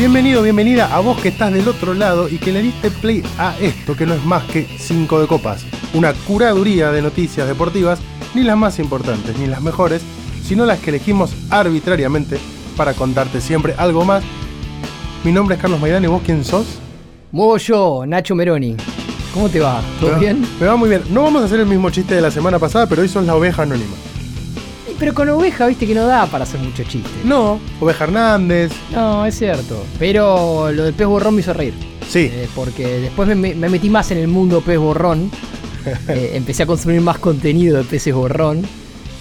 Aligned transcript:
Bienvenido, 0.00 0.40
bienvenida 0.42 0.94
a 0.96 1.00
vos 1.00 1.20
que 1.20 1.28
estás 1.28 1.52
del 1.52 1.68
otro 1.68 1.92
lado 1.92 2.26
y 2.30 2.38
que 2.38 2.52
le 2.52 2.62
diste 2.62 2.90
play 2.90 3.22
a 3.36 3.54
esto 3.60 3.94
que 3.94 4.06
no 4.06 4.14
es 4.14 4.24
más 4.24 4.44
que 4.44 4.66
5 4.78 5.20
de 5.20 5.26
copas. 5.26 5.62
Una 5.92 6.14
curaduría 6.14 6.90
de 6.90 7.02
noticias 7.02 7.46
deportivas, 7.46 7.98
ni 8.34 8.42
las 8.42 8.56
más 8.56 8.78
importantes 8.78 9.36
ni 9.38 9.46
las 9.46 9.60
mejores, 9.60 10.00
sino 10.42 10.64
las 10.64 10.78
que 10.78 10.88
elegimos 10.88 11.34
arbitrariamente 11.50 12.38
para 12.78 12.94
contarte 12.94 13.42
siempre 13.42 13.74
algo 13.76 14.06
más. 14.06 14.24
Mi 15.22 15.32
nombre 15.32 15.56
es 15.56 15.60
Carlos 15.60 15.78
Maidán 15.78 16.02
y 16.04 16.06
vos 16.06 16.22
quién 16.24 16.46
sos? 16.46 16.78
Muevo 17.30 17.58
yo, 17.58 18.04
Nacho 18.06 18.34
Meroni. 18.34 18.76
¿Cómo 19.34 19.50
te 19.50 19.60
va? 19.60 19.82
¿Todo 20.00 20.08
Me 20.08 20.14
va- 20.14 20.18
bien? 20.18 20.46
Me 20.58 20.66
va 20.66 20.76
muy 20.76 20.88
bien. 20.88 21.02
No 21.10 21.24
vamos 21.24 21.42
a 21.42 21.44
hacer 21.44 21.60
el 21.60 21.66
mismo 21.66 21.90
chiste 21.90 22.14
de 22.14 22.22
la 22.22 22.30
semana 22.30 22.58
pasada, 22.58 22.86
pero 22.86 23.02
hoy 23.02 23.08
sos 23.08 23.26
la 23.26 23.34
oveja 23.36 23.64
anónima. 23.64 23.94
Pero 25.00 25.14
con 25.14 25.28
oveja, 25.30 25.66
viste 25.66 25.86
que 25.86 25.94
no 25.94 26.06
da 26.06 26.26
para 26.26 26.44
hacer 26.44 26.60
mucho 26.60 26.84
chiste. 26.84 27.08
No, 27.24 27.58
oveja 27.80 28.04
Hernández. 28.04 28.70
No, 28.94 29.26
es 29.26 29.36
cierto. 29.36 29.82
Pero 29.98 30.70
lo 30.70 30.84
del 30.84 30.94
pez 30.94 31.06
borrón 31.08 31.34
me 31.34 31.40
hizo 31.40 31.52
reír. 31.54 31.74
Sí, 32.08 32.28
Eh, 32.32 32.48
porque 32.54 32.86
después 33.00 33.26
me, 33.34 33.54
me 33.54 33.68
metí 33.68 33.88
más 33.90 34.10
en 34.12 34.18
el 34.18 34.28
mundo 34.28 34.60
pez 34.60 34.78
borrón. 34.78 35.30
Eh, 36.08 36.32
empecé 36.34 36.64
a 36.64 36.66
consumir 36.66 37.00
más 37.00 37.18
contenido 37.18 37.78
de 37.78 37.84
peces 37.84 38.12
borrón. 38.14 38.60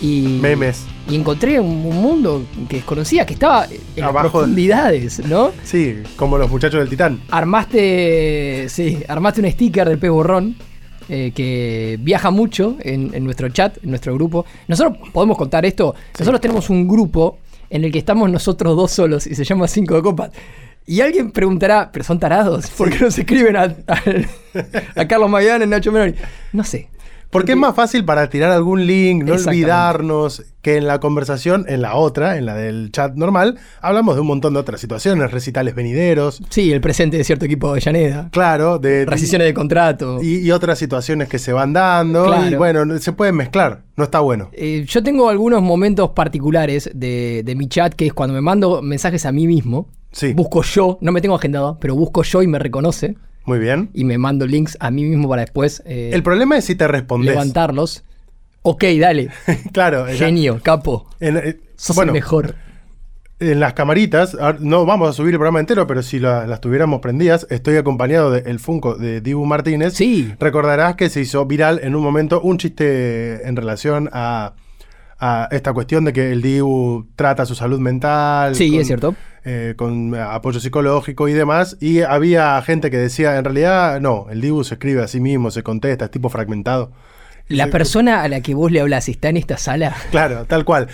Y, 0.02 0.40
memes. 0.42 0.84
y 1.10 1.16
encontré 1.16 1.58
un, 1.60 1.68
un 1.86 1.96
mundo 2.02 2.44
que 2.68 2.78
desconocía, 2.78 3.26
que 3.26 3.34
estaba 3.34 3.66
en 3.66 3.80
las 3.96 4.10
Abajo 4.10 4.26
de- 4.28 4.32
profundidades, 4.46 5.26
¿no? 5.26 5.52
Sí, 5.64 5.96
como 6.18 6.38
los 6.38 6.50
muchachos 6.50 6.80
del 6.82 6.90
Titán. 6.90 7.22
Armaste, 7.32 8.68
sí, 8.70 9.00
armaste 9.08 9.42
un 9.42 9.52
sticker 9.52 9.88
del 9.88 10.00
pez 10.00 10.10
borrón 10.10 10.56
eh, 11.10 11.32
que 11.36 11.98
viaja 12.02 12.32
mucho 12.32 12.78
en, 12.80 13.12
en 13.14 13.24
nuestro 13.24 13.50
chat, 13.50 13.78
en 13.84 13.90
nuestro 13.90 14.14
grupo. 14.14 14.46
Nosotros 14.68 14.98
podemos 15.12 15.38
contar 15.38 15.66
esto. 15.66 15.96
Nosotros 16.18 16.40
tenemos 16.42 16.70
un 16.70 16.88
grupo 16.88 17.40
en 17.70 17.84
el 17.84 17.92
que 17.92 18.00
estamos 18.00 18.30
nosotros 18.30 18.76
dos 18.76 18.92
solos 18.92 19.28
y 19.28 19.36
se 19.36 19.44
llama 19.44 19.68
Cinco 19.68 19.96
de 19.96 20.02
Copas. 20.02 20.32
Y 20.86 21.02
alguien 21.02 21.32
preguntará, 21.32 21.92
¿pero 21.92 22.04
son 22.04 22.20
tarados? 22.20 22.68
¿Por 22.78 22.90
qué 22.90 23.00
no 23.00 23.12
se 23.12 23.22
escriben 23.22 23.56
a, 23.56 23.64
a- 23.88 24.02
a 25.02 25.08
Carlos 25.08 25.30
Nacho 25.68 25.92
Menori? 25.92 26.16
No 26.54 26.64
sé. 26.64 26.90
Porque 27.32 27.52
es 27.52 27.58
más 27.58 27.76
fácil 27.76 28.06
para 28.06 28.30
tirar 28.30 28.52
algún 28.52 28.88
link, 28.88 29.24
no 29.24 29.36
olvidarnos 29.36 30.44
que 30.62 30.78
en 30.78 30.88
la 30.88 31.00
conversación, 31.00 31.66
en 31.68 31.82
la 31.82 31.96
otra, 31.96 32.38
en 32.38 32.46
la 32.46 32.56
del 32.56 32.92
chat 32.92 33.16
normal, 33.16 33.58
hablamos 33.82 34.16
de 34.16 34.22
un 34.22 34.28
montón 34.28 34.54
de 34.54 34.60
otras 34.60 34.82
situaciones, 34.82 35.32
recitales 35.32 35.76
venideros, 35.76 36.42
Sí, 36.50 36.72
el 36.72 36.82
presente 36.82 37.18
de 37.18 37.24
cierto 37.24 37.46
equipo 37.46 37.68
de 37.68 37.72
Avellaneda. 37.74 38.30
claro, 38.32 38.80
de 38.80 39.06
Rescisiones 39.06 39.48
de 39.48 39.54
contrato. 39.54 40.20
y, 40.22 40.40
y 40.40 40.52
otras 40.52 40.80
situaciones 40.80 41.30
que 41.30 41.40
se 41.40 41.54
van 41.54 41.72
dando. 41.74 42.26
Claro. 42.26 42.50
Y 42.50 42.56
bueno, 42.56 42.98
se 43.00 43.14
pueden 43.14 43.36
mezclar, 43.36 43.84
no 43.96 44.04
está 44.04 44.20
bueno. 44.20 44.50
Eh, 44.52 44.86
yo 44.88 45.04
tengo 45.04 45.30
algunos 45.30 45.62
momentos 45.62 46.10
particulares 46.10 46.90
de, 46.94 47.44
de 47.46 47.56
mi 47.56 47.68
chat, 47.68 47.94
que 47.94 48.08
es 48.08 48.14
cuando 48.14 48.34
me 48.34 48.42
mando 48.42 48.82
mensajes 48.82 49.26
a 49.26 49.32
mí 49.32 49.48
mismo. 49.48 49.88
Sí. 50.12 50.34
Busco 50.34 50.64
yo, 50.64 50.98
no 51.02 51.12
me 51.12 51.22
tengo 51.22 51.36
agendado, 51.36 51.78
pero 51.80 51.96
busco 51.96 52.24
yo 52.24 52.42
y 52.42 52.48
me 52.48 52.58
reconoce. 52.58 53.16
Muy 53.50 53.60
bien. 53.60 53.90
Y 53.96 54.04
me 54.04 54.18
mando 54.20 54.46
links 54.46 54.78
a 54.80 54.92
mí 54.92 55.04
mismo 55.04 55.28
para 55.28 55.42
después 55.42 55.82
eh, 55.86 56.12
El 56.14 56.22
problema 56.24 56.56
es 56.58 56.66
si 56.66 56.76
te 56.76 56.88
respondes. 56.88 57.32
levantarlos. 57.32 58.04
Ok, 58.62 58.84
dale. 59.00 59.30
claro. 59.74 60.08
ya- 60.08 60.14
Genio, 60.14 60.60
capo. 60.62 61.10
en- 61.20 61.38
eh, 61.38 61.58
bueno, 61.96 62.14
mejor. 62.14 62.56
en 63.40 63.60
las 63.60 63.74
camaritas, 63.74 64.38
no 64.60 64.86
vamos 64.86 65.10
a 65.10 65.14
subir 65.14 65.34
el 65.34 65.38
programa 65.40 65.62
entero, 65.62 65.88
pero 65.88 66.04
si 66.04 66.20
la- 66.20 66.46
las 66.46 66.62
tuviéramos 66.62 67.00
prendidas, 67.00 67.48
estoy 67.50 67.78
acompañado 67.78 68.30
del 68.32 68.60
Funko 68.60 68.96
de 68.96 69.22
Dibu 69.22 69.46
Martínez. 69.46 69.94
Sí. 69.94 70.32
Recordarás 70.40 70.96
que 70.96 71.10
se 71.10 71.22
hizo 71.22 71.46
viral 71.46 71.80
en 71.82 71.96
un 71.96 72.04
momento 72.04 72.42
un 72.42 72.58
chiste 72.58 73.48
en 73.48 73.56
relación 73.56 74.10
a, 74.14 74.54
a 75.20 75.48
esta 75.52 75.74
cuestión 75.74 76.06
de 76.06 76.14
que 76.14 76.32
el 76.34 76.42
Dibu 76.42 77.08
trata 77.16 77.46
su 77.46 77.56
salud 77.56 77.80
mental. 77.80 78.56
Sí, 78.56 78.70
con, 78.72 78.80
es 78.82 78.88
cierto. 78.88 79.16
Eh, 79.46 79.74
con 79.78 80.14
apoyo 80.16 80.60
psicológico 80.60 81.28
y 81.28 81.34
demás. 81.34 81.78
Y 81.80 82.02
había 82.02 82.62
gente 82.62 82.92
que 82.92 82.98
decía, 82.98 83.38
en 83.38 83.46
realidad, 83.46 84.00
no, 84.02 84.28
el 84.30 84.42
Dibu 84.42 84.64
se 84.64 84.76
escribe 84.76 85.02
a 85.04 85.08
sí 85.08 85.20
mismo, 85.20 85.52
se 85.52 85.64
contesta, 85.64 86.06
es 86.06 86.12
tipo 86.12 86.30
fragmentado. 86.30 86.92
La 87.48 87.68
persona 87.68 88.22
a 88.22 88.28
la 88.28 88.42
que 88.42 88.54
vos 88.54 88.72
le 88.72 88.80
hablas 88.80 89.10
está 89.10 89.30
en 89.30 89.38
esta 89.38 89.58
sala. 89.58 89.96
Claro, 90.12 90.46
tal 90.46 90.66
cual. 90.66 90.88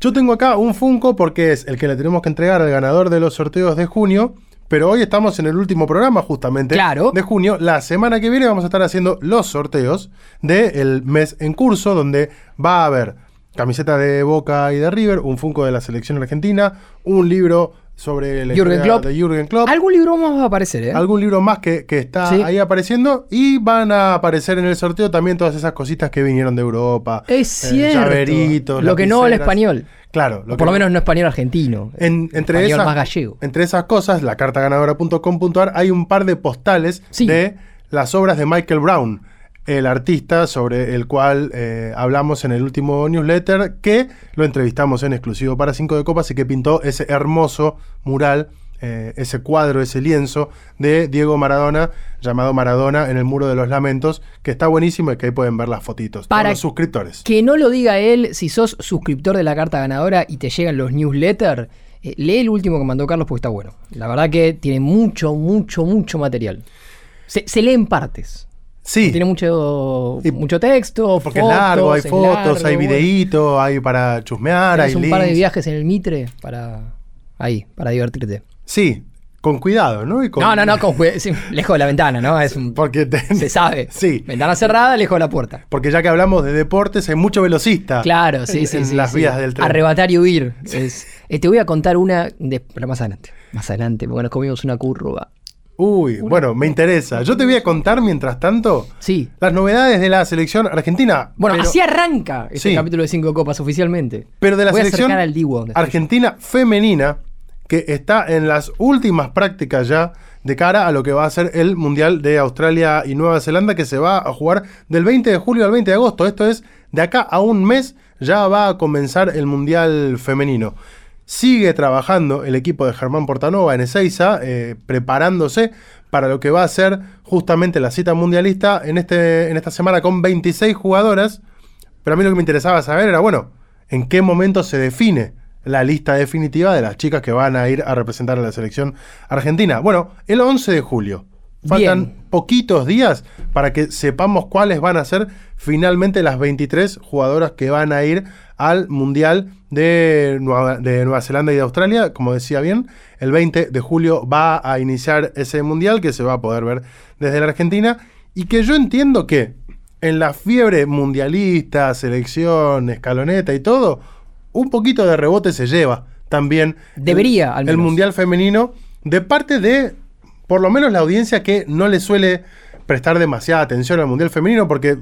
Yo 0.00 0.12
tengo 0.12 0.32
acá 0.32 0.56
un 0.56 0.74
Funko 0.74 1.16
porque 1.16 1.52
es 1.52 1.66
el 1.66 1.76
que 1.76 1.88
le 1.88 1.96
tenemos 1.96 2.22
que 2.22 2.28
entregar 2.28 2.62
al 2.62 2.70
ganador 2.70 3.10
de 3.10 3.20
los 3.20 3.34
sorteos 3.34 3.76
de 3.76 3.86
junio. 3.86 4.34
Pero 4.68 4.90
hoy 4.90 5.00
estamos 5.00 5.38
en 5.38 5.46
el 5.46 5.56
último 5.56 5.86
programa 5.86 6.20
justamente 6.20 6.74
Claro. 6.74 7.10
de 7.14 7.22
junio. 7.22 7.56
La 7.58 7.80
semana 7.80 8.20
que 8.20 8.28
viene 8.28 8.46
vamos 8.46 8.64
a 8.64 8.66
estar 8.66 8.82
haciendo 8.82 9.18
los 9.22 9.46
sorteos 9.46 10.10
del 10.42 11.02
mes 11.04 11.36
en 11.40 11.54
curso, 11.54 11.94
donde 11.94 12.30
va 12.62 12.82
a 12.82 12.86
haber 12.86 13.14
camiseta 13.56 13.96
de 13.96 14.22
Boca 14.22 14.70
y 14.74 14.76
de 14.76 14.90
River, 14.90 15.20
un 15.20 15.38
Funko 15.38 15.64
de 15.64 15.72
la 15.72 15.80
selección 15.80 16.20
argentina, 16.22 16.74
un 17.02 17.28
libro 17.30 17.72
sobre 17.98 18.46
la 18.46 18.54
Jürgen 18.54 18.80
Klopp. 18.82 19.04
de 19.04 19.12
Jürgen 19.12 19.48
Klopp, 19.48 19.68
Algún 19.68 19.92
libro 19.92 20.16
más 20.16 20.38
va 20.38 20.42
a 20.44 20.46
aparecer, 20.46 20.84
¿eh? 20.84 20.92
algún 20.92 21.18
libro 21.20 21.40
más 21.40 21.58
que, 21.58 21.84
que 21.84 21.98
está 21.98 22.26
Sí. 22.28 22.40
ahí 22.42 22.56
apareciendo 22.58 23.26
y 23.28 23.58
van 23.58 23.90
a 23.90 24.14
aparecer 24.14 24.56
en 24.58 24.66
el 24.66 24.76
sorteo 24.76 25.10
también 25.10 25.36
todas 25.36 25.56
esas 25.56 25.72
cositas 25.72 26.08
que 26.08 26.22
vinieron 26.22 26.54
de 26.54 26.62
Europa. 26.62 27.24
Es 27.26 27.64
eh, 27.64 27.70
cierto. 27.70 27.98
llaveritos, 28.00 28.84
Lo 28.84 28.94
que 28.94 29.08
no 29.08 29.22
lapiceras. 29.22 29.40
español. 29.40 29.86
Claro, 30.12 30.44
O 30.48 30.56
por 30.56 30.66
lo 30.66 30.72
menos 30.72 30.92
no 30.92 30.98
español 30.98 31.26
argentino. 31.26 31.90
en- 31.98 32.30
entre, 32.32 32.58
español 32.60 32.66
esas, 32.80 32.86
más 32.86 32.94
gallego. 32.94 33.36
entre 33.40 33.64
esas 33.64 33.84
cosas, 33.84 34.22
la 34.22 34.36
cartaganadora.com.ar 34.36 35.72
hay 35.74 35.90
un 35.90 36.06
par 36.06 36.24
de 36.24 36.36
postales 36.36 37.02
Sí. 37.10 37.26
de 37.26 37.56
las 37.90 38.14
obras 38.14 38.38
de 38.38 38.46
Michael 38.46 38.78
Brown, 38.80 39.22
el 39.68 39.86
artista 39.86 40.46
sobre 40.46 40.94
el 40.94 41.06
cual 41.06 41.50
eh, 41.52 41.92
hablamos 41.94 42.46
en 42.46 42.52
el 42.52 42.62
último 42.62 43.06
newsletter, 43.06 43.74
que 43.82 44.08
lo 44.34 44.44
entrevistamos 44.44 45.02
en 45.02 45.12
exclusivo 45.12 45.58
para 45.58 45.74
Cinco 45.74 45.94
de 45.94 46.04
Copas 46.04 46.30
y 46.30 46.34
que 46.34 46.46
pintó 46.46 46.80
ese 46.82 47.04
hermoso 47.10 47.76
mural, 48.02 48.48
eh, 48.80 49.12
ese 49.16 49.40
cuadro, 49.40 49.82
ese 49.82 50.00
lienzo 50.00 50.48
de 50.78 51.06
Diego 51.08 51.36
Maradona, 51.36 51.90
llamado 52.22 52.54
Maradona 52.54 53.10
en 53.10 53.18
el 53.18 53.24
Muro 53.24 53.46
de 53.46 53.56
los 53.56 53.68
Lamentos, 53.68 54.22
que 54.42 54.50
está 54.50 54.68
buenísimo 54.68 55.12
y 55.12 55.18
que 55.18 55.26
ahí 55.26 55.32
pueden 55.32 55.58
ver 55.58 55.68
las 55.68 55.82
fotitos. 55.82 56.28
Para 56.28 56.48
los 56.48 56.60
suscriptores. 56.60 57.22
Que 57.22 57.42
no 57.42 57.58
lo 57.58 57.68
diga 57.68 57.98
él, 57.98 58.34
si 58.34 58.48
sos 58.48 58.74
suscriptor 58.80 59.36
de 59.36 59.42
la 59.42 59.54
carta 59.54 59.80
ganadora 59.80 60.24
y 60.26 60.38
te 60.38 60.48
llegan 60.48 60.78
los 60.78 60.92
newsletters, 60.92 61.68
eh, 62.02 62.14
lee 62.16 62.38
el 62.38 62.48
último 62.48 62.78
que 62.78 62.84
mandó 62.86 63.06
Carlos 63.06 63.28
porque 63.28 63.40
está 63.40 63.50
bueno. 63.50 63.74
La 63.90 64.08
verdad 64.08 64.30
que 64.30 64.54
tiene 64.54 64.80
mucho, 64.80 65.34
mucho, 65.34 65.84
mucho 65.84 66.16
material. 66.16 66.64
Se, 67.26 67.44
se 67.46 67.60
lee 67.60 67.74
en 67.74 67.86
partes. 67.86 68.47
Sí. 68.82 69.10
Tiene 69.10 69.26
mucho, 69.26 70.20
mucho 70.32 70.58
texto, 70.58 71.20
Porque 71.22 71.40
fotos, 71.40 71.52
es 71.54 71.58
largo, 71.60 71.92
hay 71.92 71.98
es 72.00 72.08
fotos, 72.08 72.34
largo, 72.62 72.66
hay 72.66 72.76
videitos, 72.76 73.60
hay 73.60 73.80
para 73.80 74.24
chusmear, 74.24 74.80
hay 74.80 74.94
un 74.94 75.10
par 75.10 75.22
de 75.22 75.32
viajes 75.32 75.66
en 75.66 75.74
el 75.74 75.84
Mitre 75.84 76.26
para 76.40 76.94
ahí, 77.38 77.66
para 77.74 77.90
divertirte. 77.90 78.42
Sí, 78.64 79.04
con 79.42 79.58
cuidado, 79.58 80.04
¿no? 80.06 80.24
Y 80.24 80.30
con- 80.30 80.42
No, 80.42 80.56
no, 80.56 80.64
no, 80.64 80.78
con 80.78 80.94
sí, 81.18 81.32
lejos 81.50 81.74
de 81.74 81.78
la 81.78 81.86
ventana, 81.86 82.20
¿no? 82.20 82.40
Es 82.40 82.56
un, 82.56 82.72
Porque, 82.74 83.04
te- 83.06 83.34
se 83.34 83.48
sabe. 83.50 83.88
Sí. 83.90 84.24
Ventana 84.26 84.56
cerrada, 84.56 84.96
lejos 84.96 85.16
de 85.16 85.20
la 85.20 85.28
puerta. 85.28 85.66
porque 85.68 85.90
ya 85.90 86.00
que 86.02 86.08
hablamos 86.08 86.42
de 86.44 86.52
deportes, 86.52 87.08
hay 87.10 87.14
mucho 87.14 87.42
velocista. 87.42 88.00
Claro, 88.02 88.46
sí, 88.46 88.60
en, 88.60 88.66
sí, 88.66 88.76
en 88.78 88.86
sí. 88.86 88.94
las 88.94 89.10
sí. 89.12 89.18
vías 89.18 89.36
del 89.36 89.52
tren. 89.54 89.66
Arrebatar 89.66 90.10
y 90.10 90.18
huir. 90.18 90.54
Es- 90.64 91.06
eh, 91.28 91.38
te 91.38 91.46
voy 91.48 91.58
a 91.58 91.66
contar 91.66 91.96
una, 91.98 92.30
de, 92.38 92.60
pero 92.60 92.88
más 92.88 93.00
adelante. 93.02 93.30
Más 93.52 93.68
adelante, 93.70 94.08
porque 94.08 94.22
nos 94.24 94.30
comimos 94.30 94.64
una 94.64 94.76
curva. 94.78 95.30
Uy, 95.80 96.20
bueno, 96.20 96.56
me 96.56 96.66
interesa. 96.66 97.22
Yo 97.22 97.36
te 97.36 97.44
voy 97.44 97.54
a 97.54 97.62
contar, 97.62 98.00
mientras 98.02 98.40
tanto, 98.40 98.88
Sí. 98.98 99.28
las 99.38 99.52
novedades 99.52 100.00
de 100.00 100.08
la 100.08 100.24
selección 100.24 100.66
argentina. 100.66 101.30
Bueno, 101.36 101.54
pero, 101.56 101.68
así 101.68 101.78
arranca 101.78 102.48
este 102.50 102.70
Sí. 102.70 102.74
capítulo 102.74 103.02
de 103.04 103.08
Cinco 103.08 103.32
Copas 103.32 103.60
oficialmente. 103.60 104.26
pero 104.40 104.56
de 104.56 104.64
la 104.64 104.72
voy 104.72 104.80
selección 104.80 105.12
al 105.12 105.32
argentina 105.76 106.34
femenina, 106.40 107.18
que 107.68 107.84
está 107.86 108.26
en 108.26 108.48
las 108.48 108.72
últimas 108.78 109.28
prácticas 109.30 109.86
ya 109.86 110.14
de 110.42 110.56
cara 110.56 110.88
a 110.88 110.90
lo 110.90 111.04
que 111.04 111.12
va 111.12 111.26
a 111.26 111.30
ser 111.30 111.52
el 111.54 111.76
Mundial 111.76 112.22
de 112.22 112.38
Australia 112.38 113.04
y 113.06 113.14
Nueva 113.14 113.40
Zelanda, 113.40 113.76
que 113.76 113.84
se 113.84 113.98
va 113.98 114.18
a 114.18 114.32
jugar 114.32 114.64
del 114.88 115.04
20 115.04 115.30
de 115.30 115.38
julio 115.38 115.64
al 115.64 115.70
20 115.70 115.92
de 115.92 115.94
agosto. 115.94 116.26
Esto 116.26 116.44
es, 116.44 116.64
de 116.90 117.02
acá 117.02 117.20
a 117.20 117.38
un 117.38 117.64
mes 117.64 117.94
ya 118.18 118.48
va 118.48 118.66
a 118.66 118.78
comenzar 118.78 119.28
el 119.36 119.46
Mundial 119.46 120.16
femenino. 120.18 120.74
Sigue 121.28 121.74
trabajando 121.74 122.44
el 122.44 122.54
equipo 122.54 122.86
de 122.86 122.94
Germán 122.94 123.26
Portanova 123.26 123.74
en 123.74 123.82
Ezeiza, 123.82 124.40
eh, 124.42 124.76
preparándose 124.86 125.72
para 126.08 126.26
lo 126.26 126.40
que 126.40 126.48
va 126.48 126.62
a 126.62 126.68
ser 126.68 127.00
justamente 127.22 127.80
la 127.80 127.90
cita 127.90 128.14
mundialista 128.14 128.80
en, 128.82 128.96
este, 128.96 129.50
en 129.50 129.58
esta 129.58 129.70
semana 129.70 130.00
con 130.00 130.22
26 130.22 130.74
jugadoras. 130.74 131.42
Pero 132.02 132.14
a 132.14 132.16
mí 132.16 132.24
lo 132.24 132.30
que 132.30 132.36
me 132.36 132.40
interesaba 132.40 132.80
saber 132.80 133.10
era, 133.10 133.20
bueno, 133.20 133.50
¿en 133.90 134.08
qué 134.08 134.22
momento 134.22 134.62
se 134.62 134.78
define 134.78 135.34
la 135.64 135.84
lista 135.84 136.14
definitiva 136.14 136.74
de 136.74 136.80
las 136.80 136.96
chicas 136.96 137.20
que 137.20 137.32
van 137.32 137.56
a 137.56 137.68
ir 137.68 137.82
a 137.82 137.94
representar 137.94 138.38
a 138.38 138.40
la 138.40 138.50
selección 138.50 138.94
argentina? 139.28 139.80
Bueno, 139.80 140.12
el 140.28 140.40
11 140.40 140.72
de 140.72 140.80
julio. 140.80 141.26
Faltan 141.66 142.04
Bien. 142.04 142.24
poquitos 142.30 142.86
días 142.86 143.24
para 143.52 143.74
que 143.74 143.90
sepamos 143.90 144.46
cuáles 144.46 144.80
van 144.80 144.96
a 144.96 145.04
ser 145.04 145.26
finalmente 145.56 146.22
las 146.22 146.38
23 146.38 147.00
jugadoras 147.02 147.50
que 147.50 147.68
van 147.68 147.92
a 147.92 148.04
ir 148.04 148.24
al 148.58 148.88
Mundial 148.88 149.52
de 149.70 150.38
Nueva, 150.40 150.78
de 150.78 151.04
Nueva 151.04 151.22
Zelanda 151.22 151.52
y 151.52 151.56
de 151.56 151.62
Australia. 151.62 152.12
Como 152.12 152.34
decía 152.34 152.60
bien, 152.60 152.88
el 153.18 153.32
20 153.32 153.66
de 153.66 153.80
julio 153.80 154.28
va 154.28 154.60
a 154.62 154.78
iniciar 154.78 155.32
ese 155.36 155.62
Mundial 155.62 156.00
que 156.00 156.12
se 156.12 156.22
va 156.22 156.34
a 156.34 156.40
poder 156.40 156.64
ver 156.64 156.82
desde 157.18 157.40
la 157.40 157.46
Argentina 157.46 157.98
y 158.34 158.44
que 158.44 158.62
yo 158.62 158.74
entiendo 158.74 159.26
que 159.26 159.54
en 160.00 160.18
la 160.18 160.32
fiebre 160.32 160.86
mundialista, 160.86 161.92
selección, 161.94 162.90
escaloneta 162.90 163.54
y 163.54 163.60
todo, 163.60 164.00
un 164.52 164.70
poquito 164.70 165.06
de 165.06 165.16
rebote 165.16 165.52
se 165.52 165.66
lleva 165.66 166.06
también 166.28 166.76
Debería, 166.94 167.46
el, 167.46 167.52
al 167.52 167.60
el 167.60 167.76
menos. 167.76 167.84
Mundial 167.84 168.12
femenino 168.12 168.74
de 169.04 169.20
parte 169.20 169.60
de, 169.60 169.94
por 170.46 170.60
lo 170.60 170.70
menos 170.70 170.92
la 170.92 171.00
audiencia 171.00 171.42
que 171.42 171.64
no 171.66 171.88
le 171.88 172.00
suele 172.00 172.44
prestar 172.86 173.18
demasiada 173.18 173.62
atención 173.62 174.00
al 174.00 174.06
Mundial 174.06 174.30
Femenino, 174.30 174.66
porque 174.66 174.96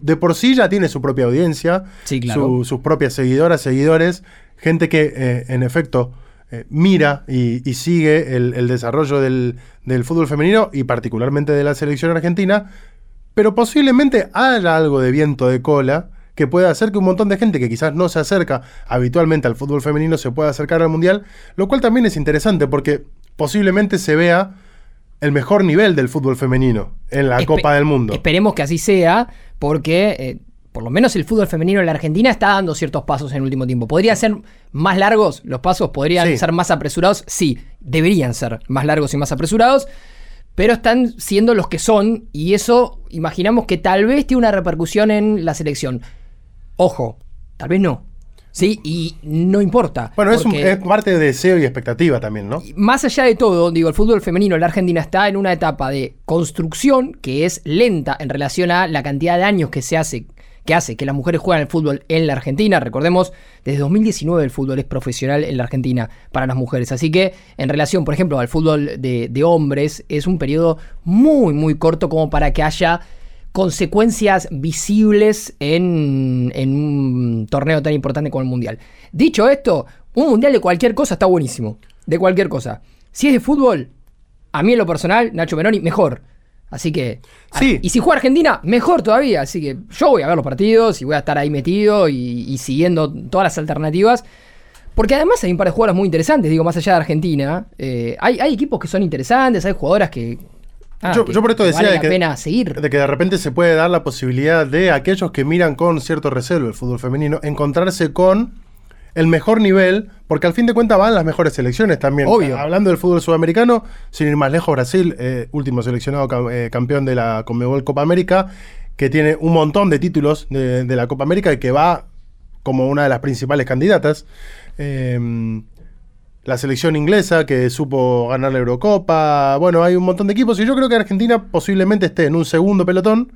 de 0.00 0.16
por 0.16 0.34
sí 0.34 0.54
ya 0.54 0.68
tiene 0.68 0.88
su 0.88 1.00
propia 1.00 1.24
audiencia, 1.26 1.84
Sí, 2.04 2.20
claro. 2.20 2.42
su- 2.58 2.64
sus 2.64 2.80
propias 2.80 3.12
seguidoras, 3.14 3.60
seguidores, 3.60 4.22
gente 4.56 4.88
que 4.88 5.12
eh, 5.16 5.44
en 5.48 5.62
efecto 5.62 6.12
eh, 6.50 6.64
mira 6.70 7.24
y, 7.28 7.68
y 7.68 7.74
sigue 7.74 8.36
el, 8.36 8.54
el 8.54 8.68
desarrollo 8.68 9.20
del, 9.20 9.56
del 9.84 10.04
fútbol 10.04 10.28
femenino 10.28 10.70
y 10.72 10.84
particularmente 10.84 11.52
de 11.52 11.64
la 11.64 11.74
selección 11.74 12.12
argentina, 12.12 12.70
pero 13.34 13.54
posiblemente 13.54 14.28
haya 14.32 14.76
algo 14.76 15.00
de 15.00 15.10
viento 15.10 15.48
de 15.48 15.60
cola 15.60 16.10
que 16.36 16.46
pueda 16.46 16.70
hacer 16.70 16.92
que 16.92 16.98
un 16.98 17.04
montón 17.04 17.28
de 17.28 17.38
gente 17.38 17.58
que 17.58 17.68
quizás 17.68 17.94
no 17.94 18.08
se 18.08 18.18
acerca 18.18 18.62
habitualmente 18.86 19.48
al 19.48 19.56
fútbol 19.56 19.82
femenino 19.82 20.18
se 20.18 20.30
pueda 20.30 20.50
acercar 20.50 20.82
al 20.82 20.88
mundial, 20.90 21.24
lo 21.56 21.66
cual 21.66 21.80
también 21.80 22.06
es 22.06 22.16
interesante 22.16 22.66
porque 22.68 23.04
posiblemente 23.36 23.98
se 23.98 24.16
vea 24.16 24.54
el 25.20 25.32
mejor 25.32 25.64
nivel 25.64 25.96
del 25.96 26.08
fútbol 26.08 26.36
femenino 26.36 26.94
en 27.10 27.28
la 27.28 27.38
Espe- 27.40 27.46
Copa 27.46 27.74
del 27.74 27.84
Mundo. 27.84 28.12
Esperemos 28.14 28.54
que 28.54 28.62
así 28.62 28.78
sea, 28.78 29.28
porque 29.58 30.16
eh, 30.18 30.38
por 30.72 30.82
lo 30.82 30.90
menos 30.90 31.16
el 31.16 31.24
fútbol 31.24 31.46
femenino 31.46 31.80
en 31.80 31.86
la 31.86 31.92
Argentina 31.92 32.30
está 32.30 32.48
dando 32.48 32.74
ciertos 32.74 33.04
pasos 33.04 33.30
en 33.32 33.38
el 33.38 33.42
último 33.44 33.66
tiempo. 33.66 33.86
¿Podrían 33.88 34.16
ser 34.16 34.36
más 34.72 34.98
largos 34.98 35.40
los 35.44 35.60
pasos? 35.60 35.90
¿Podrían 35.90 36.28
Sí. 36.28 36.36
ser 36.38 36.52
más 36.52 36.70
apresurados? 36.70 37.24
Sí, 37.26 37.58
deberían 37.80 38.34
ser 38.34 38.60
más 38.68 38.84
largos 38.84 39.14
y 39.14 39.16
más 39.16 39.32
apresurados. 39.32 39.88
Pero 40.54 40.72
están 40.74 41.12
siendo 41.18 41.54
los 41.54 41.68
que 41.68 41.78
son, 41.78 42.28
y 42.32 42.54
eso 42.54 43.00
imaginamos 43.10 43.66
que 43.66 43.76
tal 43.78 44.06
vez 44.06 44.26
tiene 44.26 44.38
una 44.38 44.52
repercusión 44.52 45.10
en 45.10 45.44
la 45.44 45.52
selección. 45.54 46.02
Ojo, 46.76 47.18
tal 47.56 47.68
vez 47.70 47.80
no. 47.80 48.04
Sí, 48.56 48.80
y 48.84 49.16
no 49.22 49.60
importa. 49.60 50.12
Bueno, 50.16 50.32
es, 50.32 50.42
un- 50.46 50.54
es 50.54 50.78
parte 50.78 51.10
de 51.10 51.18
deseo 51.18 51.58
y 51.58 51.64
expectativa 51.64 52.20
también, 52.20 52.48
¿no? 52.48 52.62
más 52.74 53.04
allá 53.04 53.24
de 53.24 53.34
todo, 53.34 53.70
digo, 53.70 53.90
el 53.90 53.94
fútbol 53.94 54.22
femenino 54.22 54.54
en 54.54 54.62
la 54.62 54.68
Argentina 54.68 55.02
está 55.02 55.28
en 55.28 55.36
una 55.36 55.52
etapa 55.52 55.90
de 55.90 56.14
construcción 56.24 57.12
que 57.20 57.44
es 57.44 57.60
lenta 57.64 58.16
en 58.18 58.30
relación 58.30 58.70
a 58.70 58.86
la 58.86 59.02
cantidad 59.02 59.36
de 59.36 59.44
años 59.44 59.68
que 59.68 59.82
se 59.82 59.98
hace 59.98 60.24
que 60.64 60.74
hace 60.74 60.96
que 60.96 61.04
las 61.04 61.14
mujeres 61.14 61.40
juegan 61.40 61.60
al 61.62 61.68
fútbol 61.68 62.02
en 62.08 62.26
la 62.26 62.32
Argentina. 62.32 62.80
Recordemos, 62.80 63.32
desde 63.64 63.78
2019 63.80 64.42
el 64.42 64.50
fútbol 64.50 64.78
es 64.80 64.84
profesional 64.86 65.44
en 65.44 65.56
la 65.58 65.62
Argentina 65.64 66.08
para 66.32 66.46
las 66.46 66.56
mujeres. 66.56 66.90
Así 66.92 67.10
que 67.12 67.34
en 67.58 67.68
relación, 67.68 68.04
por 68.04 68.14
ejemplo, 68.14 68.38
al 68.40 68.48
fútbol 68.48 68.90
de, 68.98 69.28
de 69.30 69.44
hombres, 69.44 70.04
es 70.08 70.26
un 70.26 70.38
periodo 70.38 70.78
muy, 71.04 71.52
muy 71.52 71.76
corto 71.76 72.08
como 72.08 72.30
para 72.30 72.52
que 72.52 72.62
haya 72.64 73.00
consecuencias 73.56 74.48
visibles 74.50 75.56
en, 75.60 76.52
en 76.54 76.76
un 76.76 77.46
torneo 77.48 77.80
tan 77.80 77.94
importante 77.94 78.28
como 78.30 78.42
el 78.42 78.48
Mundial. 78.48 78.78
Dicho 79.12 79.48
esto, 79.48 79.86
un 80.12 80.28
Mundial 80.28 80.52
de 80.52 80.60
cualquier 80.60 80.94
cosa 80.94 81.14
está 81.14 81.24
buenísimo. 81.24 81.78
De 82.04 82.18
cualquier 82.18 82.50
cosa. 82.50 82.82
Si 83.12 83.28
es 83.28 83.32
de 83.32 83.40
fútbol, 83.40 83.88
a 84.52 84.62
mí 84.62 84.72
en 84.72 84.78
lo 84.78 84.84
personal, 84.84 85.30
Nacho 85.32 85.56
Menoni, 85.56 85.80
mejor. 85.80 86.20
Así 86.68 86.92
que. 86.92 87.20
Sí. 87.58 87.78
Y 87.80 87.88
si 87.88 87.98
juega 87.98 88.16
Argentina, 88.16 88.60
mejor 88.62 89.00
todavía. 89.00 89.40
Así 89.40 89.62
que 89.62 89.78
yo 89.90 90.10
voy 90.10 90.20
a 90.20 90.26
ver 90.26 90.36
los 90.36 90.44
partidos 90.44 91.00
y 91.00 91.06
voy 91.06 91.14
a 91.14 91.20
estar 91.20 91.38
ahí 91.38 91.48
metido 91.48 92.10
y, 92.10 92.44
y 92.46 92.58
siguiendo 92.58 93.10
todas 93.10 93.46
las 93.46 93.56
alternativas. 93.56 94.22
Porque 94.94 95.14
además 95.14 95.42
hay 95.44 95.50
un 95.52 95.56
par 95.56 95.68
de 95.68 95.70
jugadoras 95.70 95.96
muy 95.96 96.04
interesantes, 96.04 96.50
digo, 96.50 96.62
más 96.62 96.76
allá 96.76 96.92
de 96.92 96.98
Argentina. 96.98 97.68
eh, 97.78 98.18
hay, 98.20 98.38
hay 98.38 98.52
equipos 98.52 98.78
que 98.78 98.88
son 98.88 99.02
interesantes, 99.02 99.64
hay 99.64 99.72
jugadoras 99.72 100.10
que. 100.10 100.38
Ah, 101.02 101.12
yo, 101.14 101.24
por 101.42 101.50
esto 101.50 101.64
decía 101.64 101.82
vale 101.82 101.92
de 101.92 102.00
que, 102.00 102.08
pena 102.08 102.36
seguir. 102.36 102.80
de 102.80 102.90
que 102.90 102.96
de 102.98 103.06
repente 103.06 103.38
se 103.38 103.50
puede 103.52 103.74
dar 103.74 103.90
la 103.90 104.02
posibilidad 104.04 104.66
de 104.66 104.90
aquellos 104.90 105.30
que 105.30 105.44
miran 105.44 105.74
con 105.74 106.00
cierto 106.00 106.30
recelo 106.30 106.66
el 106.68 106.74
fútbol 106.74 106.98
femenino 106.98 107.40
encontrarse 107.42 108.12
con 108.12 108.54
el 109.14 109.26
mejor 109.28 109.62
nivel, 109.62 110.10
porque 110.28 110.46
al 110.46 110.52
fin 110.52 110.66
de 110.66 110.74
cuentas 110.74 110.98
van 110.98 111.14
las 111.14 111.24
mejores 111.24 111.54
selecciones 111.54 111.98
también. 111.98 112.28
Obvio. 112.28 112.58
Hablando 112.58 112.90
del 112.90 112.98
fútbol 112.98 113.22
sudamericano, 113.22 113.82
sin 114.10 114.28
ir 114.28 114.36
más 114.36 114.52
lejos, 114.52 114.70
Brasil, 114.72 115.16
eh, 115.18 115.48
último 115.52 115.82
seleccionado 115.82 116.28
cam- 116.28 116.52
eh, 116.52 116.68
campeón 116.70 117.06
de 117.06 117.14
la 117.14 117.42
Conmebol 117.46 117.82
Copa 117.82 118.02
América, 118.02 118.48
que 118.96 119.08
tiene 119.08 119.34
un 119.40 119.54
montón 119.54 119.88
de 119.88 119.98
títulos 119.98 120.46
de, 120.50 120.84
de 120.84 120.96
la 120.96 121.06
Copa 121.06 121.24
América 121.24 121.50
y 121.50 121.56
que 121.58 121.70
va 121.70 122.04
como 122.62 122.88
una 122.88 123.04
de 123.04 123.08
las 123.08 123.20
principales 123.20 123.64
candidatas. 123.64 124.26
Eh, 124.76 125.62
la 126.46 126.56
selección 126.56 126.94
inglesa 126.94 127.44
que 127.44 127.68
supo 127.70 128.28
ganar 128.28 128.52
la 128.52 128.60
Eurocopa. 128.60 129.56
Bueno, 129.58 129.82
hay 129.82 129.96
un 129.96 130.04
montón 130.04 130.28
de 130.28 130.32
equipos 130.32 130.58
y 130.60 130.64
yo 130.64 130.76
creo 130.76 130.88
que 130.88 130.94
Argentina 130.94 131.50
posiblemente 131.50 132.06
esté 132.06 132.26
en 132.26 132.36
un 132.36 132.44
segundo 132.44 132.86
pelotón, 132.86 133.32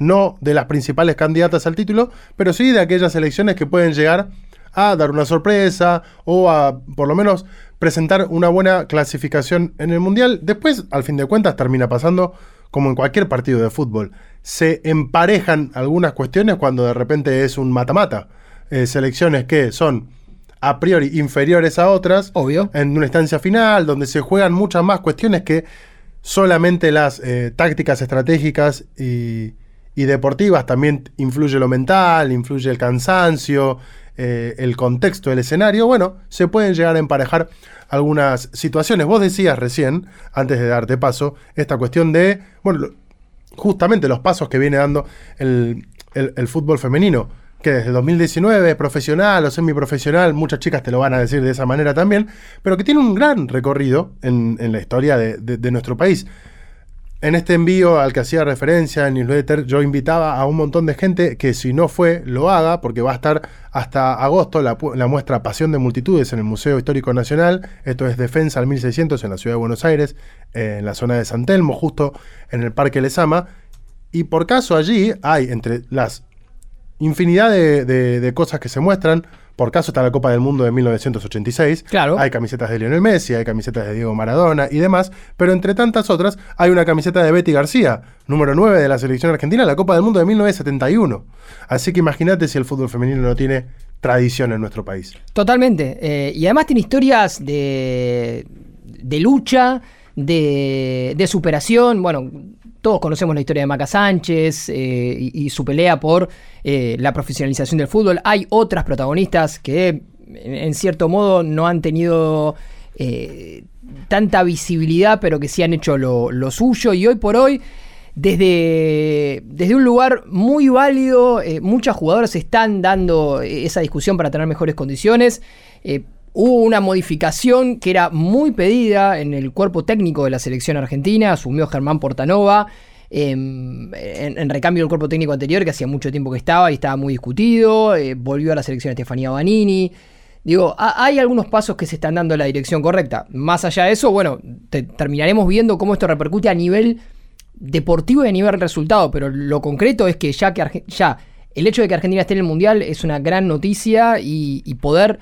no 0.00 0.36
de 0.40 0.54
las 0.54 0.64
principales 0.64 1.14
candidatas 1.14 1.68
al 1.68 1.76
título, 1.76 2.10
pero 2.36 2.52
sí 2.52 2.72
de 2.72 2.80
aquellas 2.80 3.12
selecciones 3.12 3.54
que 3.54 3.66
pueden 3.66 3.94
llegar 3.94 4.30
a 4.72 4.96
dar 4.96 5.12
una 5.12 5.24
sorpresa 5.24 6.02
o 6.24 6.50
a 6.50 6.80
por 6.96 7.06
lo 7.06 7.14
menos 7.14 7.46
presentar 7.78 8.26
una 8.28 8.48
buena 8.48 8.86
clasificación 8.86 9.74
en 9.78 9.90
el 9.90 10.00
Mundial. 10.00 10.40
Después, 10.42 10.84
al 10.90 11.04
fin 11.04 11.16
de 11.16 11.26
cuentas, 11.26 11.54
termina 11.54 11.88
pasando 11.88 12.34
como 12.72 12.90
en 12.90 12.96
cualquier 12.96 13.28
partido 13.28 13.60
de 13.62 13.70
fútbol. 13.70 14.10
Se 14.42 14.80
emparejan 14.82 15.70
algunas 15.74 16.12
cuestiones 16.12 16.56
cuando 16.56 16.84
de 16.84 16.94
repente 16.94 17.44
es 17.44 17.56
un 17.56 17.70
mata-mata. 17.70 18.28
Eh, 18.70 18.86
selecciones 18.88 19.44
que 19.44 19.70
son 19.70 20.17
a 20.60 20.80
priori 20.80 21.18
inferiores 21.18 21.78
a 21.78 21.88
otras, 21.90 22.30
Obvio. 22.34 22.70
en 22.74 22.96
una 22.96 23.06
instancia 23.06 23.38
final, 23.38 23.86
donde 23.86 24.06
se 24.06 24.20
juegan 24.20 24.52
muchas 24.52 24.82
más 24.82 25.00
cuestiones 25.00 25.42
que 25.42 25.64
solamente 26.20 26.90
las 26.92 27.20
eh, 27.20 27.52
tácticas 27.54 28.02
estratégicas 28.02 28.84
y, 28.98 29.54
y 29.94 30.04
deportivas. 30.04 30.66
También 30.66 31.10
influye 31.16 31.58
lo 31.58 31.68
mental, 31.68 32.32
influye 32.32 32.70
el 32.70 32.78
cansancio, 32.78 33.78
eh, 34.16 34.54
el 34.58 34.76
contexto 34.76 35.30
del 35.30 35.38
escenario. 35.38 35.86
Bueno, 35.86 36.16
se 36.28 36.48
pueden 36.48 36.74
llegar 36.74 36.96
a 36.96 36.98
emparejar 36.98 37.48
algunas 37.88 38.50
situaciones. 38.52 39.06
Vos 39.06 39.20
decías 39.20 39.58
recién, 39.58 40.06
antes 40.32 40.58
de 40.58 40.66
darte 40.66 40.98
paso, 40.98 41.34
esta 41.54 41.78
cuestión 41.78 42.12
de, 42.12 42.42
bueno, 42.62 42.88
justamente 43.56 44.08
los 44.08 44.18
pasos 44.20 44.48
que 44.48 44.58
viene 44.58 44.76
dando 44.76 45.06
el, 45.38 45.86
el- 46.14 46.34
el 46.36 46.48
fútbol 46.48 46.78
femenino, 46.78 47.28
que 47.62 47.72
desde 47.72 47.90
2019 47.90 48.70
es 48.70 48.76
profesional 48.76 49.44
o 49.44 49.50
semiprofesional, 49.50 50.32
muchas 50.34 50.60
chicas 50.60 50.82
te 50.82 50.90
lo 50.90 51.00
van 51.00 51.14
a 51.14 51.18
decir 51.18 51.42
de 51.42 51.50
esa 51.50 51.66
manera 51.66 51.92
también, 51.94 52.28
pero 52.62 52.76
que 52.76 52.84
tiene 52.84 53.00
un 53.00 53.14
gran 53.14 53.48
recorrido 53.48 54.12
en, 54.22 54.56
en 54.60 54.72
la 54.72 54.80
historia 54.80 55.16
de, 55.16 55.38
de- 55.38 55.70
nuestro 55.70 55.96
país. 55.96 56.26
En 57.20 57.34
este 57.34 57.54
envío 57.54 57.98
al 57.98 58.12
que 58.12 58.20
hacía 58.20 58.44
referencia 58.44 59.08
en 59.08 59.14
newsletter, 59.14 59.64
yo 59.66 59.82
invitaba 59.82 60.36
a 60.36 60.46
un 60.46 60.54
montón 60.54 60.86
de 60.86 60.94
gente 60.94 61.36
que 61.36 61.52
si 61.52 61.72
no 61.72 61.88
fue, 61.88 62.22
lo 62.24 62.48
haga, 62.48 62.80
porque 62.80 63.02
va 63.02 63.10
a 63.10 63.14
estar 63.16 63.42
hasta 63.72 64.14
agosto 64.14 64.62
la, 64.62 64.78
la 64.94 65.08
muestra 65.08 65.42
Pasión 65.42 65.72
de 65.72 65.78
Multitudes 65.78 66.32
en 66.32 66.38
el 66.38 66.44
Museo 66.44 66.78
Histórico 66.78 67.12
Nacional. 67.12 67.68
Esto 67.84 68.06
es 68.06 68.16
Defensa 68.16 68.60
al 68.60 68.68
1600 68.68 69.24
en 69.24 69.30
la 69.30 69.36
ciudad 69.36 69.54
de 69.54 69.58
Buenos 69.58 69.84
Aires, 69.84 70.14
en 70.54 70.84
la 70.84 70.94
zona 70.94 71.14
de 71.14 71.24
San 71.24 71.44
Telmo, 71.44 71.74
justo 71.74 72.12
en 72.52 72.62
el 72.62 72.70
Parque 72.70 73.00
Lesama. 73.00 73.48
Y 74.12 74.24
por 74.24 74.46
caso 74.46 74.76
allí 74.76 75.12
hay 75.22 75.50
entre 75.50 75.82
las 75.90 76.22
infinidad 76.98 77.50
de, 77.50 77.84
de- 77.84 78.20
de 78.20 78.34
cosas 78.34 78.60
que 78.60 78.68
se 78.68 78.80
muestran. 78.80 79.26
Por 79.56 79.72
caso 79.72 79.90
está 79.90 80.02
la 80.04 80.12
Copa 80.12 80.30
del 80.30 80.38
Mundo 80.38 80.62
de 80.62 80.70
1986. 80.70 81.82
Claro. 81.88 82.16
Hay 82.16 82.30
camisetas 82.30 82.70
de 82.70 82.78
Lionel 82.78 83.00
Messi, 83.00 83.34
hay 83.34 83.44
camisetas 83.44 83.86
de 83.86 83.94
Diego 83.94 84.14
Maradona 84.14 84.68
y 84.70 84.78
demás. 84.78 85.10
Pero 85.36 85.52
entre 85.52 85.74
tantas 85.74 86.10
otras, 86.10 86.38
hay 86.56 86.70
una 86.70 86.84
camiseta 86.84 87.24
de 87.24 87.32
Betty 87.32 87.50
García, 87.50 88.02
número 88.28 88.54
9 88.54 88.80
de 88.80 88.88
la 88.88 88.98
selección 88.98 89.32
argentina, 89.32 89.64
la 89.64 89.74
Copa 89.74 89.94
del 89.94 90.02
Mundo 90.04 90.20
de 90.20 90.26
1971. 90.26 91.24
Así 91.68 91.92
que 91.92 91.98
imagínate 91.98 92.46
si 92.46 92.56
el 92.56 92.64
fútbol 92.64 92.88
femenino 92.88 93.20
no 93.20 93.34
tiene 93.34 93.66
tradición 94.00 94.52
en 94.52 94.60
nuestro 94.60 94.84
país. 94.84 95.12
Totalmente. 95.32 95.98
eh, 96.00 96.32
y 96.36 96.46
además 96.46 96.66
tiene 96.66 96.80
historias 96.80 97.44
de, 97.44 98.46
de 98.84 99.18
lucha, 99.20 99.82
de, 100.14 101.14
de 101.16 101.26
superación. 101.26 102.00
Bueno, 102.00 102.30
todos 102.80 103.00
conocemos 103.00 103.34
la 103.34 103.40
historia 103.40 103.62
de 103.62 103.66
Maca 103.66 103.86
Sánchez 103.86 104.68
eh, 104.68 105.30
y, 105.32 105.50
su 105.50 105.64
pelea 105.64 105.98
por 105.98 106.28
eh, 106.62 106.96
la 106.98 107.12
profesionalización 107.12 107.78
del 107.78 107.88
fútbol. 107.88 108.20
Hay 108.24 108.46
otras 108.50 108.84
protagonistas 108.84 109.58
que, 109.58 110.02
en, 110.32 110.74
cierto 110.74 111.08
modo, 111.08 111.42
no 111.42 111.66
han 111.66 111.82
tenido 111.82 112.54
eh, 112.96 113.64
tanta 114.08 114.42
visibilidad, 114.42 115.20
pero 115.20 115.40
que 115.40 115.48
sí 115.48 115.62
han 115.62 115.72
hecho 115.72 115.98
lo, 115.98 116.50
suyo. 116.50 116.92
Y 116.94 117.06
hoy 117.06 117.16
por 117.16 117.36
hoy 117.36 117.60
desde, 118.14 119.42
desde 119.44 119.74
un 119.74 119.84
lugar 119.84 120.24
muy 120.26 120.68
válido, 120.68 121.40
muchas 121.60 121.96
jugadoras 121.96 122.34
están 122.36 122.82
dando 122.82 123.42
esa 123.42 123.80
discusión 123.80 124.16
para 124.16 124.30
tener 124.30 124.46
mejores 124.46 124.74
condiciones. 124.74 125.42
Hubo 126.40 126.62
una 126.62 126.78
modificación 126.80 127.80
que 127.80 127.90
era 127.90 128.10
muy 128.10 128.52
pedida 128.52 129.18
en 129.20 129.34
el 129.34 129.50
cuerpo 129.50 129.84
técnico 129.84 130.22
de 130.22 130.30
la 130.30 130.38
selección 130.38 130.76
argentina, 130.76 131.32
asumió 131.32 131.66
Germán 131.66 131.98
Portanova. 131.98 132.68
eh, 133.10 133.30
en, 133.32 134.48
recambio 134.50 134.84
del 134.84 134.88
cuerpo 134.88 135.08
técnico 135.08 135.32
anterior, 135.32 135.64
que 135.64 135.70
hacía 135.70 135.86
mucho 135.88 136.10
tiempo 136.12 136.30
que 136.30 136.36
estaba 136.38 136.70
y 136.70 136.74
estaba 136.74 136.94
muy 136.96 137.14
discutido, 137.14 137.96
eh, 137.96 138.14
volvió 138.14 138.52
a 138.52 138.54
la 138.54 138.62
selección 138.62 138.90
Estefanía 138.92 139.30
Banini. 139.30 139.90
Digo, 140.44 140.76
ha- 140.78 141.02
hay 141.04 141.18
algunos 141.18 141.46
pasos 141.46 141.74
que 141.74 141.86
se 141.86 141.96
están 141.96 142.14
dando 142.14 142.34
en 142.34 142.38
la 142.38 142.44
dirección 142.44 142.82
correcta. 142.82 143.26
Más 143.30 143.64
allá 143.64 143.84
de 143.86 143.92
eso, 143.92 144.12
bueno, 144.12 144.38
te- 144.70 144.82
terminaremos 144.84 145.48
viendo 145.48 145.76
cómo 145.76 145.94
esto 145.94 146.06
repercute 146.06 146.48
a 146.50 146.54
nivel 146.54 147.00
deportivo 147.54 148.24
y 148.24 148.28
a 148.28 148.32
nivel 148.32 148.60
resultado, 148.60 149.10
pero 149.10 149.28
lo 149.28 149.60
concreto 149.60 150.06
es 150.06 150.16
que 150.16 150.30
ya 150.30 150.54
que 150.54 150.84
ya 150.86 151.16
el 151.54 151.66
hecho 151.66 151.82
de 151.82 151.88
que 151.88 151.94
Argentina 151.94 152.20
esté 152.20 152.34
en 152.34 152.38
el 152.40 152.44
Mundial 152.44 152.82
es 152.82 153.02
una 153.02 153.18
gran 153.18 153.48
noticia 153.48 154.18
y 154.20 154.62
poder 154.80 155.18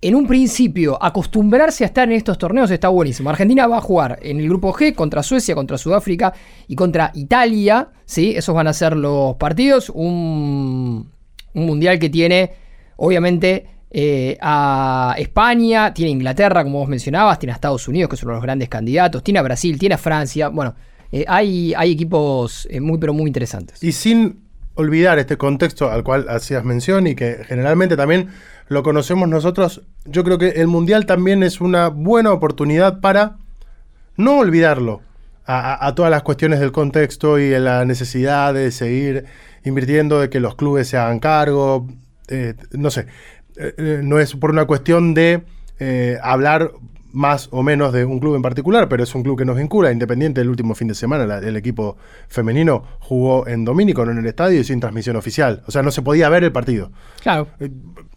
en 0.00 0.14
un 0.14 0.26
principio, 0.26 1.02
acostumbrarse 1.02 1.84
a 1.84 1.88
estar 1.88 2.08
en 2.08 2.14
estos 2.14 2.38
torneos 2.38 2.70
está 2.70 2.88
buenísimo. 2.88 3.30
Argentina 3.30 3.66
va 3.66 3.78
a 3.78 3.80
jugar 3.80 4.18
en 4.22 4.38
el 4.38 4.48
grupo 4.48 4.72
G 4.72 4.94
contra 4.94 5.22
Suecia, 5.22 5.54
contra 5.54 5.76
Sudáfrica 5.76 6.32
y 6.68 6.76
contra 6.76 7.10
Italia. 7.14 7.88
¿sí? 8.04 8.34
Esos 8.36 8.54
van 8.54 8.68
a 8.68 8.72
ser 8.72 8.96
los 8.96 9.36
partidos. 9.36 9.90
Un, 9.90 11.10
un 11.54 11.66
mundial 11.66 11.98
que 11.98 12.10
tiene, 12.10 12.52
obviamente, 12.96 13.66
eh, 13.90 14.36
a 14.40 15.14
España, 15.18 15.92
tiene 15.94 16.10
a 16.10 16.12
Inglaterra, 16.12 16.62
como 16.62 16.78
vos 16.78 16.88
mencionabas, 16.88 17.38
tiene 17.38 17.52
a 17.52 17.54
Estados 17.54 17.88
Unidos, 17.88 18.10
que 18.10 18.16
son 18.16 18.30
los 18.30 18.42
grandes 18.42 18.68
candidatos, 18.68 19.24
tiene 19.24 19.40
a 19.40 19.42
Brasil, 19.42 19.78
tiene 19.78 19.96
a 19.96 19.98
Francia. 19.98 20.48
Bueno, 20.48 20.74
eh, 21.10 21.24
hay, 21.26 21.72
hay 21.76 21.92
equipos 21.92 22.68
eh, 22.70 22.80
muy, 22.80 22.98
pero 22.98 23.14
muy 23.14 23.26
interesantes. 23.26 23.82
Y 23.82 23.92
sin 23.92 24.42
olvidar 24.74 25.18
este 25.18 25.36
contexto 25.36 25.90
al 25.90 26.04
cual 26.04 26.26
hacías 26.28 26.64
mención 26.64 27.08
y 27.08 27.16
que 27.16 27.38
generalmente 27.46 27.96
también 27.96 28.28
lo 28.68 28.82
conocemos 28.82 29.28
nosotros, 29.28 29.82
yo 30.04 30.24
creo 30.24 30.38
que 30.38 30.48
el 30.48 30.66
Mundial 30.66 31.06
también 31.06 31.42
es 31.42 31.60
una 31.60 31.88
buena 31.88 32.32
oportunidad 32.32 33.00
para 33.00 33.36
no 34.16 34.38
olvidarlo 34.38 35.00
a, 35.50 35.94
todas 35.94 36.10
las 36.10 36.22
cuestiones 36.22 36.60
del 36.60 36.72
contexto 36.72 37.38
y 37.38 37.50
la 37.58 37.86
necesidad 37.86 38.52
de 38.52 38.70
seguir 38.70 39.24
invirtiendo, 39.64 40.20
de 40.20 40.28
que 40.28 40.40
los 40.40 40.56
clubes 40.56 40.88
se 40.88 40.98
hagan 40.98 41.20
cargo, 41.20 41.88
eh, 42.28 42.54
no 42.72 42.90
sé, 42.90 43.06
eh, 43.56 43.74
eh, 43.78 44.00
no 44.04 44.18
es 44.18 44.34
por 44.34 44.50
una 44.50 44.66
cuestión 44.66 45.14
de 45.14 45.42
hablar 46.22 46.72
más 47.12 47.48
o 47.52 47.62
menos 47.62 47.92
de 47.92 48.04
un 48.04 48.18
club 48.20 48.36
en 48.36 48.42
particular, 48.42 48.88
pero 48.88 49.02
es 49.02 49.14
un 49.14 49.22
club 49.22 49.38
que 49.38 49.44
nos 49.44 49.56
vincula. 49.56 49.90
Independiente 49.92 50.40
el 50.40 50.48
último 50.48 50.74
fin 50.74 50.88
de 50.88 50.94
semana, 50.94 51.38
el 51.38 51.56
equipo 51.56 51.96
femenino 52.28 52.84
jugó 53.00 53.46
en 53.46 53.64
Domínico, 53.64 54.04
no 54.04 54.12
en 54.12 54.18
el 54.18 54.26
estadio 54.26 54.60
y 54.60 54.64
sin 54.64 54.80
transmisión 54.80 55.16
oficial. 55.16 55.62
O 55.66 55.70
sea, 55.70 55.82
no 55.82 55.90
se 55.90 56.02
podía 56.02 56.28
ver 56.28 56.44
el 56.44 56.52
partido. 56.52 56.90
Claro. 57.22 57.48
Eh, 57.60 57.70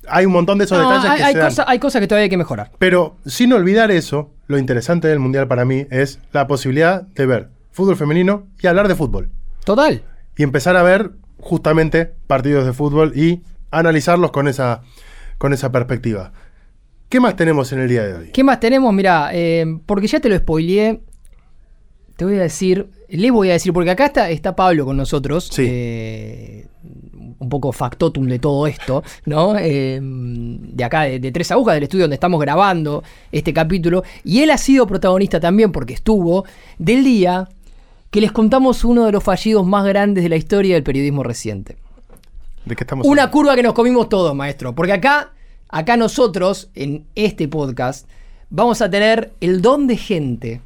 hay 0.07 0.25
un 0.25 0.33
montón 0.33 0.57
de 0.57 0.65
esos 0.65 0.77
detalles 0.77 1.09
hay, 1.09 1.17
que 1.17 1.23
hay, 1.23 1.51
se 1.51 1.57
dan. 1.57 1.67
hay 1.67 1.79
cosas 1.79 2.01
que 2.01 2.07
todavía 2.07 2.23
hay 2.23 2.29
que 2.29 2.37
mejorar. 2.37 2.71
Pero 2.79 3.17
sin 3.25 3.53
olvidar 3.53 3.91
eso, 3.91 4.31
lo 4.47 4.57
interesante 4.57 5.07
del 5.07 5.19
Mundial 5.19 5.47
para 5.47 5.65
mí 5.65 5.87
es 5.89 6.19
la 6.33 6.47
posibilidad 6.47 7.03
de 7.03 7.25
ver 7.25 7.49
fútbol 7.71 7.95
femenino 7.95 8.47
y 8.61 8.67
hablar 8.67 8.87
de 8.87 8.95
fútbol. 8.95 9.29
Total. 9.63 10.03
Y 10.35 10.43
empezar 10.43 10.75
a 10.75 10.83
ver 10.83 11.11
justamente 11.39 12.13
partidos 12.27 12.65
de 12.65 12.73
fútbol 12.73 13.13
y 13.15 13.43
analizarlos 13.71 14.31
con 14.31 14.47
esa, 14.47 14.81
con 15.37 15.53
esa 15.53 15.71
perspectiva. 15.71 16.33
¿Qué 17.11 17.19
más 17.19 17.35
tenemos 17.35 17.71
en 17.73 17.79
el 17.81 17.89
día 17.89 18.03
de 18.03 18.13
hoy? 18.15 18.29
¿Qué 18.31 18.41
más 18.43 18.59
tenemos? 18.61 18.93
Mira, 18.93 19.31
eh, 19.33 19.65
porque 19.85 20.07
ya 20.07 20.19
te 20.21 20.29
lo 20.29 20.37
spoileé. 20.37 21.01
Te 22.15 22.23
voy 22.23 22.37
a 22.37 22.41
decir, 22.41 22.87
le 23.09 23.31
voy 23.31 23.49
a 23.49 23.53
decir, 23.53 23.73
porque 23.73 23.89
acá 23.91 24.05
está, 24.05 24.29
está 24.29 24.55
Pablo 24.55 24.85
con 24.85 24.95
nosotros. 24.95 25.49
Sí. 25.51 25.65
eh, 25.67 26.67
un 27.37 27.49
poco 27.49 27.71
factotum 27.73 28.27
de 28.27 28.39
todo 28.39 28.65
esto, 28.65 29.03
¿no? 29.25 29.57
Eh, 29.57 29.99
de 30.01 30.83
acá, 30.85 31.01
de, 31.01 31.19
de 31.19 31.31
Tres 31.31 31.51
Agujas, 31.51 31.73
del 31.73 31.83
estudio 31.83 32.03
donde 32.05 32.13
estamos 32.13 32.39
grabando 32.39 33.03
este 33.31 33.51
capítulo. 33.51 34.03
Y 34.23 34.41
él 34.41 34.49
ha 34.51 34.57
sido 34.57 34.87
protagonista 34.87 35.39
también, 35.41 35.71
porque 35.73 35.93
estuvo, 35.95 36.45
del 36.77 37.03
día 37.03 37.49
que 38.09 38.21
les 38.21 38.31
contamos 38.31 38.85
uno 38.85 39.05
de 39.05 39.11
los 39.11 39.23
fallidos 39.23 39.65
más 39.65 39.85
grandes 39.85 40.23
de 40.23 40.29
la 40.29 40.35
historia 40.37 40.75
del 40.75 40.83
periodismo 40.83 41.23
reciente. 41.23 41.75
¿De 42.63 42.75
qué 42.75 42.83
estamos 42.85 43.05
Una 43.05 43.23
hablando? 43.23 43.31
curva 43.33 43.55
que 43.55 43.63
nos 43.63 43.73
comimos 43.73 44.07
todos, 44.07 44.33
maestro. 44.35 44.73
Porque 44.75 44.93
acá, 44.93 45.31
acá 45.71 45.97
nosotros, 45.97 46.69
en 46.75 47.05
este 47.15 47.47
podcast, 47.47 48.07
vamos 48.49 48.81
a 48.81 48.89
tener 48.89 49.33
el 49.39 49.61
don 49.61 49.87
de 49.87 49.97
gente, 49.97 50.61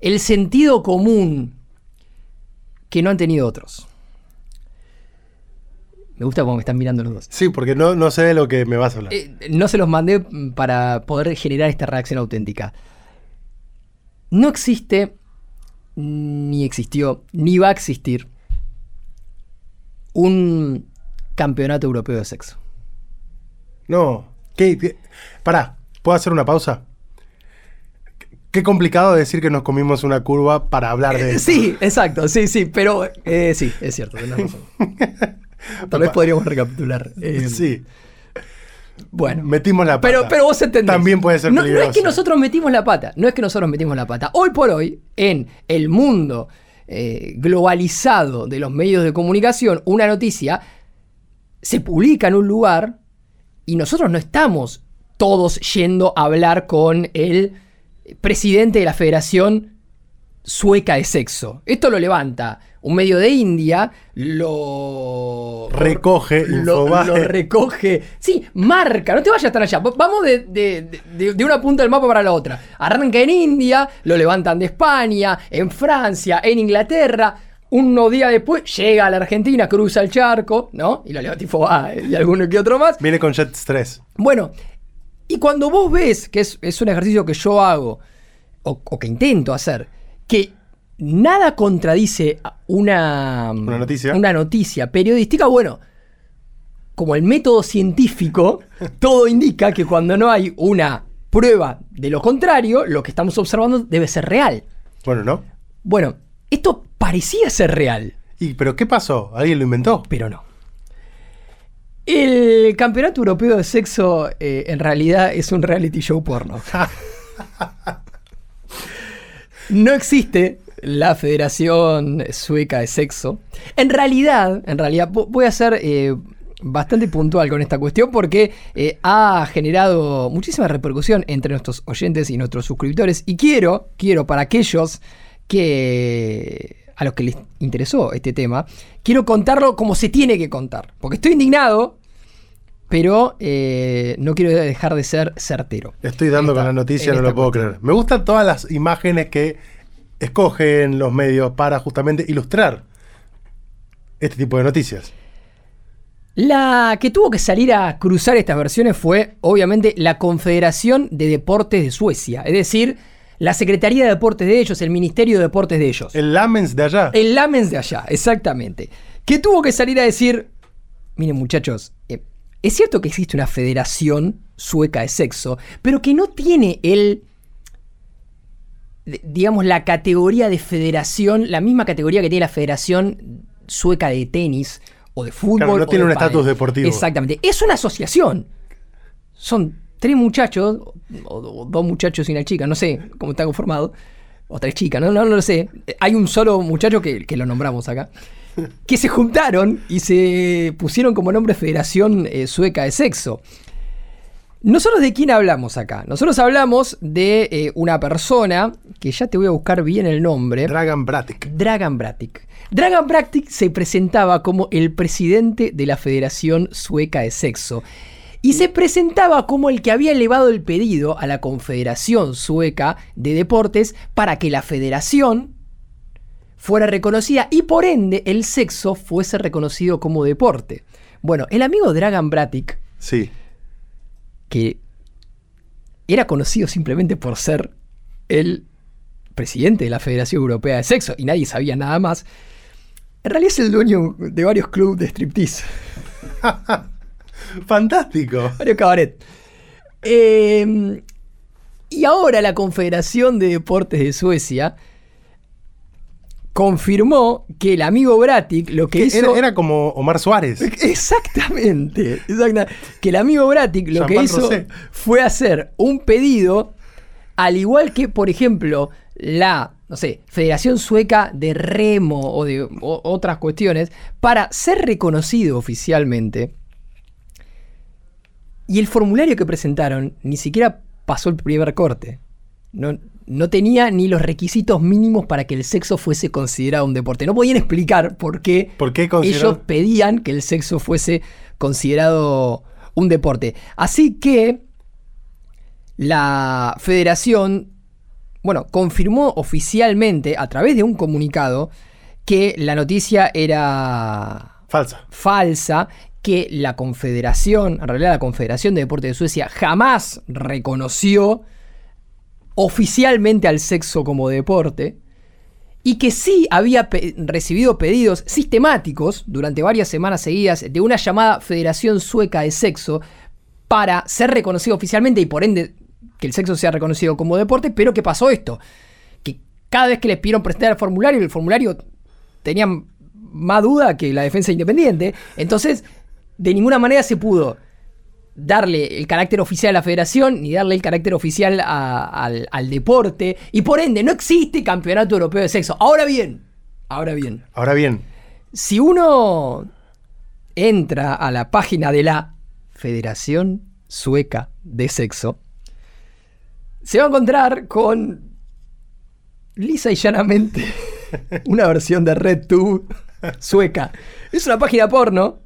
el 0.00 0.20
sentido 0.20 0.82
común 0.82 1.54
que 2.90 3.02
no 3.02 3.10
han 3.10 3.16
tenido 3.16 3.46
otros. 3.46 3.86
Me 6.16 6.24
gusta 6.24 6.42
cómo 6.42 6.56
me 6.56 6.60
están 6.60 6.78
mirando 6.78 7.04
los 7.04 7.12
dos. 7.12 7.26
Sí, 7.30 7.50
porque 7.50 7.74
no, 7.74 7.94
no 7.94 8.10
sé 8.10 8.22
de 8.22 8.34
lo 8.34 8.48
que 8.48 8.64
me 8.64 8.76
vas 8.76 8.94
a 8.94 8.98
hablar. 8.98 9.12
Eh, 9.12 9.36
no 9.50 9.68
se 9.68 9.78
los 9.78 9.88
mandé 9.88 10.20
para 10.54 11.02
poder 11.02 11.34
generar 11.36 11.68
esta 11.68 11.86
reacción 11.86 12.18
auténtica. 12.18 12.72
No 14.30 14.48
existe, 14.48 15.14
ni 15.94 16.64
existió, 16.64 17.22
ni 17.32 17.58
va 17.58 17.68
a 17.68 17.72
existir 17.72 18.28
un 20.14 20.86
campeonato 21.34 21.86
europeo 21.86 22.16
de 22.16 22.24
sexo. 22.24 22.58
No. 23.88 24.26
¿Qué, 24.56 24.76
qué? 24.78 24.96
Pará, 25.42 25.76
¿puedo 26.02 26.16
hacer 26.16 26.32
una 26.32 26.44
pausa? 26.44 26.82
Qué 28.50 28.62
complicado 28.62 29.14
decir 29.14 29.40
que 29.42 29.50
nos 29.50 29.62
comimos 29.62 30.02
una 30.02 30.22
curva 30.24 30.70
para 30.70 30.90
hablar 30.90 31.14
de 31.16 31.32
Eh, 31.32 31.34
esto. 31.36 31.50
Sí, 31.52 31.76
exacto, 31.80 32.26
sí, 32.28 32.48
sí, 32.48 32.64
pero 32.66 33.08
eh, 33.24 33.52
sí, 33.54 33.72
es 33.80 33.94
cierto, 33.94 34.16
tenés 34.16 34.38
razón. 34.38 34.60
Tal 35.90 36.00
vez 36.00 36.10
podríamos 36.10 36.44
recapitular. 36.44 37.10
eh, 37.20 37.48
Sí. 37.48 37.82
Bueno, 39.10 39.42
Metimos 39.44 39.84
la 39.84 40.00
pata. 40.00 40.08
pero, 40.08 40.26
pero 40.26 40.44
vos 40.44 40.62
entendés. 40.62 40.94
También 40.94 41.20
puede 41.20 41.38
ser 41.38 41.52
no, 41.52 41.60
no 41.60 41.66
es 41.66 41.72
peligroso. 41.74 41.92
que 41.92 42.02
nosotros 42.02 42.38
metimos 42.38 42.72
la 42.72 42.82
pata, 42.82 43.12
no 43.16 43.28
es 43.28 43.34
que 43.34 43.42
nosotros 43.42 43.68
metimos 43.70 43.94
la 43.94 44.06
pata. 44.06 44.30
Hoy 44.32 44.50
por 44.50 44.70
hoy, 44.70 45.02
en 45.16 45.48
el 45.68 45.90
mundo 45.90 46.48
eh, 46.86 47.34
globalizado 47.36 48.46
de 48.46 48.58
los 48.58 48.70
medios 48.70 49.04
de 49.04 49.12
comunicación, 49.12 49.82
una 49.84 50.06
noticia 50.06 50.62
se 51.60 51.80
publica 51.80 52.28
en 52.28 52.36
un 52.36 52.48
lugar 52.48 53.00
y 53.66 53.76
nosotros 53.76 54.10
no 54.10 54.16
estamos 54.18 54.82
todos 55.16 55.58
yendo 55.74 56.12
a 56.16 56.22
hablar 56.24 56.66
con 56.66 57.10
el 57.14 57.52
presidente 58.20 58.78
de 58.78 58.84
la 58.84 58.94
Federación 58.94 59.72
Sueca 60.44 60.94
de 60.94 61.04
Sexo. 61.04 61.62
Esto 61.66 61.90
lo 61.90 61.98
levanta 61.98 62.60
un 62.82 62.94
medio 62.94 63.18
de 63.18 63.28
India, 63.30 63.90
lo 64.14 65.68
Recoge, 65.72 66.46
lo, 66.46 66.86
lo 67.04 67.16
recoge. 67.16 68.02
Sí, 68.20 68.44
marca, 68.54 69.14
no 69.14 69.22
te 69.22 69.30
vayas 69.30 69.50
tan 69.52 69.62
allá. 69.62 69.80
Vamos 69.80 70.22
de, 70.24 70.38
de- 70.40 70.82
de- 71.16 71.34
de 71.34 71.44
una 71.44 71.60
punta 71.60 71.82
del 71.82 71.90
mapa 71.90 72.06
para 72.06 72.22
la 72.22 72.32
otra. 72.32 72.60
Arranca 72.78 73.18
en 73.18 73.30
India, 73.30 73.88
lo 74.04 74.16
levantan 74.16 74.58
de 74.60 74.66
España, 74.66 75.36
en 75.50 75.70
Francia, 75.70 76.40
en 76.44 76.58
Inglaterra. 76.60 77.34
Unos 77.70 78.10
días 78.10 78.30
después 78.30 78.62
llega 78.76 79.06
a 79.06 79.10
la 79.10 79.16
Argentina, 79.18 79.68
cruza 79.68 80.00
el 80.00 80.10
charco, 80.10 80.70
¿no? 80.72 81.02
Y 81.04 81.12
lo 81.12 81.20
levanta 81.20 81.42
Infobae 81.42 82.06
y 82.06 82.14
alguno 82.14 82.48
que 82.48 82.58
otro 82.58 82.78
más. 82.78 82.98
Viene 83.00 83.18
con 83.18 83.32
Jet 83.32 83.56
3. 83.66 84.02
Bueno, 84.16 84.52
y 85.28 85.38
cuando 85.38 85.68
vos 85.70 85.90
ves, 85.90 86.28
que 86.28 86.40
es, 86.40 86.58
es 86.62 86.80
un 86.80 86.88
ejercicio 86.88 87.24
que 87.24 87.34
yo 87.34 87.60
hago, 87.60 87.98
o, 88.62 88.80
o 88.84 88.98
que 88.98 89.06
intento 89.08 89.52
hacer, 89.52 89.88
que 90.28 90.52
nada 90.98 91.56
contradice 91.56 92.38
a 92.44 92.56
una, 92.68 93.50
Una 93.52 93.78
noticia. 93.78 94.14
una 94.14 94.32
noticia 94.32 94.90
periodística, 94.92 95.46
bueno, 95.46 95.80
como 96.94 97.14
el 97.16 97.22
método 97.22 97.62
científico, 97.62 98.60
todo 99.00 99.26
indica 99.26 99.72
que 99.72 99.84
cuando 99.84 100.16
no 100.16 100.30
hay 100.30 100.54
una 100.56 101.04
prueba 101.30 101.80
de 101.90 102.10
lo 102.10 102.22
contrario, 102.22 102.86
lo 102.86 103.02
que 103.02 103.10
estamos 103.10 103.36
observando 103.38 103.80
debe 103.80 104.06
ser 104.06 104.24
real. 104.24 104.62
Bueno, 105.04 105.24
¿no? 105.24 105.42
Bueno, 105.82 106.14
esto 106.48 106.84
parecía 107.06 107.48
ser 107.50 107.72
real. 107.72 108.14
¿Y 108.40 108.54
pero 108.54 108.74
qué 108.74 108.84
pasó? 108.84 109.30
¿Alguien 109.36 109.60
lo 109.60 109.64
inventó? 109.64 110.02
pero 110.08 110.28
no. 110.28 110.42
El 112.04 112.74
campeonato 112.76 113.20
europeo 113.20 113.56
de 113.56 113.62
sexo 113.62 114.28
eh, 114.40 114.64
en 114.66 114.80
realidad 114.80 115.32
es 115.32 115.52
un 115.52 115.62
reality 115.62 116.00
show 116.00 116.24
porno. 116.24 116.60
no 119.70 119.92
existe 119.92 120.58
la 120.82 121.14
Federación 121.14 122.24
Sueca 122.32 122.80
de 122.80 122.88
Sexo. 122.88 123.38
En 123.76 123.88
realidad, 123.90 124.64
en 124.66 124.76
realidad, 124.76 125.08
vo- 125.08 125.26
voy 125.28 125.44
a 125.44 125.52
ser 125.52 125.78
eh, 125.80 126.12
bastante 126.60 127.06
puntual 127.06 127.48
con 127.48 127.62
esta 127.62 127.78
cuestión 127.78 128.10
porque 128.10 128.52
eh, 128.74 128.98
ha 129.04 129.46
generado 129.46 130.28
muchísima 130.30 130.66
repercusión 130.66 131.24
entre 131.28 131.50
nuestros 131.50 131.82
oyentes 131.84 132.30
y 132.30 132.36
nuestros 132.36 132.66
suscriptores. 132.66 133.22
Y 133.26 133.36
quiero, 133.36 133.90
quiero 133.96 134.26
para 134.26 134.42
aquellos 134.42 135.00
que 135.46 136.85
a 136.96 137.04
los 137.04 137.12
que 137.14 137.22
les 137.24 137.36
interesó 137.58 138.12
este 138.12 138.32
tema, 138.32 138.66
quiero 139.02 139.24
contarlo 139.24 139.76
como 139.76 139.94
se 139.94 140.08
tiene 140.08 140.38
que 140.38 140.48
contar. 140.50 140.94
Porque 140.98 141.16
estoy 141.16 141.32
indignado, 141.32 141.98
pero 142.88 143.36
eh, 143.38 144.16
no 144.18 144.34
quiero 144.34 144.50
dejar 144.52 144.94
de 144.94 145.04
ser 145.04 145.32
certero. 145.36 145.92
Estoy 146.02 146.28
dando 146.30 146.52
Esta- 146.52 146.60
con 146.62 146.66
la 146.68 146.72
noticia, 146.72 147.12
no 147.12 147.20
lo 147.22 147.34
puedo 147.34 147.50
cuestión. 147.50 147.68
creer. 147.74 147.84
Me 147.84 147.92
gustan 147.92 148.24
todas 148.24 148.46
las 148.46 148.70
imágenes 148.70 149.26
que 149.28 149.56
escogen 150.20 150.98
los 150.98 151.12
medios 151.12 151.52
para 151.52 151.78
justamente 151.78 152.24
ilustrar 152.26 152.84
este 154.20 154.36
tipo 154.36 154.56
de 154.56 154.64
noticias. 154.64 155.12
La 156.34 156.98
que 157.00 157.10
tuvo 157.10 157.30
que 157.30 157.38
salir 157.38 157.72
a 157.72 157.98
cruzar 157.98 158.36
estas 158.36 158.56
versiones 158.58 158.96
fue, 158.96 159.36
obviamente, 159.40 159.94
la 159.96 160.18
Confederación 160.18 161.08
de 161.10 161.28
Deportes 161.28 161.82
de 161.82 161.90
Suecia. 161.90 162.42
Es 162.42 162.52
decir, 162.52 162.98
la 163.38 163.54
Secretaría 163.54 164.04
de 164.04 164.10
Deportes 164.10 164.46
de 164.46 164.60
ellos, 164.60 164.80
el 164.82 164.90
Ministerio 164.90 165.38
de 165.38 165.44
Deportes 165.44 165.78
de 165.78 165.88
ellos. 165.88 166.14
El 166.14 166.32
Lamens 166.32 166.74
de 166.74 166.84
allá. 166.84 167.10
El 167.12 167.34
Lamens 167.34 167.70
de 167.70 167.78
allá, 167.78 168.04
exactamente. 168.08 168.90
Que 169.24 169.38
tuvo 169.38 169.62
que 169.62 169.72
salir 169.72 169.98
a 170.00 170.02
decir, 170.02 170.50
miren 171.16 171.36
muchachos, 171.36 171.92
eh, 172.08 172.22
es 172.62 172.74
cierto 172.74 173.00
que 173.00 173.08
existe 173.08 173.36
una 173.36 173.46
federación 173.46 174.40
sueca 174.56 175.02
de 175.02 175.08
sexo, 175.08 175.58
pero 175.82 176.00
que 176.00 176.14
no 176.14 176.28
tiene 176.28 176.80
el, 176.82 177.24
digamos, 179.04 179.64
la 179.64 179.84
categoría 179.84 180.48
de 180.48 180.58
federación, 180.58 181.50
la 181.50 181.60
misma 181.60 181.84
categoría 181.84 182.22
que 182.22 182.30
tiene 182.30 182.46
la 182.46 182.48
Federación 182.48 183.46
Sueca 183.66 184.08
de 184.08 184.26
Tenis 184.26 184.80
o 185.14 185.24
de 185.24 185.32
fútbol. 185.32 185.58
Claro, 185.58 185.78
no 185.78 185.84
o 185.84 185.86
tiene 185.86 186.04
de 186.04 186.06
un 186.06 186.12
estatus 186.12 186.46
deportivo. 186.46 186.88
Exactamente. 186.88 187.38
Es 187.42 187.62
una 187.62 187.74
asociación. 187.74 188.46
Son 189.32 189.85
tres 190.06 190.16
muchachos, 190.16 190.78
o, 191.24 191.34
o 191.34 191.64
dos 191.64 191.84
muchachos 191.84 192.28
y 192.28 192.32
una 192.32 192.44
chica, 192.44 192.66
no 192.66 192.76
sé 192.76 193.00
cómo 193.18 193.32
está 193.32 193.44
conformado, 193.44 193.92
o 194.46 194.60
tres 194.60 194.74
chicas, 194.74 195.00
no, 195.00 195.10
no, 195.10 195.24
no 195.24 195.34
lo 195.36 195.42
sé. 195.42 195.68
Hay 195.98 196.14
un 196.14 196.28
solo 196.28 196.60
muchacho 196.60 197.02
que, 197.02 197.26
que 197.26 197.36
lo 197.36 197.44
nombramos 197.44 197.88
acá, 197.88 198.08
que 198.86 198.96
se 198.96 199.08
juntaron 199.08 199.80
y 199.88 200.00
se 200.00 200.74
pusieron 200.78 201.12
como 201.12 201.32
nombre 201.32 201.54
Federación 201.54 202.28
eh, 202.30 202.46
Sueca 202.46 202.84
de 202.84 202.92
Sexo. 202.92 203.40
Nosotros 204.62 205.00
de 205.00 205.12
quién 205.12 205.30
hablamos 205.30 205.76
acá? 205.76 206.04
Nosotros 206.06 206.38
hablamos 206.38 206.96
de 207.00 207.48
eh, 207.52 207.72
una 207.74 208.00
persona, 208.00 208.72
que 208.98 209.10
ya 209.10 209.26
te 209.26 209.38
voy 209.38 209.46
a 209.46 209.50
buscar 209.50 209.82
bien 209.82 210.06
el 210.06 210.22
nombre. 210.22 210.66
Dragan 210.66 211.04
Bratic. 211.04 211.50
Dragan 211.50 211.98
Bratic. 211.98 212.46
Dragan 212.70 213.06
Bratic 213.06 213.48
se 213.48 213.70
presentaba 213.70 214.42
como 214.42 214.68
el 214.70 214.92
presidente 214.92 215.70
de 215.72 215.86
la 215.86 215.96
Federación 215.96 216.68
Sueca 216.72 217.20
de 217.20 217.30
Sexo. 217.30 217.82
Y 218.46 218.52
se 218.52 218.68
presentaba 218.68 219.44
como 219.48 219.70
el 219.70 219.82
que 219.82 219.90
había 219.90 220.12
elevado 220.12 220.50
el 220.50 220.62
pedido 220.62 221.18
a 221.18 221.26
la 221.26 221.40
Confederación 221.40 222.36
Sueca 222.36 222.96
de 223.16 223.34
Deportes 223.34 223.96
para 224.14 224.38
que 224.38 224.50
la 224.50 224.62
federación 224.62 225.56
fuera 226.56 226.86
reconocida 226.86 227.48
y 227.50 227.62
por 227.62 227.84
ende 227.84 228.22
el 228.24 228.44
sexo 228.44 228.94
fuese 228.94 229.36
reconocido 229.38 229.98
como 229.98 230.22
deporte. 230.22 230.84
Bueno, 231.22 231.48
el 231.50 231.60
amigo 231.60 231.92
Dragan 231.92 232.30
Bratic, 232.30 232.78
Sí. 233.00 233.32
que 234.48 234.78
era 236.06 236.28
conocido 236.28 236.68
simplemente 236.68 237.16
por 237.16 237.36
ser 237.38 237.72
el 238.28 238.64
presidente 239.34 239.82
de 239.82 239.90
la 239.90 239.98
Federación 239.98 240.42
Europea 240.42 240.76
de 240.76 240.84
Sexo 240.84 241.16
y 241.18 241.24
nadie 241.24 241.46
sabía 241.46 241.74
nada 241.74 241.98
más, 241.98 242.24
en 243.24 243.30
realidad 243.32 243.50
es 243.54 243.58
el 243.58 243.72
dueño 243.72 244.14
de 244.20 244.44
varios 244.44 244.68
clubes 244.68 245.00
de 245.00 245.06
striptease. 245.06 245.64
Fantástico. 247.66 248.50
Mario 248.58 248.76
Cabaret. 248.76 249.22
Eh, 250.02 251.02
y 251.90 252.04
ahora 252.04 252.40
la 252.42 252.54
Confederación 252.54 253.38
de 253.38 253.48
Deportes 253.48 254.00
de 254.00 254.12
Suecia 254.12 254.76
confirmó 256.52 257.46
que 257.58 257.74
el 257.74 257.82
amigo 257.82 258.16
Bratic 258.18 258.70
lo 258.70 258.88
que 258.88 259.04
hizo. 259.06 259.18
Era, 259.32 259.38
era 259.38 259.54
como 259.54 259.88
Omar 259.90 260.18
Suárez. 260.18 260.60
Exactamente, 260.82 262.20
exacta- 262.28 262.66
Que 263.00 263.10
el 263.10 263.16
amigo 263.16 263.46
Bratic 263.48 263.88
lo 263.88 264.06
que 264.06 264.22
hizo 264.22 264.40
rosé. 264.40 264.66
fue 264.90 265.20
hacer 265.22 265.72
un 265.76 266.00
pedido, 266.00 266.74
al 267.36 267.56
igual 267.56 267.92
que, 267.92 268.08
por 268.08 268.30
ejemplo, 268.30 268.90
la, 269.14 269.74
no 269.88 269.96
sé, 269.96 270.22
Federación 270.26 270.78
Sueca 270.78 271.30
de 271.34 271.52
Remo 271.52 272.32
o 272.34 272.44
de 272.44 272.62
o- 272.62 273.00
otras 273.04 273.36
cuestiones, 273.38 273.92
para 274.20 274.48
ser 274.50 274.78
reconocido 274.86 275.58
oficialmente. 275.58 276.54
Y 278.66 278.78
el 278.78 278.86
formulario 278.86 279.36
que 279.36 279.46
presentaron 279.46 280.14
ni 280.22 280.36
siquiera 280.36 280.80
pasó 281.04 281.28
el 281.28 281.36
primer 281.36 281.74
corte. 281.74 282.18
No, 282.72 282.98
no 283.26 283.50
tenía 283.50 283.90
ni 283.90 284.08
los 284.08 284.22
requisitos 284.22 284.80
mínimos 284.80 285.26
para 285.26 285.44
que 285.44 285.54
el 285.54 285.64
sexo 285.64 285.98
fuese 285.98 286.30
considerado 286.30 286.84
un 286.84 286.94
deporte. 286.94 287.26
No 287.26 287.34
podían 287.34 287.56
explicar 287.56 288.16
por 288.16 288.42
qué, 288.42 288.70
¿Por 288.76 288.92
qué 288.92 289.08
ellos 289.22 289.58
pedían 289.66 290.20
que 290.20 290.30
el 290.30 290.42
sexo 290.42 290.78
fuese 290.78 291.22
considerado 291.58 292.64
un 292.94 293.08
deporte. 293.08 293.54
Así 293.76 294.14
que 294.14 294.62
la 295.96 296.76
federación, 296.78 297.70
bueno, 298.42 298.66
confirmó 298.70 299.32
oficialmente 299.36 300.36
a 300.36 300.48
través 300.48 300.76
de 300.76 300.82
un 300.82 300.94
comunicado 300.94 301.70
que 302.24 302.54
la 302.58 302.74
noticia 302.74 303.30
era 303.32 304.62
Falsa. 304.68 305.06
falsa 305.10 305.88
que 306.26 306.48
la 306.50 306.74
Confederación, 306.74 307.74
en 307.80 307.86
realidad 307.86 308.10
la 308.10 308.18
Confederación 308.18 308.74
de 308.74 308.80
Deportes 308.80 309.12
de 309.12 309.14
Suecia, 309.14 309.48
jamás 309.48 310.22
reconoció 310.26 311.42
oficialmente 312.56 313.46
al 313.46 313.60
sexo 313.60 314.02
como 314.02 314.28
deporte 314.28 314.98
y 315.84 315.98
que 315.98 316.10
sí 316.10 316.48
había 316.50 316.88
recibido 317.16 317.78
pedidos 317.78 318.24
sistemáticos 318.26 319.22
durante 319.28 319.62
varias 319.62 319.86
semanas 319.86 320.20
seguidas 320.20 320.64
de 320.68 320.80
una 320.80 320.96
llamada 320.96 321.40
Federación 321.40 322.00
Sueca 322.00 322.40
de 322.40 322.50
Sexo 322.50 323.02
para 323.68 324.02
ser 324.08 324.32
reconocido 324.32 324.74
oficialmente 324.74 325.20
y 325.20 325.26
por 325.26 325.44
ende 325.44 325.76
que 326.18 326.26
el 326.26 326.32
sexo 326.32 326.56
sea 326.56 326.72
reconocido 326.72 327.16
como 327.16 327.36
deporte, 327.36 327.70
pero 327.70 327.94
que 327.94 328.02
pasó 328.02 328.30
esto, 328.30 328.58
que 329.22 329.38
cada 329.70 329.86
vez 329.86 330.00
que 330.00 330.08
les 330.08 330.18
pidieron 330.18 330.42
presentar 330.42 330.72
el 330.72 330.76
formulario, 330.76 331.20
el 331.20 331.30
formulario 331.30 331.78
tenía 332.42 332.66
más 333.36 333.62
duda 333.62 333.96
que 333.96 334.12
la 334.12 334.22
defensa 334.22 334.50
independiente, 334.50 335.14
entonces 335.36 335.84
de 336.38 336.54
ninguna 336.54 336.78
manera 336.78 337.02
se 337.02 337.16
pudo 337.16 337.56
darle 338.34 338.98
el 338.98 339.06
carácter 339.06 339.40
oficial 339.40 339.70
a 339.70 339.78
la 339.78 339.82
federación 339.82 340.42
ni 340.42 340.52
darle 340.52 340.74
el 340.74 340.82
carácter 340.82 341.14
oficial 341.14 341.58
a- 341.60 342.04
al, 342.06 342.46
al 342.50 342.68
deporte 342.70 343.36
y 343.52 343.62
por 343.62 343.80
ende 343.80 344.02
no 344.02 344.12
existe 344.12 344.62
campeonato 344.62 345.14
europeo 345.14 345.40
de 345.42 345.48
sexo. 345.48 345.76
Ahora 345.80 346.04
bien, 346.04 346.44
ahora 346.88 347.14
bien, 347.14 347.44
Ahora 347.54 347.72
bien, 347.74 348.02
si 348.52 348.78
uno 348.78 349.66
entra 350.54 351.14
a 351.14 351.30
la 351.30 351.50
página 351.50 351.92
de 351.92 352.02
la 352.02 352.34
Federación 352.72 353.62
Sueca 353.88 354.50
de 354.64 354.88
Sexo, 354.88 355.38
se 356.82 356.98
va 356.98 357.04
a 357.04 357.08
encontrar 357.08 357.66
con 357.68 358.36
lisa 359.54 359.90
y 359.90 359.94
llanamente 359.94 360.64
una 361.46 361.66
versión 361.66 362.04
de 362.04 362.14
RedTube 362.14 362.86
sueca. 363.38 363.92
Es 364.30 364.46
una 364.46 364.58
página 364.58 364.88
porno 364.88 365.38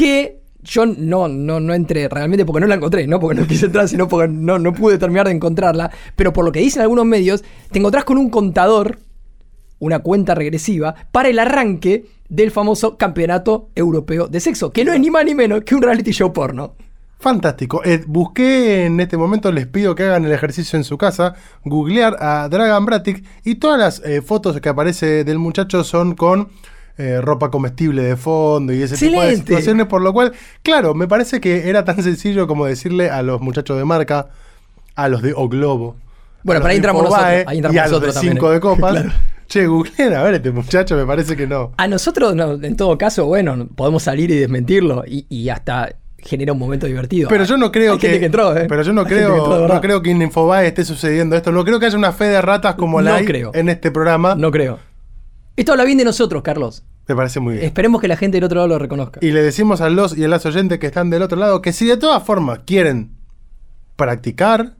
que 0.00 0.40
yo 0.62 0.86
no, 0.86 1.28
no, 1.28 1.60
no 1.60 1.74
entré 1.74 2.08
realmente 2.08 2.46
porque 2.46 2.62
no 2.62 2.66
la 2.66 2.76
encontré, 2.76 3.06
no 3.06 3.20
porque 3.20 3.38
no 3.38 3.46
quise 3.46 3.66
entrar, 3.66 3.86
sino 3.86 4.08
porque 4.08 4.32
no, 4.32 4.58
no 4.58 4.72
pude 4.72 4.96
terminar 4.96 5.26
de 5.26 5.34
encontrarla. 5.34 5.90
Pero 6.16 6.32
por 6.32 6.42
lo 6.42 6.52
que 6.52 6.60
dicen 6.60 6.80
algunos 6.80 7.04
medios, 7.04 7.44
te 7.70 7.80
encontrás 7.80 8.04
con 8.04 8.16
un 8.16 8.30
contador, 8.30 8.98
una 9.78 9.98
cuenta 9.98 10.34
regresiva, 10.34 10.94
para 11.12 11.28
el 11.28 11.38
arranque 11.38 12.06
del 12.30 12.50
famoso 12.50 12.96
Campeonato 12.96 13.68
Europeo 13.74 14.26
de 14.26 14.40
Sexo, 14.40 14.72
que 14.72 14.86
no 14.86 14.94
es 14.94 15.00
ni 15.00 15.10
más 15.10 15.26
ni 15.26 15.34
menos 15.34 15.64
que 15.64 15.74
un 15.74 15.82
reality 15.82 16.12
show 16.12 16.32
porno. 16.32 16.76
fantástico. 17.18 17.82
Eh, 17.84 18.02
busqué 18.06 18.86
en 18.86 19.00
este 19.00 19.18
momento, 19.18 19.52
les 19.52 19.66
pido 19.66 19.94
que 19.94 20.04
hagan 20.04 20.24
el 20.24 20.32
ejercicio 20.32 20.78
en 20.78 20.84
su 20.84 20.96
casa, 20.96 21.34
googlear 21.62 22.16
a 22.20 22.48
Dragan 22.48 22.86
Bratic 22.86 23.22
y 23.44 23.56
todas 23.56 23.78
las 23.78 24.02
eh, 24.06 24.22
fotos 24.22 24.58
que 24.62 24.70
aparece 24.70 25.24
del 25.24 25.38
muchacho 25.38 25.84
son 25.84 26.14
con 26.14 26.48
eh, 27.00 27.20
ropa 27.20 27.50
comestible 27.50 28.02
de 28.02 28.16
fondo 28.16 28.72
y 28.72 28.82
ese 28.82 28.96
tipo 28.96 29.22
de 29.22 29.36
situaciones, 29.36 29.86
por 29.86 30.02
lo 30.02 30.12
cual, 30.12 30.32
claro, 30.62 30.94
me 30.94 31.08
parece 31.08 31.40
que 31.40 31.68
era 31.68 31.84
tan 31.84 32.02
sencillo 32.02 32.46
como 32.46 32.66
decirle 32.66 33.10
a 33.10 33.22
los 33.22 33.40
muchachos 33.40 33.78
de 33.78 33.84
marca, 33.84 34.28
a 34.94 35.08
los 35.08 35.22
de 35.22 35.32
O 35.34 35.48
Globo, 35.48 35.96
Bueno, 36.42 36.58
a 36.58 36.60
los 36.60 36.62
pero 36.62 36.66
ahí 36.70 36.76
entramos 36.76 37.02
nosotros, 37.04 37.44
ahí 37.46 37.56
entramos 37.56 37.74
y 37.74 37.78
a 37.78 37.88
los 37.88 38.00
de 38.02 38.12
también, 38.12 38.34
Cinco 38.34 38.50
eh. 38.50 38.54
de 38.54 38.60
Copas. 38.60 38.92
Claro. 39.02 39.12
Che, 39.48 39.66
googleen, 39.66 40.14
a 40.14 40.22
ver, 40.22 40.34
este 40.34 40.52
muchacho 40.52 40.94
me 40.94 41.04
parece 41.04 41.36
que 41.36 41.44
no. 41.44 41.72
A 41.76 41.88
nosotros, 41.88 42.36
no, 42.36 42.52
en 42.52 42.76
todo 42.76 42.96
caso, 42.96 43.26
bueno, 43.26 43.66
podemos 43.74 44.04
salir 44.04 44.30
y 44.30 44.36
desmentirlo 44.36 45.02
y, 45.04 45.26
y 45.28 45.48
hasta 45.48 45.88
genera 46.18 46.52
un 46.52 46.58
momento 46.60 46.86
divertido. 46.86 47.28
Pero 47.28 47.44
yo 47.44 47.56
no 47.56 47.72
creo 47.72 47.94
Hay 47.94 47.98
que. 47.98 48.06
gente 48.06 48.20
que 48.20 48.26
entró, 48.26 48.56
¿eh? 48.56 48.66
Pero 48.68 48.82
yo 48.82 48.92
no 48.92 49.00
Hay 49.00 49.06
creo, 49.08 49.36
entró 49.36 49.68
no 49.68 49.80
creo 49.80 50.02
que 50.02 50.10
en 50.10 50.22
Infobae 50.22 50.68
esté 50.68 50.84
sucediendo 50.84 51.34
esto. 51.36 51.50
No 51.50 51.64
creo 51.64 51.80
que 51.80 51.86
haya 51.86 51.98
una 51.98 52.12
fe 52.12 52.26
de 52.26 52.40
ratas 52.40 52.76
como 52.76 53.00
la 53.00 53.16
hay 53.16 53.24
creo. 53.24 53.50
en 53.54 53.68
este 53.68 53.90
programa. 53.90 54.34
No 54.34 54.50
creo. 54.50 54.78
Esto 55.56 55.72
habla 55.72 55.84
bien 55.84 55.98
de 55.98 56.04
nosotros, 56.04 56.42
Carlos. 56.42 56.84
Me 57.10 57.16
parece 57.16 57.40
muy 57.40 57.54
bien. 57.54 57.66
Esperemos 57.66 58.00
que 58.00 58.06
la 58.06 58.16
gente 58.16 58.36
del 58.36 58.44
otro 58.44 58.54
lado 58.58 58.68
lo 58.68 58.78
reconozca. 58.78 59.18
Y 59.20 59.32
le 59.32 59.42
decimos 59.42 59.80
a 59.80 59.90
los 59.90 60.16
y 60.16 60.22
a 60.22 60.28
las 60.28 60.46
oyentes 60.46 60.78
que 60.78 60.86
están 60.86 61.10
del 61.10 61.22
otro 61.22 61.36
lado 61.36 61.60
que 61.60 61.72
si 61.72 61.84
de 61.86 61.96
todas 61.96 62.22
formas 62.22 62.60
quieren 62.64 63.10
practicar, 63.96 64.74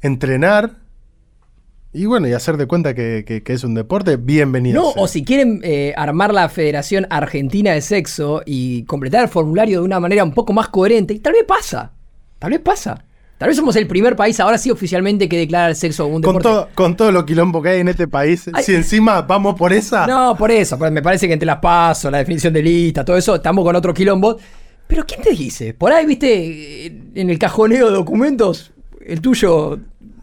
entrenar 0.00 0.78
y 1.92 2.06
bueno, 2.06 2.26
y 2.26 2.32
hacer 2.32 2.56
de 2.56 2.66
cuenta 2.66 2.92
que, 2.92 3.24
que- 3.24 3.44
que 3.44 3.52
es 3.52 3.62
un 3.62 3.74
deporte, 3.74 4.16
bienvenidos. 4.16 4.82
No, 4.96 5.00
o 5.02 5.06
si 5.06 5.24
quieren 5.24 5.60
eh, 5.62 5.92
armar 5.96 6.34
la 6.34 6.48
Federación 6.48 7.06
Argentina 7.08 7.70
de 7.72 7.80
Sexo 7.82 8.42
y 8.44 8.82
completar 8.84 9.22
el 9.22 9.28
formulario 9.28 9.78
de 9.80 9.84
una 9.84 10.00
manera 10.00 10.24
un 10.24 10.32
poco 10.34 10.52
más 10.52 10.68
coherente, 10.70 11.14
y 11.14 11.20
tal 11.20 11.34
vez 11.34 11.44
pasa. 11.44 11.92
Tal 12.40 12.50
vez 12.50 12.60
pasa. 12.60 13.04
Tal 13.40 13.48
vez 13.48 13.56
somos 13.56 13.74
el 13.76 13.86
primer 13.86 14.16
país 14.16 14.38
ahora 14.38 14.58
sí 14.58 14.70
oficialmente 14.70 15.26
que 15.26 15.38
declara 15.38 15.68
el 15.70 15.74
sexo 15.74 16.04
un 16.06 16.20
con, 16.20 16.34
deporte. 16.34 16.42
todo, 16.46 16.68
con 16.74 16.94
todo 16.94 17.10
lo 17.10 17.24
quilombo 17.24 17.62
que 17.62 17.70
hay 17.70 17.80
en 17.80 17.88
este 17.88 18.06
país, 18.06 18.50
Ay. 18.52 18.62
si 18.62 18.74
encima 18.74 19.22
vamos 19.22 19.54
por 19.54 19.72
esa, 19.72 20.06
No, 20.06 20.36
por 20.36 20.50
eso. 20.50 20.76
me 20.76 21.00
parece 21.00 21.26
que 21.26 21.32
entre 21.32 21.46
las 21.46 21.56
pasos, 21.56 22.12
la 22.12 22.18
definición 22.18 22.52
de 22.52 22.62
lista, 22.62 23.02
todo 23.02 23.16
eso, 23.16 23.36
estamos 23.36 23.64
con 23.64 23.74
otro 23.74 23.94
quilombo. 23.94 24.36
Pero 24.86 25.06
¿quién 25.06 25.22
te 25.22 25.30
dice? 25.30 25.72
Por 25.72 25.90
ahí, 25.90 26.04
viste, 26.04 26.84
en 27.14 27.30
el 27.30 27.38
cajoneo 27.38 27.86
de 27.86 27.92
documentos, 27.94 28.72
el 29.06 29.22
tuyo 29.22 29.78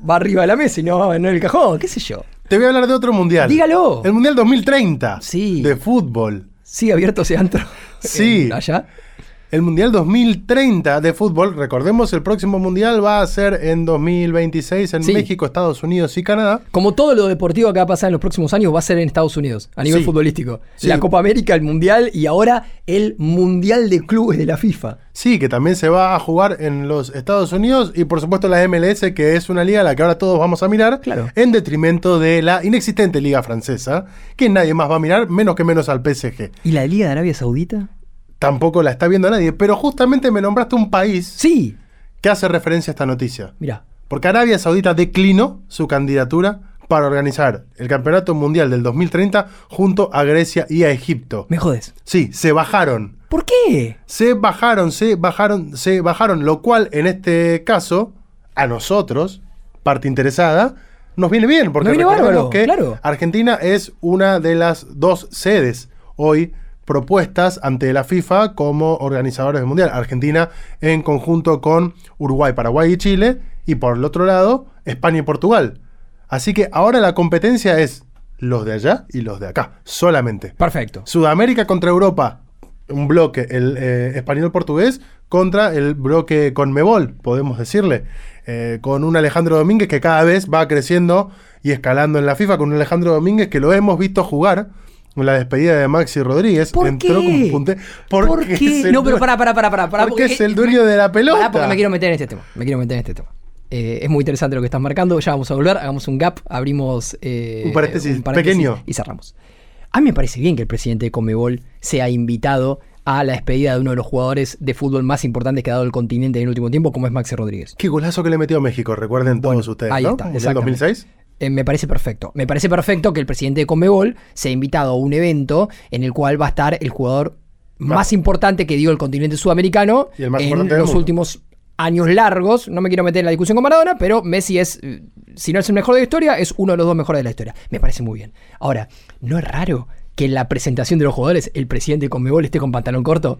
va 0.07 0.17
arriba 0.17 0.41
de 0.41 0.47
la 0.47 0.55
mesa 0.55 0.79
y 0.79 0.83
no, 0.83 0.99
no 0.99 1.13
en 1.15 1.25
el 1.25 1.39
cajón, 1.39 1.79
qué 1.79 1.87
sé 1.87 1.99
yo. 1.99 2.23
te 2.47 2.57
voy 2.57 2.65
a 2.65 2.67
hablar 2.67 2.85
de 2.85 2.93
otro 2.93 3.13
mundial. 3.13 3.49
Dígalo. 3.49 4.03
El 4.05 4.13
Mundial 4.13 4.35
2030 4.35 5.21
Sí. 5.21 5.63
de 5.63 5.75
fútbol. 5.75 6.45
¿Sigue 6.61 6.93
abierto 6.93 7.23
ese 7.23 7.35
antro? 7.35 7.63
Sí. 7.99 8.49
allá. 8.53 8.85
El 9.49 9.61
Mundial 9.61 9.91
2030 9.93 10.99
de 11.01 11.13
fútbol. 11.13 11.55
Recordemos, 11.55 12.11
el 12.13 12.21
próximo 12.21 12.59
Mundial 12.59 13.03
va 13.03 13.21
a 13.21 13.27
ser 13.27 13.59
en 13.63 13.85
2026 13.85 14.93
en 14.93 15.03
Sí. 15.03 15.13
México, 15.13 15.45
Estados 15.45 15.83
Unidos 15.83 16.17
y 16.17 16.23
Canadá. 16.23 16.61
Como 16.71 16.93
todo 16.93 17.15
lo 17.15 17.27
deportivo 17.27 17.71
que 17.71 17.79
va 17.79 17.83
a 17.83 17.87
pasar 17.87 18.09
en 18.09 18.13
los 18.13 18.21
próximos 18.21 18.53
años 18.53 18.73
va 18.73 18.79
a 18.79 18.81
ser 18.81 18.97
en 18.97 19.07
Estados 19.07 19.37
Unidos, 19.37 19.69
a 19.75 19.83
nivel 19.83 20.01
Sí. 20.01 20.05
futbolístico. 20.05 20.59
Sí. 20.75 20.87
La 20.87 20.99
Copa 20.99 21.19
América, 21.19 21.55
el 21.55 21.61
Mundial 21.61 22.09
y 22.13 22.25
ahora 22.25 22.65
el 22.87 23.15
Mundial 23.17 23.89
de 23.89 24.05
Clubes 24.05 24.37
de 24.37 24.45
la 24.45 24.57
FIFA. 24.57 24.97
Sí, 25.13 25.39
que 25.39 25.49
también 25.49 25.75
se 25.75 25.89
va 25.89 26.13
a 26.15 26.19
jugar 26.19 26.57
en 26.59 26.87
los 26.87 27.09
Estados 27.15 27.51
Unidos 27.53 27.91
y 27.95 28.03
por 28.05 28.21
supuesto 28.21 28.47
la 28.49 28.61
MLS, 28.67 29.13
que 29.13 29.35
es 29.35 29.49
una 29.49 29.63
liga 29.63 29.81
a 29.81 29.83
la 29.83 29.95
que 29.95 30.03
ahora 30.03 30.17
todos 30.17 30.37
vamos 30.39 30.61
a 30.61 30.67
mirar, 30.67 31.01
Claro. 31.01 31.29
en 31.35 31.51
detrimento 31.51 32.19
de 32.19 32.41
la 32.41 32.63
inexistente 32.63 33.21
liga 33.21 33.41
francesa, 33.43 34.05
que 34.35 34.49
nadie 34.49 34.73
más 34.73 34.91
va 34.91 34.95
a 34.95 34.99
mirar, 34.99 35.29
menos 35.29 35.55
que 35.55 35.63
menos 35.63 35.89
al 35.89 36.01
PSG. 36.01 36.51
¿Y 36.63 36.71
la 36.71 36.85
Liga 36.85 37.07
de 37.07 37.11
Arabia 37.13 37.33
Saudita? 37.33 37.87
Tampoco 38.39 38.83
la 38.83 38.91
está 38.91 39.07
viendo 39.07 39.29
nadie, 39.29 39.51
pero 39.53 39.75
justamente 39.75 40.31
me 40.31 40.41
nombraste 40.41 40.75
un 40.75 40.89
país 40.91 41.27
Sí, 41.27 41.75
que 42.21 42.29
hace 42.29 42.47
referencia 42.47 42.91
a 42.91 42.93
esta 42.93 43.05
noticia. 43.05 43.53
mira. 43.59 43.83
Porque 44.07 44.29
Arabia 44.29 44.57
Saudita 44.57 44.93
declinó 44.93 45.61
su 45.67 45.85
candidatura 45.87 46.61
para 46.87 47.07
organizar 47.07 47.65
el 47.75 47.89
Campeonato 47.89 48.33
Mundial 48.33 48.69
del 48.69 48.81
2030 48.81 49.47
junto 49.69 50.09
a 50.13 50.23
Grecia 50.23 50.65
y 50.69 50.83
a 50.83 50.91
Egipto. 50.91 51.45
Me 51.49 51.57
jodes. 51.57 51.93
Sí, 52.05 52.29
se 52.31 52.53
bajaron. 52.53 53.17
¿Por 53.27 53.43
qué? 53.43 53.97
Se 54.05 54.33
bajaron, 54.33 54.93
se 54.93 55.15
bajaron, 55.17 55.75
se 55.75 55.99
bajaron, 55.99 56.45
lo 56.45 56.61
cual 56.61 56.87
en 56.93 57.05
este 57.05 57.65
caso, 57.65 58.13
a 58.55 58.65
nosotros, 58.67 59.41
parte 59.83 60.07
interesada, 60.07 60.75
nos 61.17 61.29
viene 61.29 61.47
bien, 61.47 61.73
porque 61.73 61.89
Nos 61.89 61.97
viene 61.97 62.09
recordemos 62.09 62.33
bárbaro, 62.45 62.49
que 62.49 62.63
claro. 62.63 62.99
Argentina 63.01 63.55
es 63.55 63.91
una 63.99 64.39
de 64.39 64.55
las 64.55 64.87
dos 64.97 65.27
sedes 65.31 65.89
hoy 66.15 66.53
propuestas 66.87 67.59
ante 67.63 67.91
la 67.91 68.05
FIFA 68.05 68.55
como 68.55 68.95
organizadores 68.95 69.59
del 69.59 69.67
Mundial. 69.67 69.91
Argentina 69.91 70.49
en 70.79 71.03
conjunto 71.03 71.59
con 71.59 71.93
Uruguay, 72.17 72.53
Paraguay 72.53 72.93
y 72.93 72.97
Chile, 72.97 73.41
y 73.65 73.75
por 73.75 73.97
el 73.97 74.05
otro 74.05 74.25
lado, 74.25 74.67
España 74.85 75.19
y 75.19 75.21
Portugal. 75.21 75.81
Así 76.29 76.53
que 76.53 76.69
ahora 76.71 76.99
la 77.01 77.13
competencia 77.13 77.77
es 77.79 78.05
los 78.37 78.63
de 78.65 78.73
allá 78.73 79.05
y 79.09 79.19
los 79.19 79.41
de 79.41 79.47
acá, 79.47 79.81
solamente. 79.83 80.53
Perfecto. 80.57 81.01
Sudamérica 81.05 81.67
contra 81.67 81.89
Europa, 81.89 82.43
un 82.87 83.09
bloque, 83.09 83.47
el 83.49 83.75
eh, 83.77 84.13
español-portugués, 84.15 85.01
contra 85.27 85.73
el 85.73 85.93
bloque 85.93 86.53
Conmebol, 86.53 87.15
podemos 87.15 87.57
decirle, 87.59 88.05
eh, 88.45 88.79
con 88.79 89.03
un 89.03 89.17
Alejandro 89.17 89.57
Domínguez 89.57 89.89
que 89.89 89.99
cada 89.99 90.23
vez 90.23 90.47
va 90.49 90.69
creciendo 90.69 91.31
y 91.63 91.71
escalando 91.71 92.17
en 92.17 92.25
la 92.25 92.35
FIFA, 92.35 92.57
con 92.57 92.69
un 92.69 92.75
Alejandro 92.75 93.11
Domínguez 93.11 93.49
que 93.49 93.59
lo 93.59 93.73
hemos 93.73 93.99
visto 93.99 94.23
jugar 94.23 94.69
la 95.25 95.33
despedida 95.33 95.77
de 95.79 95.87
Maxi 95.87 96.21
Rodríguez. 96.21 96.71
¿Por 96.71 96.87
entró 96.87 97.19
qué? 97.21 97.25
como 97.25 97.47
punte- 97.65 97.77
¿Por 98.09 98.27
porque 98.27 98.53
es 98.53 98.59
qué? 98.59 98.91
No, 98.91 99.03
pero 99.03 99.17
pará, 99.17 99.37
pará, 99.37 99.53
pará, 99.53 99.69
pará. 99.69 99.89
pará, 99.89 100.07
porque 100.07 100.25
es 100.25 100.41
el 100.41 100.55
dueño 100.55 100.83
de 100.85 100.97
la 100.97 101.11
pelota. 101.11 101.37
Pará, 101.39 101.51
porque 101.51 101.67
me 101.67 101.75
quiero 101.75 101.89
meter 101.89 102.09
en 102.09 102.13
este 102.13 102.27
tema. 102.27 102.41
Me 102.55 102.63
quiero 102.65 102.77
meter 102.79 102.95
en 102.95 102.99
este 102.99 103.13
tema. 103.13 103.29
Eh, 103.69 103.99
es 104.03 104.09
muy 104.09 104.21
interesante 104.21 104.55
lo 104.55 104.61
que 104.61 104.67
estás 104.67 104.79
marcando. 104.81 105.19
Ya 105.19 105.31
vamos 105.31 105.51
a 105.51 105.55
volver. 105.55 105.77
Hagamos 105.77 106.07
un 106.07 106.17
gap. 106.17 106.39
Abrimos 106.49 107.17
eh, 107.21 107.63
Un 107.65 107.73
paréntesis 107.73 108.21
pequeño. 108.21 108.81
Y 108.85 108.93
cerramos. 108.93 109.35
A 109.91 109.99
mí 109.99 110.05
me 110.05 110.13
parece 110.13 110.39
bien 110.39 110.55
que 110.55 110.61
el 110.63 110.67
presidente 110.67 111.05
de 111.05 111.11
Comebol 111.11 111.61
sea 111.81 112.09
invitado 112.09 112.79
a 113.05 113.23
la 113.23 113.33
despedida 113.33 113.73
de 113.73 113.79
uno 113.79 113.91
de 113.91 113.95
los 113.95 114.05
jugadores 114.05 114.57
de 114.59 114.73
fútbol 114.73 115.01
más 115.03 115.23
importantes 115.23 115.63
que 115.63 115.71
ha 115.71 115.75
dado 115.75 115.85
el 115.85 115.93
continente 115.93 116.39
en 116.39 116.43
el 116.43 116.49
último 116.49 116.69
tiempo, 116.69 116.91
como 116.91 117.07
es 117.07 117.13
Maxi 117.13 117.35
Rodríguez. 117.37 117.73
Qué 117.77 117.87
golazo 117.87 118.21
que 118.21 118.29
le 118.29 118.37
metió 118.37 118.57
a 118.57 118.59
México, 118.59 118.95
recuerden 118.97 119.39
todos 119.39 119.65
ustedes, 119.65 119.93
Ahí 119.93 120.03
¿no? 120.03 120.11
está, 120.11 120.25
En 120.25 120.31
el 120.31 120.35
exactamente. 120.37 120.71
2006. 120.79 121.07
Eh, 121.39 121.49
me 121.49 121.63
parece 121.63 121.87
perfecto. 121.87 122.31
Me 122.33 122.47
parece 122.47 122.69
perfecto 122.69 123.13
que 123.13 123.19
el 123.19 123.25
presidente 123.25 123.61
de 123.61 123.65
Conmebol 123.65 124.15
sea 124.33 124.51
invitado 124.51 124.91
a 124.91 124.95
un 124.95 125.13
evento 125.13 125.69
en 125.91 126.03
el 126.03 126.13
cual 126.13 126.41
va 126.41 126.47
a 126.47 126.49
estar 126.49 126.77
el 126.81 126.89
jugador 126.89 127.37
más 127.77 128.11
importante 128.11 128.65
que 128.65 128.75
dio 128.75 128.89
el 128.89 128.97
continente 128.97 129.37
sudamericano 129.37 130.09
Y 130.17 130.23
el 130.23 130.31
más 130.31 130.41
en 130.41 130.67
los 130.67 130.95
últimos 130.95 131.43
años 131.77 132.07
largos. 132.09 132.67
No 132.67 132.81
me 132.81 132.89
quiero 132.89 133.03
meter 133.03 133.19
en 133.19 133.25
la 133.25 133.31
discusión 133.31 133.55
con 133.55 133.63
Maradona, 133.63 133.97
pero 133.97 134.23
Messi 134.23 134.57
es, 134.57 134.79
eh, 134.81 135.03
si 135.35 135.53
no 135.53 135.59
es 135.59 135.69
el 135.69 135.75
mejor 135.75 135.93
de 135.93 136.01
la 136.01 136.03
historia, 136.03 136.39
es 136.39 136.53
uno 136.57 136.73
de 136.73 136.77
los 136.77 136.87
dos 136.87 136.95
mejores 136.95 137.19
de 137.19 137.23
la 137.23 137.29
historia. 137.29 137.55
Me 137.69 137.79
parece 137.79 138.01
muy 138.01 138.17
bien. 138.17 138.33
Ahora, 138.59 138.89
¿no 139.21 139.37
es 139.37 139.43
raro 139.43 139.87
que 140.15 140.25
en 140.25 140.33
la 140.33 140.49
presentación 140.49 140.97
de 140.97 141.05
los 141.05 141.13
jugadores 141.13 141.51
el 141.53 141.67
presidente 141.67 142.07
de 142.07 142.09
Conmebol 142.09 142.45
esté 142.45 142.59
con 142.59 142.71
pantalón 142.71 143.03
corto 143.03 143.39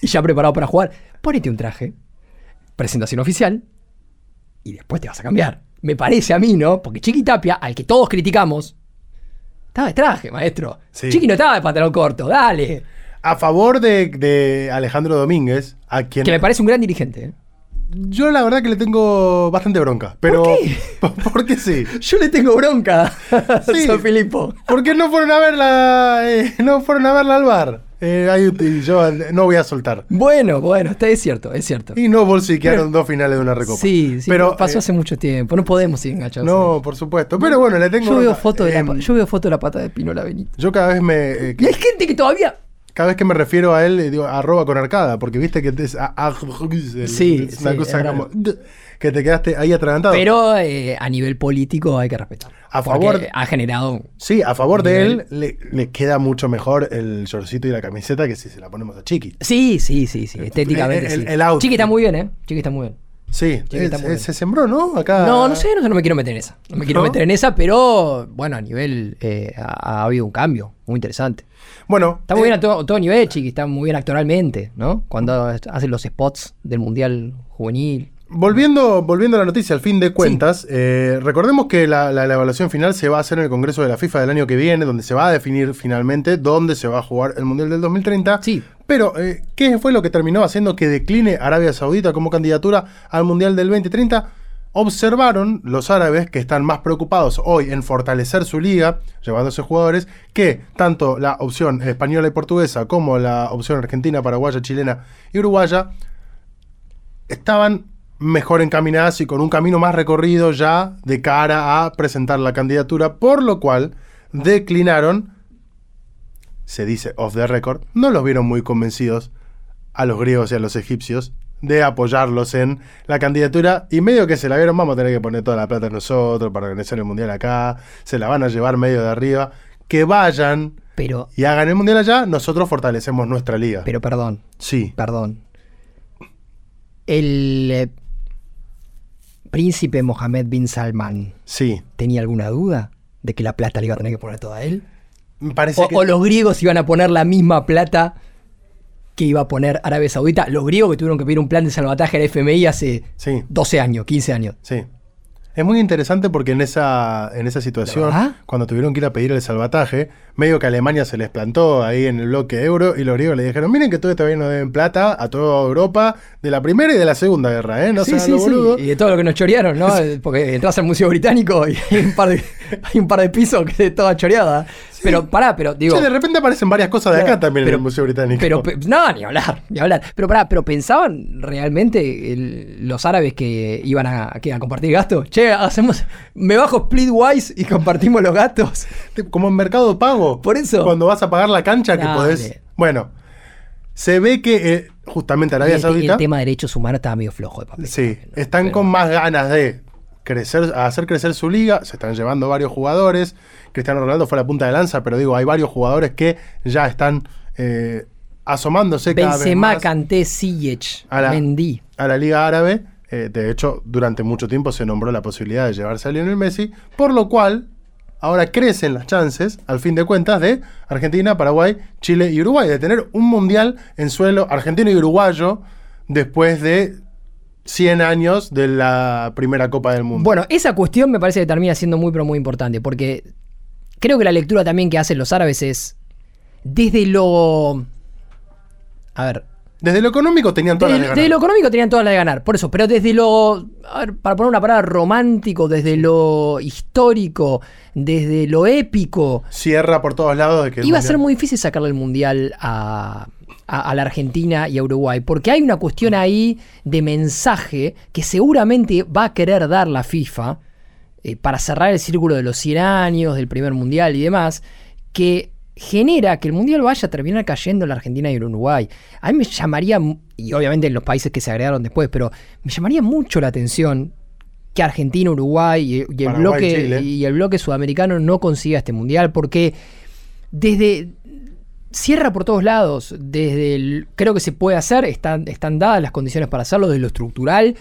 y 0.00 0.06
ya 0.06 0.22
preparado 0.22 0.52
para 0.52 0.68
jugar? 0.68 0.92
Ponete 1.20 1.50
un 1.50 1.56
traje, 1.56 1.92
presentación 2.76 3.20
oficial, 3.20 3.64
y 4.62 4.72
después 4.74 5.00
te 5.00 5.08
vas 5.08 5.18
a 5.20 5.22
cambiar. 5.22 5.62
Me 5.82 5.96
parece 5.96 6.34
a 6.34 6.38
mí, 6.38 6.54
¿no? 6.54 6.82
Porque 6.82 7.00
Chiqui 7.00 7.22
Tapia, 7.22 7.54
al 7.54 7.74
que 7.74 7.84
todos 7.84 8.08
criticamos, 8.08 8.76
estaba 9.68 9.88
de 9.88 9.94
traje, 9.94 10.30
maestro. 10.30 10.78
Sí. 10.90 11.08
Chiqui 11.10 11.26
no 11.26 11.34
estaba 11.34 11.54
de 11.54 11.62
pantalón 11.62 11.92
corto, 11.92 12.26
dale. 12.28 12.82
A 13.22 13.36
favor 13.36 13.80
de, 13.80 14.08
de 14.08 14.70
Alejandro 14.72 15.16
Domínguez, 15.16 15.76
a 15.88 16.04
quien 16.04 16.24
Que 16.24 16.30
me 16.32 16.40
parece 16.40 16.62
un 16.62 16.66
gran 16.66 16.80
dirigente. 16.80 17.24
¿eh? 17.24 17.32
Yo 17.92 18.30
la 18.30 18.42
verdad 18.42 18.62
que 18.62 18.68
le 18.68 18.76
tengo 18.76 19.50
bastante 19.50 19.80
bronca, 19.80 20.16
pero... 20.20 20.42
qué? 20.44 20.76
Porque 21.32 21.56
sí. 21.56 21.84
Yo 22.00 22.18
le 22.18 22.28
tengo 22.28 22.54
bronca 22.56 23.12
Sí. 23.66 23.86
San 23.86 24.00
Filipo. 24.00 24.54
Porque 24.66 24.94
no 24.94 25.10
fueron 25.10 25.30
a 25.32 25.38
verla, 25.38 26.20
eh, 26.24 26.54
no 26.58 26.80
fueron 26.82 27.06
a 27.06 27.12
verla 27.12 27.36
al 27.36 27.44
bar. 27.44 27.82
Eh, 28.00 28.28
ahí- 28.30 28.80
yo 28.82 29.10
no 29.32 29.44
voy 29.44 29.56
a 29.56 29.64
soltar. 29.64 30.04
Bueno, 30.08 30.60
bueno, 30.60 30.90
está, 30.92 31.08
es 31.08 31.20
cierto, 31.20 31.52
es 31.52 31.64
cierto. 31.66 31.92
Y 31.96 32.08
no 32.08 32.24
bolsiquearon 32.24 32.90
dos 32.92 33.06
finales 33.06 33.36
de 33.36 33.42
una 33.42 33.54
recopa. 33.54 33.78
Sí, 33.80 34.20
sí, 34.22 34.30
pero 34.30 34.56
pasó 34.56 34.76
eh, 34.76 34.78
hace 34.78 34.92
mucho 34.92 35.18
tiempo. 35.18 35.54
No 35.56 35.64
podemos 35.64 36.04
ir 36.06 36.12
enganchados. 36.14 36.46
No, 36.46 36.80
por 36.82 36.96
supuesto. 36.96 37.38
Pero 37.38 37.58
bueno, 37.58 37.78
le 37.78 37.90
tengo. 37.90 38.06
yo 38.06 38.18
veo 38.18 38.34
foto 38.34 38.64
de 38.64 38.72
la, 38.72 38.78
Em, 38.80 38.98
yo 38.98 39.14
veo 39.14 39.26
foto 39.26 39.48
de 39.48 39.50
la 39.50 39.58
pata 39.58 39.78
de 39.80 39.90
Pinola 39.90 40.24
Benito. 40.24 40.50
yo 40.56 40.72
cada 40.72 40.94
vez 40.94 41.02
me. 41.02 41.14
eh, 41.32 41.56
Y 41.58 41.66
hay 41.66 41.74
gente 41.74 42.06
que 42.06 42.14
todavía. 42.14 42.56
cada 42.94 43.08
vez 43.08 43.16
que 43.16 43.24
me 43.24 43.34
refiero 43.34 43.74
a 43.74 43.84
él, 43.86 44.10
digo 44.10 44.24
arroba 44.26 44.64
con 44.64 44.76
arcada, 44.78 45.18
porque 45.18 45.38
viste 45.38 45.60
que 45.62 45.72
es, 45.82 45.94
a- 45.94 46.12
a- 46.16 46.34
Sí, 47.06 47.46
es 47.50 47.60
una 47.60 47.72
sí, 47.72 47.76
cosa 47.76 48.00
es 48.00 48.06
como. 48.06 48.28
que 49.00 49.10
te 49.10 49.24
quedaste 49.24 49.56
ahí 49.56 49.72
atragantado. 49.72 50.14
Pero 50.14 50.56
eh, 50.58 50.96
a 51.00 51.08
nivel 51.08 51.36
político 51.36 51.98
hay 51.98 52.08
que 52.08 52.16
respetar. 52.18 52.52
A 52.70 52.82
favor- 52.82 53.26
Ha 53.32 53.46
generado. 53.46 54.02
Sí, 54.18 54.42
a 54.42 54.54
favor 54.54 54.82
de 54.84 55.02
él 55.02 55.26
le, 55.30 55.58
le 55.72 55.90
queda 55.90 56.18
mucho 56.18 56.48
mejor 56.48 56.88
el 56.92 57.24
shortcito 57.24 57.66
y 57.66 57.70
la 57.72 57.80
camiseta 57.80 58.28
que 58.28 58.36
si 58.36 58.48
se 58.50 58.60
la 58.60 58.68
ponemos 58.70 58.96
a 58.96 59.02
Chiqui. 59.02 59.34
Sí, 59.40 59.80
sí, 59.80 60.06
sí, 60.06 60.26
sí. 60.28 60.38
Estéticamente. 60.40 61.12
el- 61.14 61.26
el 61.26 61.42
outfit. 61.42 61.62
Chiqui 61.62 61.74
está 61.74 61.86
muy 61.86 62.02
bien, 62.02 62.14
¿eh? 62.14 62.30
Chiqui 62.46 62.58
está 62.58 62.70
muy 62.70 62.88
bien. 62.88 62.96
Sí, 63.30 63.62
muy 63.72 63.80
bien. 63.88 64.18
se 64.18 64.34
sembró, 64.34 64.66
¿no? 64.66 64.96
Acá. 64.98 65.24
No, 65.24 65.48
no 65.48 65.54
sé, 65.56 65.68
no, 65.76 65.82
sé, 65.82 65.88
no 65.88 65.94
me 65.94 66.02
quiero 66.02 66.16
meter 66.16 66.32
en 66.32 66.38
esa. 66.38 66.58
No 66.68 66.76
me 66.76 66.84
quiero 66.84 67.00
¿No? 67.00 67.04
meter 67.06 67.22
en 67.22 67.30
esa, 67.30 67.54
pero 67.54 68.26
bueno, 68.28 68.56
a 68.56 68.60
nivel 68.60 69.16
eh, 69.20 69.52
ha, 69.56 70.00
ha 70.00 70.04
habido 70.04 70.24
un 70.26 70.32
cambio 70.32 70.72
muy 70.86 70.96
interesante. 70.98 71.44
Bueno, 71.88 72.18
Está 72.20 72.34
muy 72.34 72.42
eh, 72.42 72.46
bien 72.46 72.54
a 72.54 72.60
todo, 72.60 72.84
todo 72.84 72.98
nivel, 72.98 73.28
Chiqui, 73.28 73.48
está 73.48 73.66
muy 73.66 73.86
bien 73.86 73.96
actoralmente, 73.96 74.72
¿no? 74.76 75.04
Cuando 75.08 75.44
hace 75.44 75.88
los 75.88 76.02
spots 76.02 76.54
del 76.64 76.80
Mundial 76.80 77.34
Juvenil. 77.48 78.10
Volviendo, 78.32 79.02
volviendo 79.02 79.36
a 79.36 79.40
la 79.40 79.44
noticia, 79.46 79.74
al 79.74 79.80
fin 79.80 79.98
de 79.98 80.12
cuentas, 80.12 80.64
eh, 80.70 81.18
recordemos 81.20 81.66
que 81.66 81.88
la, 81.88 82.12
la- 82.12 82.28
la 82.28 82.34
evaluación 82.34 82.70
final 82.70 82.94
se 82.94 83.08
va 83.08 83.16
a 83.16 83.20
hacer 83.22 83.38
en 83.38 83.44
el 83.44 83.50
Congreso 83.50 83.82
de 83.82 83.88
la 83.88 83.96
FIFA 83.96 84.20
del 84.20 84.30
año 84.30 84.46
que 84.46 84.54
viene, 84.54 84.84
donde 84.84 85.02
se 85.02 85.14
va 85.14 85.26
a 85.26 85.32
definir 85.32 85.74
finalmente 85.74 86.36
dónde 86.36 86.76
se 86.76 86.86
va 86.86 87.00
a 87.00 87.02
jugar 87.02 87.34
el 87.36 87.44
Mundial 87.44 87.70
del 87.70 87.80
2030. 87.80 88.40
Sí. 88.42 88.62
Pero, 88.86 89.18
eh, 89.18 89.42
¿qué 89.56 89.78
fue 89.80 89.90
lo 89.90 90.00
que 90.00 90.10
terminó 90.10 90.44
haciendo 90.44 90.76
que 90.76 90.86
decline 90.86 91.38
Arabia 91.40 91.72
Saudita 91.72 92.12
como 92.12 92.30
candidatura 92.30 92.84
al 93.10 93.24
Mundial 93.24 93.56
del 93.56 93.68
2030? 93.68 94.30
Observaron 94.72 95.60
los 95.64 95.90
árabes 95.90 96.30
que 96.30 96.38
están 96.38 96.64
más 96.64 96.78
preocupados 96.78 97.42
hoy 97.44 97.72
en 97.72 97.82
fortalecer 97.82 98.44
su 98.44 98.60
liga, 98.60 99.00
llevándose 99.26 99.60
jugadores, 99.62 100.06
que 100.32 100.60
tanto 100.76 101.18
la 101.18 101.32
opción 101.40 101.82
española 101.82 102.28
y 102.28 102.30
portuguesa 102.30 102.84
como 102.86 103.18
la 103.18 103.50
opción 103.50 103.78
argentina, 103.78 104.22
paraguaya, 104.22 104.62
chilena 104.62 105.04
y 105.32 105.40
uruguaya 105.40 105.90
estaban 107.28 107.86
mejor 108.20 108.60
encaminadas 108.60 109.20
y 109.20 109.26
con 109.26 109.40
un 109.40 109.48
camino 109.48 109.78
más 109.78 109.94
recorrido 109.94 110.52
ya 110.52 110.96
de 111.04 111.22
cara 111.22 111.84
a 111.84 111.92
presentar 111.92 112.38
la 112.38 112.52
candidatura, 112.52 113.16
por 113.16 113.42
lo 113.42 113.58
cual 113.60 113.96
declinaron, 114.32 115.34
se 116.66 116.84
dice 116.84 117.14
off 117.16 117.34
the 117.34 117.46
record, 117.46 117.82
no 117.94 118.10
los 118.10 118.22
vieron 118.22 118.46
muy 118.46 118.62
convencidos 118.62 119.32
a 119.94 120.04
los 120.04 120.20
griegos 120.20 120.52
y 120.52 120.54
a 120.54 120.58
los 120.58 120.76
egipcios 120.76 121.32
de 121.62 121.82
apoyarlos 121.82 122.54
en 122.54 122.80
la 123.06 123.18
candidatura 123.18 123.88
y 123.90 124.02
medio 124.02 124.26
que 124.26 124.36
se 124.36 124.50
la 124.50 124.56
vieron, 124.56 124.76
vamos 124.76 124.94
a 124.94 124.96
tener 124.96 125.12
que 125.12 125.20
poner 125.20 125.42
toda 125.42 125.56
la 125.56 125.66
plata 125.66 125.88
nosotros 125.88 126.52
para 126.52 126.66
organizar 126.66 126.98
el 126.98 127.04
mundial 127.04 127.30
acá, 127.30 127.78
se 128.04 128.18
la 128.18 128.28
van 128.28 128.42
a 128.42 128.48
llevar 128.48 128.76
medio 128.76 129.02
de 129.02 129.08
arriba, 129.08 129.52
que 129.88 130.04
vayan 130.04 130.74
Pero, 130.94 131.30
y 131.36 131.44
hagan 131.44 131.68
el 131.68 131.74
mundial 131.74 131.96
allá, 131.96 132.26
nosotros 132.26 132.68
fortalecemos 132.68 133.26
nuestra 133.26 133.56
liga. 133.56 133.82
pero 133.84 134.02
perdón, 134.02 134.42
sí, 134.58 134.92
perdón. 134.94 135.40
El 137.06 137.70
eh, 137.72 137.88
príncipe 139.50 140.02
Mohammed 140.02 140.46
bin 140.46 140.68
Salman 140.68 141.34
sí. 141.44 141.82
tenía 141.96 142.20
alguna 142.20 142.48
duda 142.48 142.90
de 143.22 143.34
que 143.34 143.42
la 143.42 143.54
plata 143.56 143.80
le 143.80 143.86
iba 143.86 143.94
a 143.94 143.98
tener 143.98 144.12
que 144.12 144.18
poner 144.18 144.38
toda 144.38 144.62
él. 144.62 144.82
Me 145.40 145.54
parece 145.54 145.82
O, 145.82 145.88
que... 145.88 145.96
o 145.96 146.04
los 146.04 146.22
griegos 146.22 146.62
iban 146.62 146.76
a 146.78 146.86
poner 146.86 147.10
la 147.10 147.24
misma 147.24 147.66
plata 147.66 148.14
que 149.14 149.24
iba 149.24 149.40
a 149.40 149.48
poner 149.48 149.80
Arabia 149.84 150.08
Saudita. 150.08 150.46
Los 150.48 150.64
griegos 150.64 150.90
que 150.90 150.96
tuvieron 150.96 151.18
que 151.18 151.24
pedir 151.24 151.38
un 151.38 151.48
plan 151.48 151.64
de 151.64 151.70
salvataje 151.70 152.16
al 152.16 152.22
FMI 152.24 152.66
hace 152.66 153.02
Sí. 153.16 153.42
12 153.48 153.80
años, 153.80 154.06
15 154.06 154.32
años. 154.32 154.54
Sí. 154.62 154.82
Es 155.56 155.64
muy 155.64 155.80
interesante 155.80 156.30
porque 156.30 156.52
en 156.52 156.60
esa, 156.60 157.30
en 157.34 157.48
esa 157.48 157.60
situación, 157.60 158.12
cuando 158.46 158.68
tuvieron 158.68 158.94
que 158.94 159.00
ir 159.00 159.04
a 159.04 159.12
pedir 159.12 159.32
el 159.32 159.42
salvataje, 159.42 160.08
medio 160.36 160.60
que 160.60 160.66
Alemania 160.66 161.04
se 161.04 161.16
les 161.16 161.28
plantó 161.28 161.82
ahí 161.82 162.06
en 162.06 162.20
el 162.20 162.28
bloque 162.28 162.62
euro 162.62 162.94
y 162.96 163.02
los 163.02 163.14
griegos 163.16 163.36
le 163.36 163.44
dijeron, 163.44 163.70
miren 163.72 163.90
que 163.90 163.98
todos 163.98 164.14
todavía 164.14 164.36
nos 164.36 164.48
deben 164.48 164.70
plata 164.70 165.16
a 165.20 165.28
toda 165.28 165.66
Europa 165.66 166.14
de 166.40 166.50
la 166.52 166.62
primera 166.62 166.94
y 166.94 166.96
de 166.96 167.04
la 167.04 167.16
segunda 167.16 167.50
guerra, 167.50 167.84
¿eh? 167.84 167.92
No 167.92 168.04
sí, 168.04 168.12
sean 168.12 168.20
sí, 168.22 168.30
los 168.30 168.44
sí. 168.44 168.48
boludos". 168.50 168.80
Y 168.80 168.86
de 168.86 168.96
todo 168.96 169.10
lo 169.10 169.16
que 169.16 169.24
nos 169.24 169.34
chorearon, 169.34 169.76
¿no? 169.76 169.88
Porque 170.22 170.54
entras 170.54 170.78
al 170.78 170.84
Museo 170.84 171.08
Británico 171.08 171.66
y 171.66 171.76
hay 171.90 172.04
un 172.04 172.14
par 172.14 172.28
de, 172.28 172.44
hay 172.82 173.00
un 173.00 173.08
par 173.08 173.20
de 173.20 173.30
pisos 173.30 173.64
que 173.64 173.86
es 173.86 173.94
toda 173.94 174.16
choreada. 174.16 174.66
Pero 175.02 175.28
pará, 175.28 175.56
pero 175.56 175.74
digo. 175.74 175.96
Che, 175.96 176.02
de 176.02 176.10
repente 176.10 176.38
aparecen 176.38 176.68
varias 176.68 176.88
cosas 176.88 177.14
de 177.16 177.22
acá 177.22 177.40
también 177.40 177.64
pero- 177.64 177.76
en 177.76 177.80
el 177.80 177.82
Museo 177.82 178.04
Británico. 178.04 178.40
Pero, 178.40 178.62
pe- 178.62 178.76
no, 178.86 179.12
ni 179.12 179.24
hablar, 179.24 179.62
ni 179.68 179.80
hablar. 179.80 180.02
Pero 180.14 180.28
pará, 180.28 180.48
pero 180.48 180.64
pensaban 180.64 181.40
realmente 181.40 182.32
el- 182.32 182.86
los 182.88 183.04
árabes 183.06 183.34
que 183.34 183.80
iban 183.84 184.06
a, 184.06 184.30
que 184.42 184.52
a 184.52 184.58
compartir 184.58 184.92
gastos. 184.92 185.28
Che, 185.30 185.52
hacemos, 185.52 186.04
me 186.34 186.56
bajo 186.56 186.84
Splitwise 186.86 187.54
y 187.56 187.64
compartimos 187.64 188.22
los 188.22 188.34
gastos. 188.34 188.86
Como 189.30 189.48
en 189.48 189.54
Mercado 189.56 189.98
Pago. 189.98 190.40
Por 190.42 190.56
eso. 190.56 190.84
Cuando 190.84 191.06
vas 191.06 191.22
a 191.22 191.30
pagar 191.30 191.48
la 191.48 191.62
cancha 191.64 191.96
que 191.98 192.06
podés... 192.06 192.60
Bueno, 192.76 193.10
se 193.94 194.18
ve 194.20 194.40
que 194.40 194.74
eh, 194.74 194.88
justamente 195.06 195.54
Arabia 195.54 195.74
el, 195.76 195.80
Saudita... 195.82 196.12
el 196.12 196.18
tema 196.18 196.38
de 196.38 196.46
derechos 196.46 196.74
humanos 196.76 196.98
estaba 196.98 197.16
medio 197.16 197.32
flojo 197.32 197.60
de 197.60 197.66
papel. 197.66 197.86
Sí, 197.86 198.18
están 198.34 198.70
con 198.70 198.86
más 198.86 199.10
ganas 199.10 199.50
de 199.50 199.82
crecer, 200.24 200.72
hacer 200.74 201.06
crecer 201.06 201.34
su 201.34 201.50
liga. 201.50 201.84
Se 201.84 201.96
están 201.96 202.14
llevando 202.14 202.48
varios 202.48 202.70
jugadores. 202.72 203.34
Cristiano 203.72 204.00
Ronaldo 204.00 204.26
fue 204.26 204.36
la 204.36 204.46
punta 204.46 204.66
de 204.66 204.72
lanza, 204.72 205.02
pero 205.02 205.16
digo, 205.18 205.36
hay 205.36 205.44
varios 205.44 205.68
jugadores 205.70 206.12
que 206.12 206.36
ya 206.64 206.86
están 206.86 207.26
eh, 207.56 208.06
asomándose 208.44 209.14
cada 209.14 209.30
vez 209.32 209.38
Benzema, 209.40 209.72
más 209.74 209.82
Kanté, 209.82 210.24
Ziyech, 210.24 211.06
A 211.10 211.20
la- 211.20 211.30
Mendy. 211.30 211.82
a 211.96 212.08
la 212.08 212.16
liga 212.18 212.46
árabe. 212.46 212.82
Eh, 213.10 213.28
de 213.32 213.50
hecho, 213.50 213.82
durante 213.84 214.22
mucho 214.22 214.46
tiempo 214.48 214.70
se 214.72 214.86
nombró 214.86 215.10
la 215.12 215.20
posibilidad 215.22 215.66
de 215.66 215.72
llevarse 215.72 216.08
a 216.08 216.12
Lionel 216.12 216.36
Messi, 216.36 216.70
por 216.96 217.12
lo 217.12 217.28
cual 217.28 217.68
ahora 218.20 218.46
crecen 218.52 218.94
las 218.94 219.06
chances, 219.06 219.58
al 219.66 219.80
fin 219.80 219.94
de 219.94 220.04
cuentas, 220.04 220.40
de 220.40 220.60
Argentina, 220.88 221.36
Paraguay, 221.36 221.76
Chile 222.00 222.30
y 222.30 222.40
Uruguay, 222.40 222.68
de 222.68 222.78
tener 222.78 223.08
un 223.12 223.24
mundial 223.28 223.76
en 223.96 224.10
suelo 224.10 224.46
argentino 224.50 224.90
y 224.90 224.96
uruguayo 224.96 225.62
después 226.06 226.60
de 226.60 226.96
100 227.64 228.00
años 228.00 228.52
de 228.52 228.68
la 228.68 229.32
primera 229.34 229.70
Copa 229.70 229.92
del 229.94 230.04
Mundo. 230.04 230.22
Bueno, 230.24 230.44
esa 230.48 230.74
cuestión 230.74 231.10
me 231.10 231.18
parece 231.20 231.40
que 231.40 231.46
termina 231.46 231.74
siendo 231.74 231.98
muy, 231.98 232.12
pero 232.12 232.24
muy 232.24 232.36
importante, 232.38 232.80
porque 232.80 233.24
creo 234.00 234.18
que 234.18 234.24
la 234.24 234.32
lectura 234.32 234.64
también 234.64 234.90
que 234.90 234.98
hacen 234.98 235.16
los 235.18 235.32
árabes 235.32 235.62
es 235.62 235.96
desde 236.64 237.06
lo... 237.06 237.86
A 239.14 239.24
ver, 239.26 239.44
Desde 239.80 240.00
lo 240.02 240.08
económico 240.10 240.52
tenían 240.54 240.78
todas 240.78 240.92
las 240.92 241.00
de 241.00 241.08
desde 241.08 241.28
lo 241.28 241.36
ganar. 241.36 241.38
económico 241.44 241.70
tenían 241.70 241.88
todas 241.90 242.04
las 242.04 242.12
de 242.12 242.16
ganar, 242.16 242.44
por 242.44 242.54
eso, 242.54 242.70
pero 242.70 242.86
desde 242.86 243.12
lo... 243.14 243.66
A 243.90 244.00
ver, 244.00 244.16
para 244.16 244.36
poner 244.36 244.48
una 244.50 244.60
palabra 244.60 244.82
romántico, 244.82 245.68
desde 245.68 245.96
lo 245.96 246.58
histórico, 246.60 247.60
desde 247.94 248.46
lo 248.46 248.66
épico, 248.66 249.42
Cierra 249.50 250.00
por 250.02 250.14
todos 250.14 250.36
lados 250.36 250.64
de 250.64 250.70
que 250.70 250.80
el 250.80 250.86
Iba 250.86 250.98
a 250.98 251.02
ser 251.02 251.18
muy 251.18 251.34
difícil 251.34 251.58
sacarle 251.58 251.88
el 251.88 251.94
mundial 251.94 252.54
a, 252.60 253.26
a- 253.66 253.80
a 253.90 253.94
la 253.94 254.02
Argentina 254.02 254.68
y 254.68 254.78
a 254.78 254.82
Uruguay, 254.82 255.20
porque 255.20 255.50
hay 255.50 255.60
una 255.62 255.76
cuestión 255.76 256.14
ahí 256.14 256.58
de 256.84 257.02
mensaje 257.02 257.94
que 258.12 258.22
seguramente 258.22 259.02
va 259.02 259.24
a 259.24 259.34
querer 259.34 259.66
dar 259.68 259.88
la 259.88 260.02
FIFA 260.04 260.58
eh, 261.22 261.36
para 261.36 261.58
cerrar 261.58 261.92
el 261.92 261.98
círculo 261.98 262.34
de 262.34 262.42
los 262.42 262.56
100 262.56 262.78
años, 262.78 263.36
del 263.36 263.48
primer 263.48 263.72
mundial 263.72 264.16
y 264.16 264.22
demás, 264.22 264.62
que 265.12 265.52
genera 265.76 266.38
que 266.38 266.48
el 266.48 266.54
mundial 266.54 266.82
vaya 266.82 267.06
a 267.06 267.10
terminar 267.10 267.44
cayendo 267.44 267.84
en 267.84 267.90
la 267.90 267.94
Argentina 267.94 268.30
y 268.30 268.36
en 268.36 268.44
Uruguay. 268.44 268.88
A 269.20 269.32
mí 269.32 269.38
me 269.38 269.44
llamaría, 269.44 269.98
y 270.36 270.52
obviamente 270.52 270.86
en 270.86 270.94
los 270.94 271.02
países 271.02 271.32
que 271.32 271.40
se 271.40 271.50
agregaron 271.50 271.82
después, 271.82 272.08
pero 272.08 272.30
me 272.62 272.70
llamaría 272.70 273.02
mucho 273.02 273.40
la 273.40 273.48
atención 273.48 274.12
que 274.74 274.82
Argentina, 274.82 275.30
Uruguay 275.30 275.82
y, 275.82 276.22
y 276.22 276.24
el, 276.24 276.32
bloque, 276.34 277.00
y 277.02 277.24
el 277.24 277.32
bloque 277.32 277.58
sudamericano 277.58 278.20
no 278.20 278.38
consiga 278.40 278.78
este 278.78 278.92
mundial, 278.92 279.32
porque 279.32 279.74
desde 280.52 281.08
cierra 281.90 282.32
por 282.32 282.44
todos 282.44 282.62
lados, 282.62 283.14
desde 283.18 283.74
el, 283.74 284.08
creo 284.14 284.34
que 284.34 284.40
se 284.40 284.52
puede 284.52 284.76
hacer, 284.76 285.04
están, 285.04 285.48
están 285.48 285.78
dadas 285.78 286.00
las 286.02 286.12
condiciones 286.12 286.48
para 286.48 286.62
hacerlo, 286.62 286.88
desde 286.88 287.00
lo 287.00 287.08
estructural. 287.08 287.76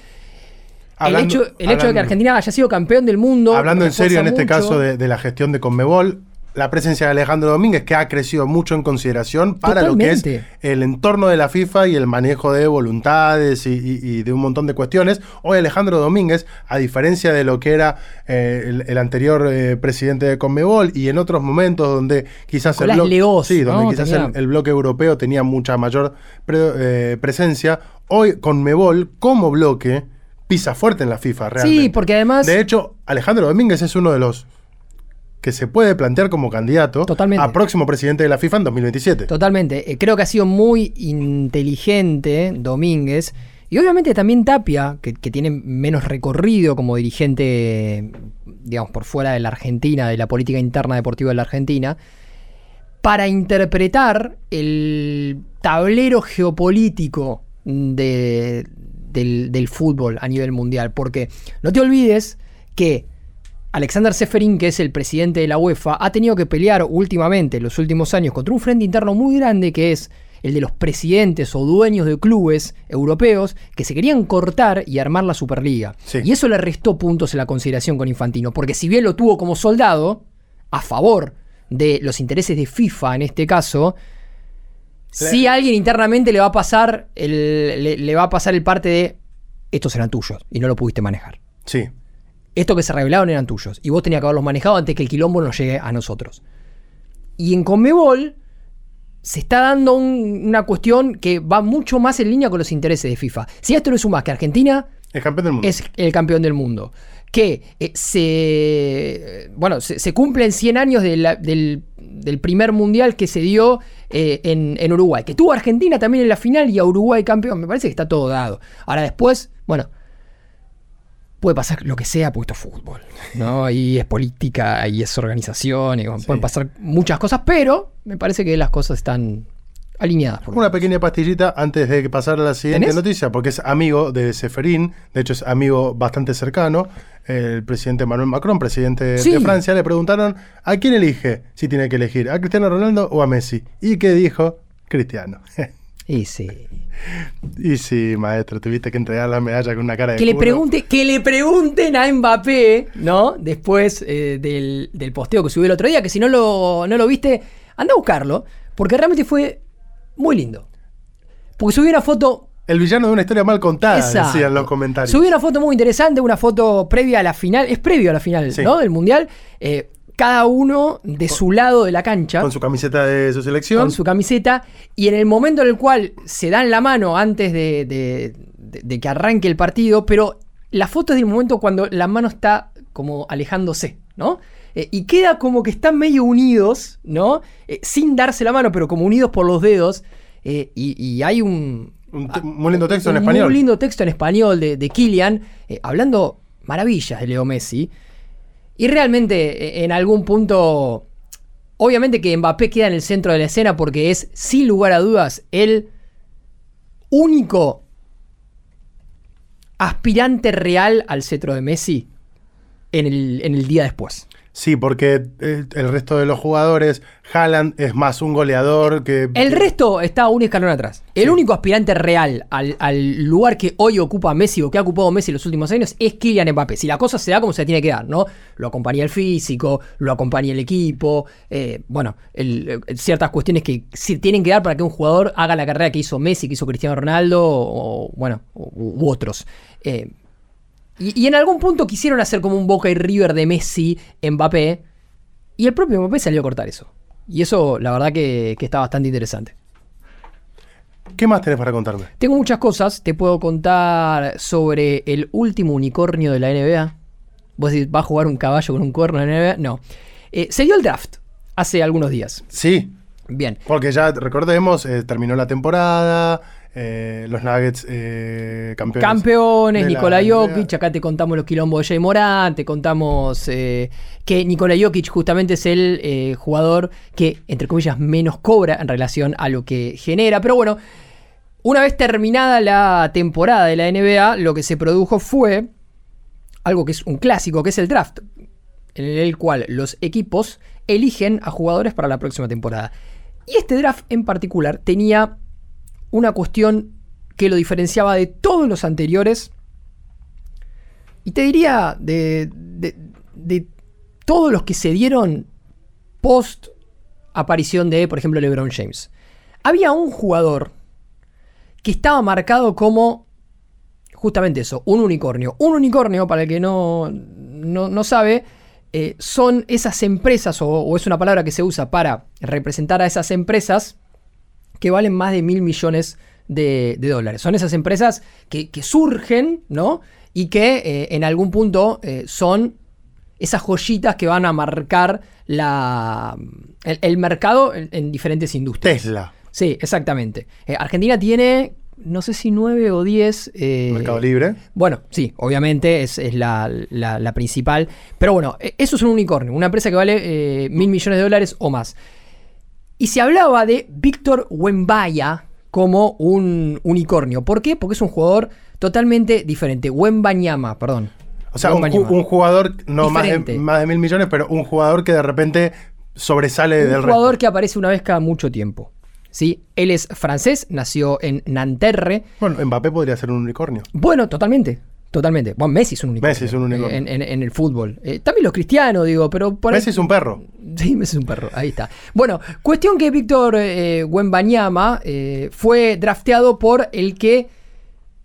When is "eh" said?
18.27-18.63, 19.49-19.77, 27.13-27.17, 39.89-39.97, 107.79-107.91, 114.09-114.41, 154.07-154.39, 169.59-169.89, 184.75-184.87, 187.67-187.79, 190.43-190.71, 195.67-195.79, 199.79-199.83, 215.39-215.63, 231.49-231.79, 232.85-232.95, 239.85-240.09, 260.31-260.47, 264.85-265.03, 266.75-267.25, 267.89-268.75, 273.47-273.89, 318.93-319.15, 330.77-331.07, 332.03-332.23, 340.67-340.75, 343.55-343.89, 350.65-350.69, 378.03-378.19, 383.57-384.03, 385.03-385.49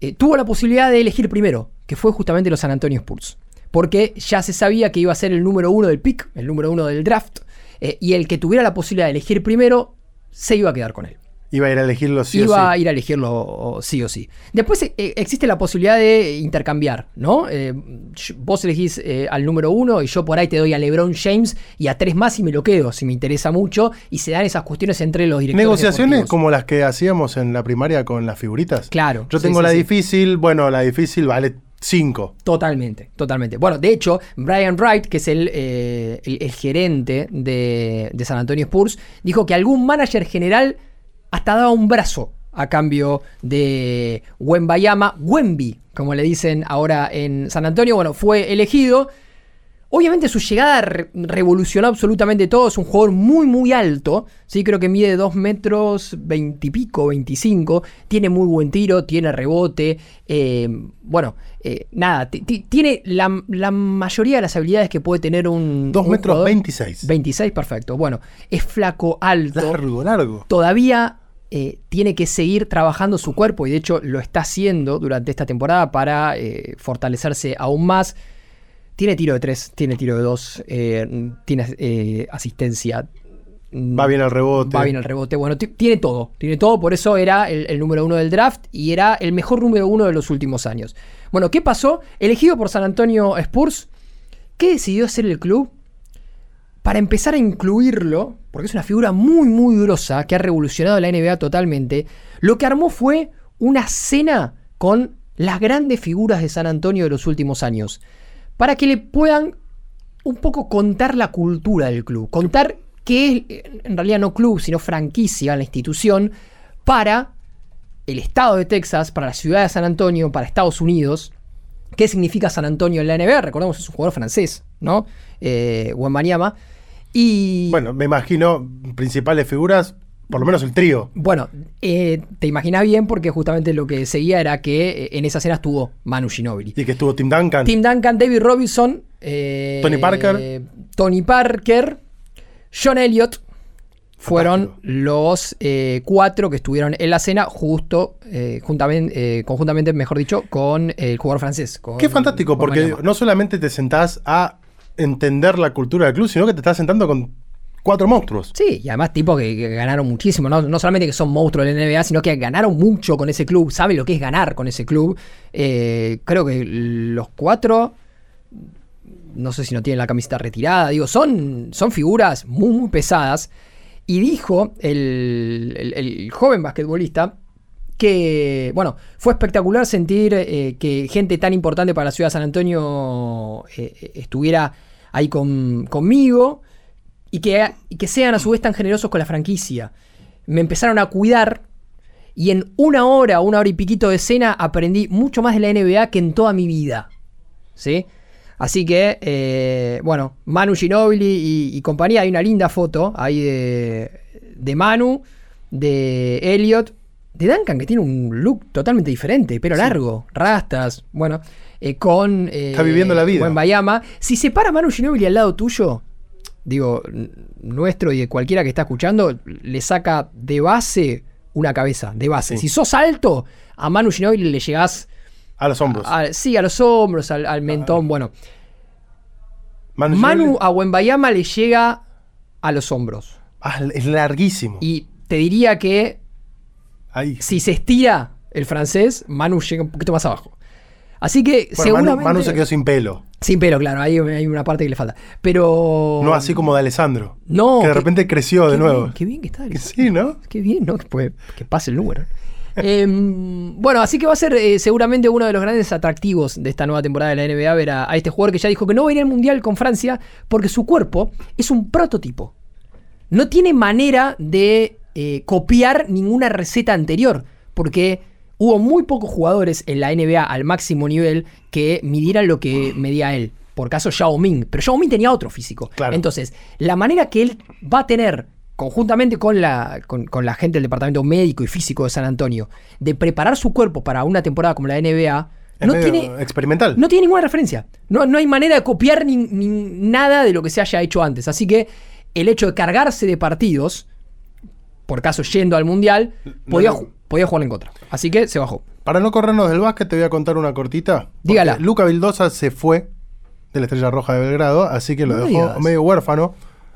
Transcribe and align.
eh, 0.02 0.12
tuvo 0.12 0.36
la 0.36 0.44
posibilidad 0.44 0.90
de 0.90 1.00
elegir 1.00 1.28
primero, 1.30 1.70
que 1.86 1.96
fue 1.96 2.12
justamente 2.12 2.50
los 2.50 2.60
San 2.60 2.70
Antonio 2.70 2.98
Spurs. 3.00 3.38
Porque 3.70 4.12
ya 4.16 4.42
se 4.42 4.52
sabía 4.52 4.92
que 4.92 5.00
iba 5.00 5.10
a 5.10 5.14
ser 5.16 5.32
el 5.32 5.42
número 5.42 5.70
uno 5.70 5.88
del 5.88 6.00
pick, 6.00 6.28
el 6.34 6.46
número 6.46 6.70
uno 6.70 6.84
del 6.86 7.02
draft, 7.02 7.38
y 7.80 8.12
el 8.12 8.28
que 8.28 8.38
tuviera 8.38 8.62
la 8.62 8.72
posibilidad 8.74 9.06
de 9.06 9.10
elegir 9.12 9.42
primero 9.42 9.94
se 10.30 10.56
iba 10.56 10.70
a 10.70 10.72
quedar 10.74 10.92
con 10.92 11.06
él. 11.06 11.16
Iba 11.54 11.68
a 11.68 11.70
ir 11.72 11.78
a 11.78 11.82
elegirlo 11.84 12.24
sí 12.24 12.40
o 12.40 12.44
iba 12.44 12.70
a 12.72 12.74
sí. 12.74 12.80
ir 12.82 12.88
a 12.88 12.90
elegirlo 12.90 13.78
sí 13.80 14.02
o 14.02 14.08
sí. 14.08 14.28
Después 14.52 14.82
eh, 14.82 14.92
existe 15.16 15.46
la 15.46 15.56
posibilidad 15.56 15.96
de 15.96 16.38
intercambiar, 16.38 17.06
¿no? 17.16 17.48
Eh, 17.48 17.72
vos 18.38 18.64
elegís 18.64 18.98
eh, 18.98 19.28
al 19.30 19.44
número 19.44 19.70
uno 19.70 20.02
y 20.02 20.06
yo 20.06 20.24
por 20.24 20.38
ahí 20.38 20.48
te 20.48 20.56
doy 20.58 20.72
a 20.74 20.78
LeBron 20.78 21.14
James 21.14 21.56
y 21.78 21.86
a 21.86 21.96
tres 21.96 22.14
más 22.14 22.38
y 22.38 22.42
me 22.42 22.50
lo 22.52 22.62
quedo 22.62 22.90
si 22.92 23.04
me 23.04 23.12
interesa 23.12 23.52
mucho 23.52 23.92
y 24.10 24.18
se 24.18 24.32
dan 24.32 24.44
esas 24.44 24.62
cuestiones 24.64 25.00
entre 25.00 25.26
los 25.26 25.40
directores. 25.40 25.64
Negociaciones 25.64 26.10
deportivos. 26.10 26.30
como 26.30 26.50
las 26.50 26.64
que 26.64 26.82
hacíamos 26.82 27.36
en 27.36 27.52
la 27.52 27.62
primaria 27.62 28.04
con 28.04 28.26
las 28.26 28.38
figuritas. 28.38 28.88
Claro, 28.88 29.26
Yo 29.30 29.38
sí, 29.38 29.44
tengo 29.46 29.60
sí, 29.60 29.62
la 29.62 29.70
sí. 29.70 29.76
difícil, 29.76 30.36
bueno, 30.36 30.70
la 30.70 30.80
difícil 30.80 31.26
vale 31.26 31.54
5. 31.80 32.36
Totalmente, 32.44 33.10
totalmente. 33.14 33.58
Bueno, 33.58 33.78
de 33.78 33.90
hecho, 33.90 34.18
Brian 34.36 34.74
Wright, 34.76 35.04
que 35.06 35.18
es 35.18 35.28
el, 35.28 35.50
eh, 35.52 36.20
el- 36.24 36.38
el 36.42 36.50
gerente 36.50 37.28
de, 37.30 38.10
de 38.12 38.24
San 38.24 38.38
Antonio 38.38 38.64
Spurs, 38.64 38.98
dijo 39.22 39.44
que 39.44 39.52
algún 39.54 39.84
manager 39.84 40.24
general 40.24 40.76
hasta 41.34 41.56
daba 41.56 41.70
un 41.70 41.88
brazo 41.88 42.32
a 42.52 42.68
cambio 42.68 43.22
de 43.42 44.22
Wembayama, 44.38 45.16
Wemby, 45.18 45.80
como 45.94 46.14
le 46.14 46.22
dicen 46.22 46.64
ahora 46.68 47.08
en 47.12 47.50
San 47.50 47.66
Antonio. 47.66 47.96
Bueno, 47.96 48.14
fue 48.14 48.52
elegido. 48.52 49.08
Obviamente 49.90 50.28
su 50.28 50.40
llegada 50.40 50.80
re- 50.80 51.10
revolucionó 51.14 51.86
absolutamente 51.86 52.48
todo. 52.48 52.66
Es 52.66 52.78
un 52.78 52.84
jugador 52.84 53.12
muy, 53.12 53.46
muy 53.46 53.72
alto. 53.72 54.26
¿sí? 54.46 54.64
Creo 54.64 54.80
que 54.80 54.88
mide 54.88 55.16
2 55.16 55.36
metros 55.36 56.16
20 56.18 56.66
y 56.66 56.70
pico, 56.70 57.06
25. 57.08 57.82
Tiene 58.08 58.28
muy 58.28 58.46
buen 58.48 58.70
tiro, 58.72 59.04
tiene 59.04 59.30
rebote. 59.30 59.98
eh, 60.26 60.68
bueno, 61.02 61.36
eh, 61.62 61.86
nada, 61.92 62.28
ti- 62.30 62.40
ti- 62.42 62.66
tiene 62.68 63.02
la, 63.04 63.42
la 63.48 63.70
mayoría 63.70 64.36
de 64.36 64.42
las 64.42 64.56
habilidades 64.56 64.88
que 64.88 65.00
puede 65.00 65.20
tener 65.20 65.46
un... 65.46 65.92
2 65.92 66.04
un 66.06 66.10
metros 66.12 66.34
jugador. 66.34 66.46
26. 66.46 67.06
26, 67.06 67.52
perfecto. 67.52 67.96
Bueno, 67.96 68.20
es 68.50 68.62
flaco, 68.64 69.18
alto 69.20 69.60
Largo, 69.60 70.02
largo. 70.02 70.44
todavía 70.48 71.18
eh, 71.56 71.78
tiene 71.88 72.16
que 72.16 72.26
seguir 72.26 72.68
trabajando 72.68 73.16
su 73.16 73.32
cuerpo 73.34 73.66
y 73.66 73.70
de 73.70 73.76
hecho 73.76 74.00
lo 74.02 74.18
está 74.18 74.40
haciendo 74.40 74.98
durante 74.98 75.30
esta 75.30 75.46
temporada 75.46 75.92
para 75.92 76.36
eh, 76.36 76.74
fortalecerse 76.78 77.54
aún 77.58 77.86
más. 77.86 78.16
Tiene 78.96 79.14
tiro 79.14 79.34
de 79.34 79.40
tres, 79.40 79.70
tiene 79.74 79.96
tiro 79.96 80.16
de 80.16 80.22
dos, 80.22 80.64
eh, 80.66 81.06
tiene 81.44 82.26
asistencia. 82.30 83.06
Va 83.72 84.06
bien 84.06 84.20
el 84.20 84.30
rebote. 84.30 84.76
Va 84.76 84.84
bien 84.84 84.96
el 84.96 85.02
rebote. 85.04 85.34
Bueno, 85.36 85.56
ti- 85.58 85.66
tiene 85.66 85.96
todo. 85.96 86.30
Tiene 86.38 86.56
todo. 86.56 86.78
Por 86.78 86.92
eso 86.94 87.16
era 87.16 87.50
el, 87.50 87.66
el 87.68 87.78
número 87.80 88.04
uno 88.04 88.14
del 88.14 88.30
draft 88.30 88.66
y 88.70 88.92
era 88.92 89.14
el 89.14 89.32
mejor 89.32 89.60
número 89.62 89.86
uno 89.88 90.04
de 90.04 90.12
los 90.12 90.30
últimos 90.30 90.66
años. 90.66 90.94
Bueno, 91.32 91.50
¿qué 91.50 91.60
pasó? 91.60 92.00
Elegido 92.20 92.56
por 92.56 92.68
San 92.68 92.84
Antonio 92.84 93.36
Spurs, 93.36 93.88
¿qué 94.58 94.70
decidió 94.74 95.06
hacer 95.06 95.26
el 95.26 95.38
club? 95.40 95.70
Para 96.84 96.98
empezar 96.98 97.32
a 97.32 97.38
incluirlo, 97.38 98.36
porque 98.50 98.66
es 98.66 98.74
una 98.74 98.82
figura 98.82 99.10
muy, 99.10 99.48
muy 99.48 99.80
grosa 99.82 100.26
que 100.26 100.34
ha 100.34 100.38
revolucionado 100.38 101.00
la 101.00 101.10
NBA 101.10 101.38
totalmente, 101.38 102.06
lo 102.40 102.58
que 102.58 102.66
armó 102.66 102.90
fue 102.90 103.30
una 103.58 103.88
cena 103.88 104.52
con 104.76 105.16
las 105.36 105.60
grandes 105.60 105.98
figuras 105.98 106.42
de 106.42 106.50
San 106.50 106.66
Antonio 106.66 107.04
de 107.04 107.08
los 107.08 107.26
últimos 107.26 107.62
años. 107.62 108.02
Para 108.58 108.76
que 108.76 108.86
le 108.86 108.98
puedan 108.98 109.56
un 110.24 110.36
poco 110.36 110.68
contar 110.68 111.14
la 111.14 111.30
cultura 111.30 111.86
del 111.86 112.04
club, 112.04 112.28
contar 112.28 112.76
qué 113.02 113.46
es, 113.48 113.64
en 113.82 113.96
realidad 113.96 114.18
no 114.18 114.34
club, 114.34 114.60
sino 114.60 114.78
franquicia, 114.78 115.56
la 115.56 115.62
institución, 115.62 116.32
para 116.84 117.30
el 118.06 118.18
estado 118.18 118.56
de 118.56 118.66
Texas, 118.66 119.10
para 119.10 119.28
la 119.28 119.32
ciudad 119.32 119.62
de 119.62 119.70
San 119.70 119.84
Antonio, 119.84 120.30
para 120.30 120.46
Estados 120.46 120.82
Unidos. 120.82 121.32
¿Qué 121.96 122.08
significa 122.08 122.50
San 122.50 122.66
Antonio 122.66 123.00
en 123.00 123.06
la 123.06 123.16
NBA? 123.16 123.40
Recordemos, 123.40 123.78
es 123.78 123.88
un 123.88 123.94
jugador 123.94 124.12
francés, 124.12 124.64
¿no? 124.80 125.06
Eh, 125.40 125.94
Wembanyama. 125.96 126.54
Y 127.16 127.70
Bueno, 127.70 127.94
me 127.94 128.04
imagino 128.06 128.68
principales 128.96 129.46
figuras, 129.46 129.94
por 130.28 130.40
lo 130.40 130.46
menos 130.46 130.62
el 130.64 130.72
trío. 130.72 131.10
bueno, 131.14 131.48
eh, 131.80 132.22
te 132.40 132.48
imaginas 132.48 132.82
bien 132.82 133.06
porque 133.06 133.30
justamente 133.30 133.72
lo 133.72 133.86
que 133.86 134.04
seguía 134.04 134.40
era 134.40 134.60
que 134.60 135.04
eh, 135.04 135.08
en 135.12 135.24
esa 135.24 135.38
escena 135.38 135.54
estuvo 135.54 135.92
Manu 136.02 136.28
Ginobili. 136.28 136.74
Y 136.76 136.84
que 136.84 136.92
estuvo 136.92 137.14
Tim 137.14 137.28
Duncan. 137.28 137.64
Tim 137.64 137.80
Duncan, 137.80 138.18
David 138.18 138.40
Robinson, 138.40 139.04
eh, 139.20 139.78
Tony 139.80 139.96
Parker. 139.98 140.36
eh, 140.40 140.60
Tony 140.96 141.22
Parker, 141.22 142.00
John 142.82 142.98
Elliott 142.98 143.40
fueron 144.18 144.60
Fantástico. 144.60 144.92
los 144.92 145.56
cuatro 146.04 146.50
que 146.50 146.56
estuvieron 146.56 146.96
en 146.98 147.10
la 147.10 147.18
cena 147.20 147.44
justo, 147.44 148.16
juntamente, 148.62 149.44
conjuntamente, 149.44 149.92
mejor 149.92 150.18
dicho, 150.18 150.42
con 150.48 150.92
el 150.96 151.18
jugador 151.18 151.40
francés. 151.40 151.80
Qué 151.98 152.08
fantástico, 152.08 152.56
porque 152.58 152.94
no 153.02 153.14
solamente 153.14 153.58
te 153.58 153.68
sentás 153.70 154.20
a 154.24 154.58
entender 154.96 155.58
la 155.58 155.72
cultura 155.72 156.06
del 156.06 156.14
club, 156.14 156.28
sino 156.28 156.46
que 156.46 156.52
te 156.52 156.60
estás 156.60 156.76
sentando 156.76 157.06
con 157.06 157.32
cuatro 157.82 158.06
monstruos. 158.08 158.52
Sí, 158.54 158.80
y 158.82 158.88
además 158.88 159.12
tipos 159.12 159.38
que, 159.38 159.68
ganaron 159.74 160.08
muchísimo, 160.08 160.48
¿no? 160.48 160.62
no 160.62 160.78
solamente 160.78 161.06
que 161.06 161.12
son 161.12 161.30
monstruos 161.30 161.66
de 161.66 161.74
la 161.74 161.86
NBA, 161.86 162.04
sino 162.04 162.22
que 162.22 162.36
ganaron 162.36 162.76
mucho 162.76 163.16
con 163.16 163.28
ese 163.28 163.44
club, 163.44 163.70
saben 163.70 163.96
lo 163.96 164.04
que 164.04 164.14
es 164.14 164.20
ganar 164.20 164.54
con 164.54 164.66
ese 164.68 164.86
club. 164.86 165.16
Eh, 165.52 166.20
creo 166.24 166.44
que 166.46 166.64
los 166.64 167.28
cuatro, 167.36 167.94
no 169.34 169.52
sé 169.52 169.64
si 169.64 169.74
no 169.74 169.82
tienen 169.82 169.98
la 169.98 170.06
camiseta 170.06 170.38
retirada, 170.38 170.88
digo, 170.88 171.06
son, 171.06 171.68
son 171.72 171.92
figuras 171.92 172.46
muy, 172.46 172.70
muy 172.70 172.88
pesadas. 172.88 173.50
Y 174.06 174.20
dijo 174.20 174.74
el 174.80 176.28
joven 176.30 176.62
basquetbolista 176.62 177.36
que, 177.96 178.72
bueno, 178.74 178.96
fue 179.18 179.32
espectacular 179.32 179.86
sentir 179.86 180.34
eh, 180.34 180.76
que 180.78 181.08
gente 181.10 181.38
tan 181.38 181.52
importante 181.52 181.94
para 181.94 182.06
la 182.06 182.10
ciudad 182.10 182.26
de 182.28 182.32
San 182.32 182.42
Antonio 182.42 183.64
eh, 183.76 184.12
estuviera 184.14 184.72
ahí 185.12 185.28
con- 185.28 185.86
conmigo 185.86 186.62
y 187.30 187.40
que, 187.40 187.72
que 187.98 188.06
sean 188.06 188.34
a 188.34 188.38
su 188.38 188.50
vez 188.50 188.60
tan 188.60 188.74
generosos 188.74 189.10
con 189.10 189.18
la 189.20 189.26
franquicia. 189.26 189.92
Me 190.46 190.60
empezaron 190.60 190.98
a 190.98 191.06
cuidar 191.06 191.62
y 192.34 192.50
en 192.50 192.72
una 192.76 193.06
hora, 193.06 193.40
una 193.40 193.60
hora 193.60 193.68
y 193.68 193.74
piquito 193.74 194.08
de 194.08 194.18
cena 194.18 194.52
aprendí 194.52 195.06
mucho 195.08 195.40
más 195.40 195.54
de 195.54 195.60
la 195.60 195.72
NBA 195.72 196.10
que 196.10 196.18
en 196.18 196.32
toda 196.32 196.52
mi 196.52 196.66
vida. 196.66 197.08
¿Sí? 197.74 198.06
Así 198.58 198.84
que, 198.84 199.18
eh, 199.20 200.00
bueno, 200.04 200.36
Manu 200.44 200.74
Ginobili 200.74 201.26
y, 201.26 201.76
y 201.76 201.82
compañía, 201.82 202.20
hay 202.22 202.28
una 202.28 202.42
linda 202.42 202.68
foto 202.68 203.12
ahí 203.16 203.40
de, 203.40 204.10
de 204.56 204.76
Manu, 204.76 205.22
de 205.70 206.38
Elliot, 206.38 206.92
de 207.34 207.48
Duncan, 207.48 207.78
que 207.78 207.86
tiene 207.86 208.00
un 208.02 208.30
look 208.42 208.66
totalmente 208.72 209.10
diferente, 209.10 209.58
pelo 209.60 209.76
largo, 209.76 210.26
rastas, 210.32 211.04
bueno, 211.12 211.40
eh, 211.80 211.96
con... 211.96 212.48
eh, 212.52 212.70
Está 212.70 212.82
viviendo 212.82 213.14
la 213.14 213.24
vida. 213.24 213.48
Bayama. 213.48 214.02
Si 214.20 214.36
se 214.36 214.50
para 214.50 214.70
Manu 214.72 214.90
Ginobili 214.90 215.26
al 215.26 215.34
lado 215.34 215.54
tuyo, 215.54 216.02
digo, 216.64 217.02
nuestro 217.60 218.12
y 218.12 218.20
de 218.20 218.28
cualquiera 218.28 218.62
que 218.62 218.68
está 218.68 218.82
escuchando, 218.82 219.38
le 219.44 219.80
saca 219.80 220.30
de 220.32 220.60
base 220.60 221.24
una 221.54 221.74
cabeza, 221.74 222.12
de 222.14 222.28
base. 222.28 222.54
Sí. 222.56 222.62
Si 222.62 222.68
sos 222.68 222.94
alto, 222.94 223.44
a 223.76 223.90
Manu 223.90 224.10
Ginobili 224.12 224.50
le 224.50 224.60
llegás 224.60 225.08
A 225.56 225.68
los 225.68 225.80
hombros. 225.80 226.06
a- 226.08 226.32
sí, 226.32 226.56
a 226.56 226.62
los 226.62 226.80
hombros, 226.80 227.30
al, 227.32 227.46
al 227.46 227.62
mentón. 227.62 228.06
Bueno, 228.08 228.30
Manu, 229.96 230.16
Manu 230.16 230.58
a 230.60 230.70
Wembayama 230.70 231.30
le 231.30 231.44
llega 231.44 232.02
a 232.60 232.72
los 232.72 232.90
hombros. 232.92 233.38
Ah, 233.60 233.80
es 233.92 234.06
larguísimo. 234.06 234.78
Y 234.80 235.06
te 235.28 235.36
diría 235.36 235.78
que 235.78 236.20
Ahí. 237.14 237.38
si 237.40 237.60
se 237.60 237.70
estira 237.70 238.32
el 238.50 238.66
francés, 238.66 239.24
Manu 239.28 239.60
llega 239.60 239.82
un 239.82 239.90
poquito 239.90 240.12
más 240.12 240.26
abajo. 240.26 240.56
Así 241.20 241.42
que 241.42 241.70
Bueno, 241.76 241.92
Manu, 241.94 242.04
seguramente. 242.04 242.24
Manu 242.24 242.42
se 242.42 242.52
quedó 242.54 242.66
sin 242.66 242.84
pelo. 242.84 243.22
Sin 243.40 243.58
pelo, 243.58 243.78
claro, 243.78 244.00
ahí 244.02 244.18
hay 244.18 244.46
una 244.46 244.62
parte 244.64 244.84
que 244.84 244.90
le 244.90 244.96
falta. 244.96 245.14
Pero. 245.40 246.20
No 246.22 246.34
así 246.34 246.52
como 246.54 246.74
de 246.74 246.80
Alessandro. 246.80 247.38
No, 247.46 247.80
Que 247.80 247.88
de 247.88 247.94
repente 247.94 248.26
creció 248.26 248.68
de 248.70 248.76
nuevo. 248.78 249.02
bien, 249.04 249.12
qué 249.14 249.24
bien 249.24 249.40
que 249.40 249.46
está. 249.46 249.66
Que 249.68 249.78
Sí, 249.78 250.10
¿no? 250.10 250.36
Qué 250.48 250.60
bien, 250.60 250.84
¿no? 250.84 250.98
Que, 250.98 251.06
puede- 251.06 251.32
que 251.56 251.64
pase 251.64 251.90
el 251.90 251.96
número. 251.96 252.24
Em, 252.76 253.80
bueno, 253.80 254.00
así 254.02 254.18
que 254.18 254.26
va 254.26 254.32
a 254.32 254.36
ser 254.36 254.52
eh, 254.54 254.78
seguramente 254.78 255.28
uno 255.28 255.46
de 255.46 255.52
los 255.52 255.62
grandes 255.62 255.92
atractivos 255.92 256.60
de 256.60 256.70
esta 256.70 256.86
nueva 256.86 257.02
temporada 257.02 257.30
de 257.34 257.36
la 257.36 257.44
NBA 257.54 257.74
ver 257.74 257.90
a, 257.90 258.10
a 258.10 258.16
este 258.16 258.30
jugador 258.30 258.52
que 258.52 258.58
ya 258.58 258.68
dijo 258.68 258.86
que 258.86 258.94
no 258.94 259.04
va 259.04 259.10
a 259.10 259.12
ir 259.12 259.20
al 259.20 259.26
Mundial 259.26 259.62
con 259.62 259.76
Francia 259.76 260.18
porque 260.48 260.68
su 260.68 260.84
cuerpo 260.84 261.30
es 261.56 261.70
un 261.70 261.90
prototipo. 261.90 262.54
No 263.30 263.48
tiene 263.48 263.72
manera 263.72 264.34
de 264.38 264.98
eh, 265.14 265.42
copiar 265.46 266.06
ninguna 266.08 266.48
receta 266.48 266.92
anterior 266.92 267.44
porque 267.74 268.20
hubo 268.58 268.78
muy 268.78 269.02
pocos 269.04 269.30
jugadores 269.30 269.84
en 269.86 270.00
la 270.00 270.14
NBA 270.14 270.42
al 270.42 270.64
máximo 270.64 271.08
nivel 271.08 271.46
que 271.70 272.00
midieran 272.02 272.46
lo 272.46 272.60
que 272.60 272.92
medía 272.96 273.34
él. 273.34 273.52
Por 273.74 273.90
caso 273.90 274.10
Yao 274.10 274.38
Ming, 274.38 274.66
pero 274.70 274.82
Yao 274.82 274.96
Ming 274.96 275.10
tenía 275.10 275.32
otro 275.32 275.50
físico. 275.50 275.90
Claro. 275.96 276.14
Entonces, 276.14 276.52
la 276.78 276.94
manera 276.94 277.28
que 277.28 277.42
él 277.42 277.58
va 277.82 278.00
a 278.00 278.06
tener, 278.06 278.46
conjuntamente 278.76 279.36
con 279.36 279.60
la, 279.60 280.00
con, 280.06 280.26
con 280.26 280.44
la 280.46 280.54
gente 280.54 280.76
del 280.76 280.84
departamento 280.84 281.24
médico 281.24 281.64
y 281.64 281.66
físico 281.66 282.04
de 282.04 282.10
San 282.10 282.24
Antonio, 282.24 282.68
de 283.00 283.14
preparar 283.16 283.56
su 283.56 283.72
cuerpo 283.72 284.04
para 284.04 284.22
una 284.24 284.42
temporada 284.42 284.74
como 284.76 284.86
la 284.88 285.00
NBA, 285.00 285.50
Es 285.80 285.88
no 285.88 285.94
tiene, 285.94 286.30
experimental. 286.40 286.94
no 286.96 287.08
tiene 287.08 287.22
ninguna 287.22 287.42
referencia. 287.42 287.86
No, 288.08 288.26
no 288.26 288.38
hay 288.38 288.46
manera 288.46 288.76
de 288.76 288.82
copiar 288.84 289.26
ni, 289.26 289.36
ni 289.36 289.66
nada 289.66 290.44
de 290.44 290.52
lo 290.52 290.62
que 290.62 290.70
se 290.70 290.80
haya 290.80 291.02
hecho 291.02 291.22
antes. 291.22 291.48
Así 291.48 291.66
que 291.66 291.88
el 292.34 292.48
hecho 292.48 292.66
de 292.66 292.74
cargarse 292.74 293.26
de 293.26 293.36
partidos, 293.36 294.06
por 295.06 295.22
caso 295.22 295.42
yendo 295.42 295.76
al 295.76 295.84
Mundial, 295.84 296.34
podía, 296.68 296.90
no. 296.90 297.08
podía 297.28 297.46
jugar 297.46 297.62
en 297.62 297.68
contra. 297.68 297.90
Así 298.10 298.30
que 298.30 298.48
se 298.48 298.58
bajó. 298.58 298.82
Para 299.04 299.20
no 299.20 299.30
corrernos 299.30 299.68
del 299.70 299.80
básquet, 299.80 300.08
te 300.08 300.16
voy 300.16 300.24
a 300.24 300.30
contar 300.30 300.56
una 300.56 300.72
cortita. 300.72 301.28
Dígala. 301.42 301.76
Luca 301.78 302.04
Vildosa 302.04 302.48
se 302.50 302.70
fue 302.70 303.10
de 303.72 303.80
la 303.80 303.86
Estrella 303.86 304.10
Roja 304.10 304.34
de 304.34 304.40
Belgrado, 304.40 304.84
así 304.84 305.14
que 305.16 305.26
lo 305.26 305.34
No 305.34 305.44
dejó 305.46 305.48
digas. 305.48 305.80
medio 305.80 306.02
huérfano 306.02 306.54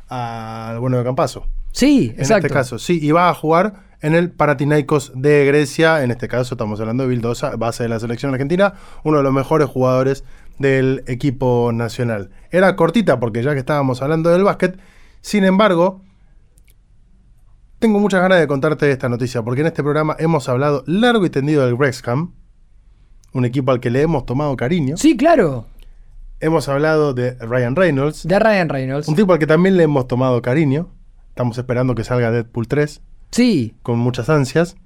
al 0.09 0.79
bueno 0.81 0.97
de 0.99 1.05
Campazo. 1.05 1.47
Sí, 1.73 2.13
En 2.15 2.21
exacto. 2.21 2.47
este 2.47 2.55
caso, 2.55 2.79
sí, 2.79 2.99
y 3.03 3.11
va 3.11 3.29
a 3.29 3.35
jugar 3.35 3.87
en 4.01 4.15
el 4.15 4.31
Paratinaikos 4.31 5.13
de 5.15 5.45
Grecia. 5.45 6.03
En 6.03 6.11
este 6.11 6.29
caso, 6.29 6.55
estamos 6.55 6.81
hablando 6.81 7.03
de 7.03 7.11
Vildosa, 7.11 7.57
base 7.57 7.83
de 7.83 7.89
la 7.91 8.01
selección 8.01 8.33
argentina, 8.33 8.75
uno 9.05 9.19
de 9.19 9.23
los 9.23 9.33
mejores 9.33 9.69
jugadores 9.69 10.25
del 10.59 11.05
equipo 11.07 11.71
nacional. 11.75 12.31
Era 12.51 12.75
cortita 12.75 13.21
porque 13.21 13.43
ya 13.43 13.53
que 13.53 13.59
estábamos 13.61 14.01
hablando 14.03 14.31
del 14.31 14.45
básquet, 14.45 14.79
sin 15.21 15.45
embargo, 15.45 16.01
tengo 17.79 17.99
muchas 18.01 18.21
ganas 18.21 18.41
de 18.41 18.47
contarte 18.47 18.91
esta 18.91 19.09
noticia 19.09 19.43
porque 19.43 19.61
en 19.61 19.69
este 19.69 19.83
programa 19.83 20.17
hemos 20.19 20.49
hablado 20.49 20.83
largo 20.87 21.25
y 21.27 21.31
tendido 21.31 21.65
del 21.65 21.75
Wrexham, 21.75 22.33
un 23.33 23.45
equipo 23.45 23.71
al 23.73 23.81
que 23.81 23.91
le 23.91 24.03
hemos 24.03 24.27
tomado 24.27 24.57
cariño. 24.57 24.97
Sí, 24.97 25.17
claro. 25.17 25.67
Hemos 26.41 26.69
hablado 26.69 27.15
de 27.15 27.33
Ryan 27.35 27.75
Reynolds, 27.77 28.27
De 28.27 28.39
Ryan 28.39 28.69
Reynolds. 28.69 29.09
un 29.09 29.17
tipo 29.17 29.33
al 29.33 29.39
que 29.39 29.47
también 29.47 29.77
le 29.77 29.83
hemos 29.85 30.07
tomado 30.07 30.41
cariño. 30.43 30.89
Estamos 31.31 31.59
esperando 31.59 31.95
que 31.95 32.05
salga 32.05 32.31
Deadpool 32.31 32.67
3 32.69 33.01
Sí. 33.31 33.75
con 33.83 33.99
muchas 33.99 34.29
ansias. 34.29 34.77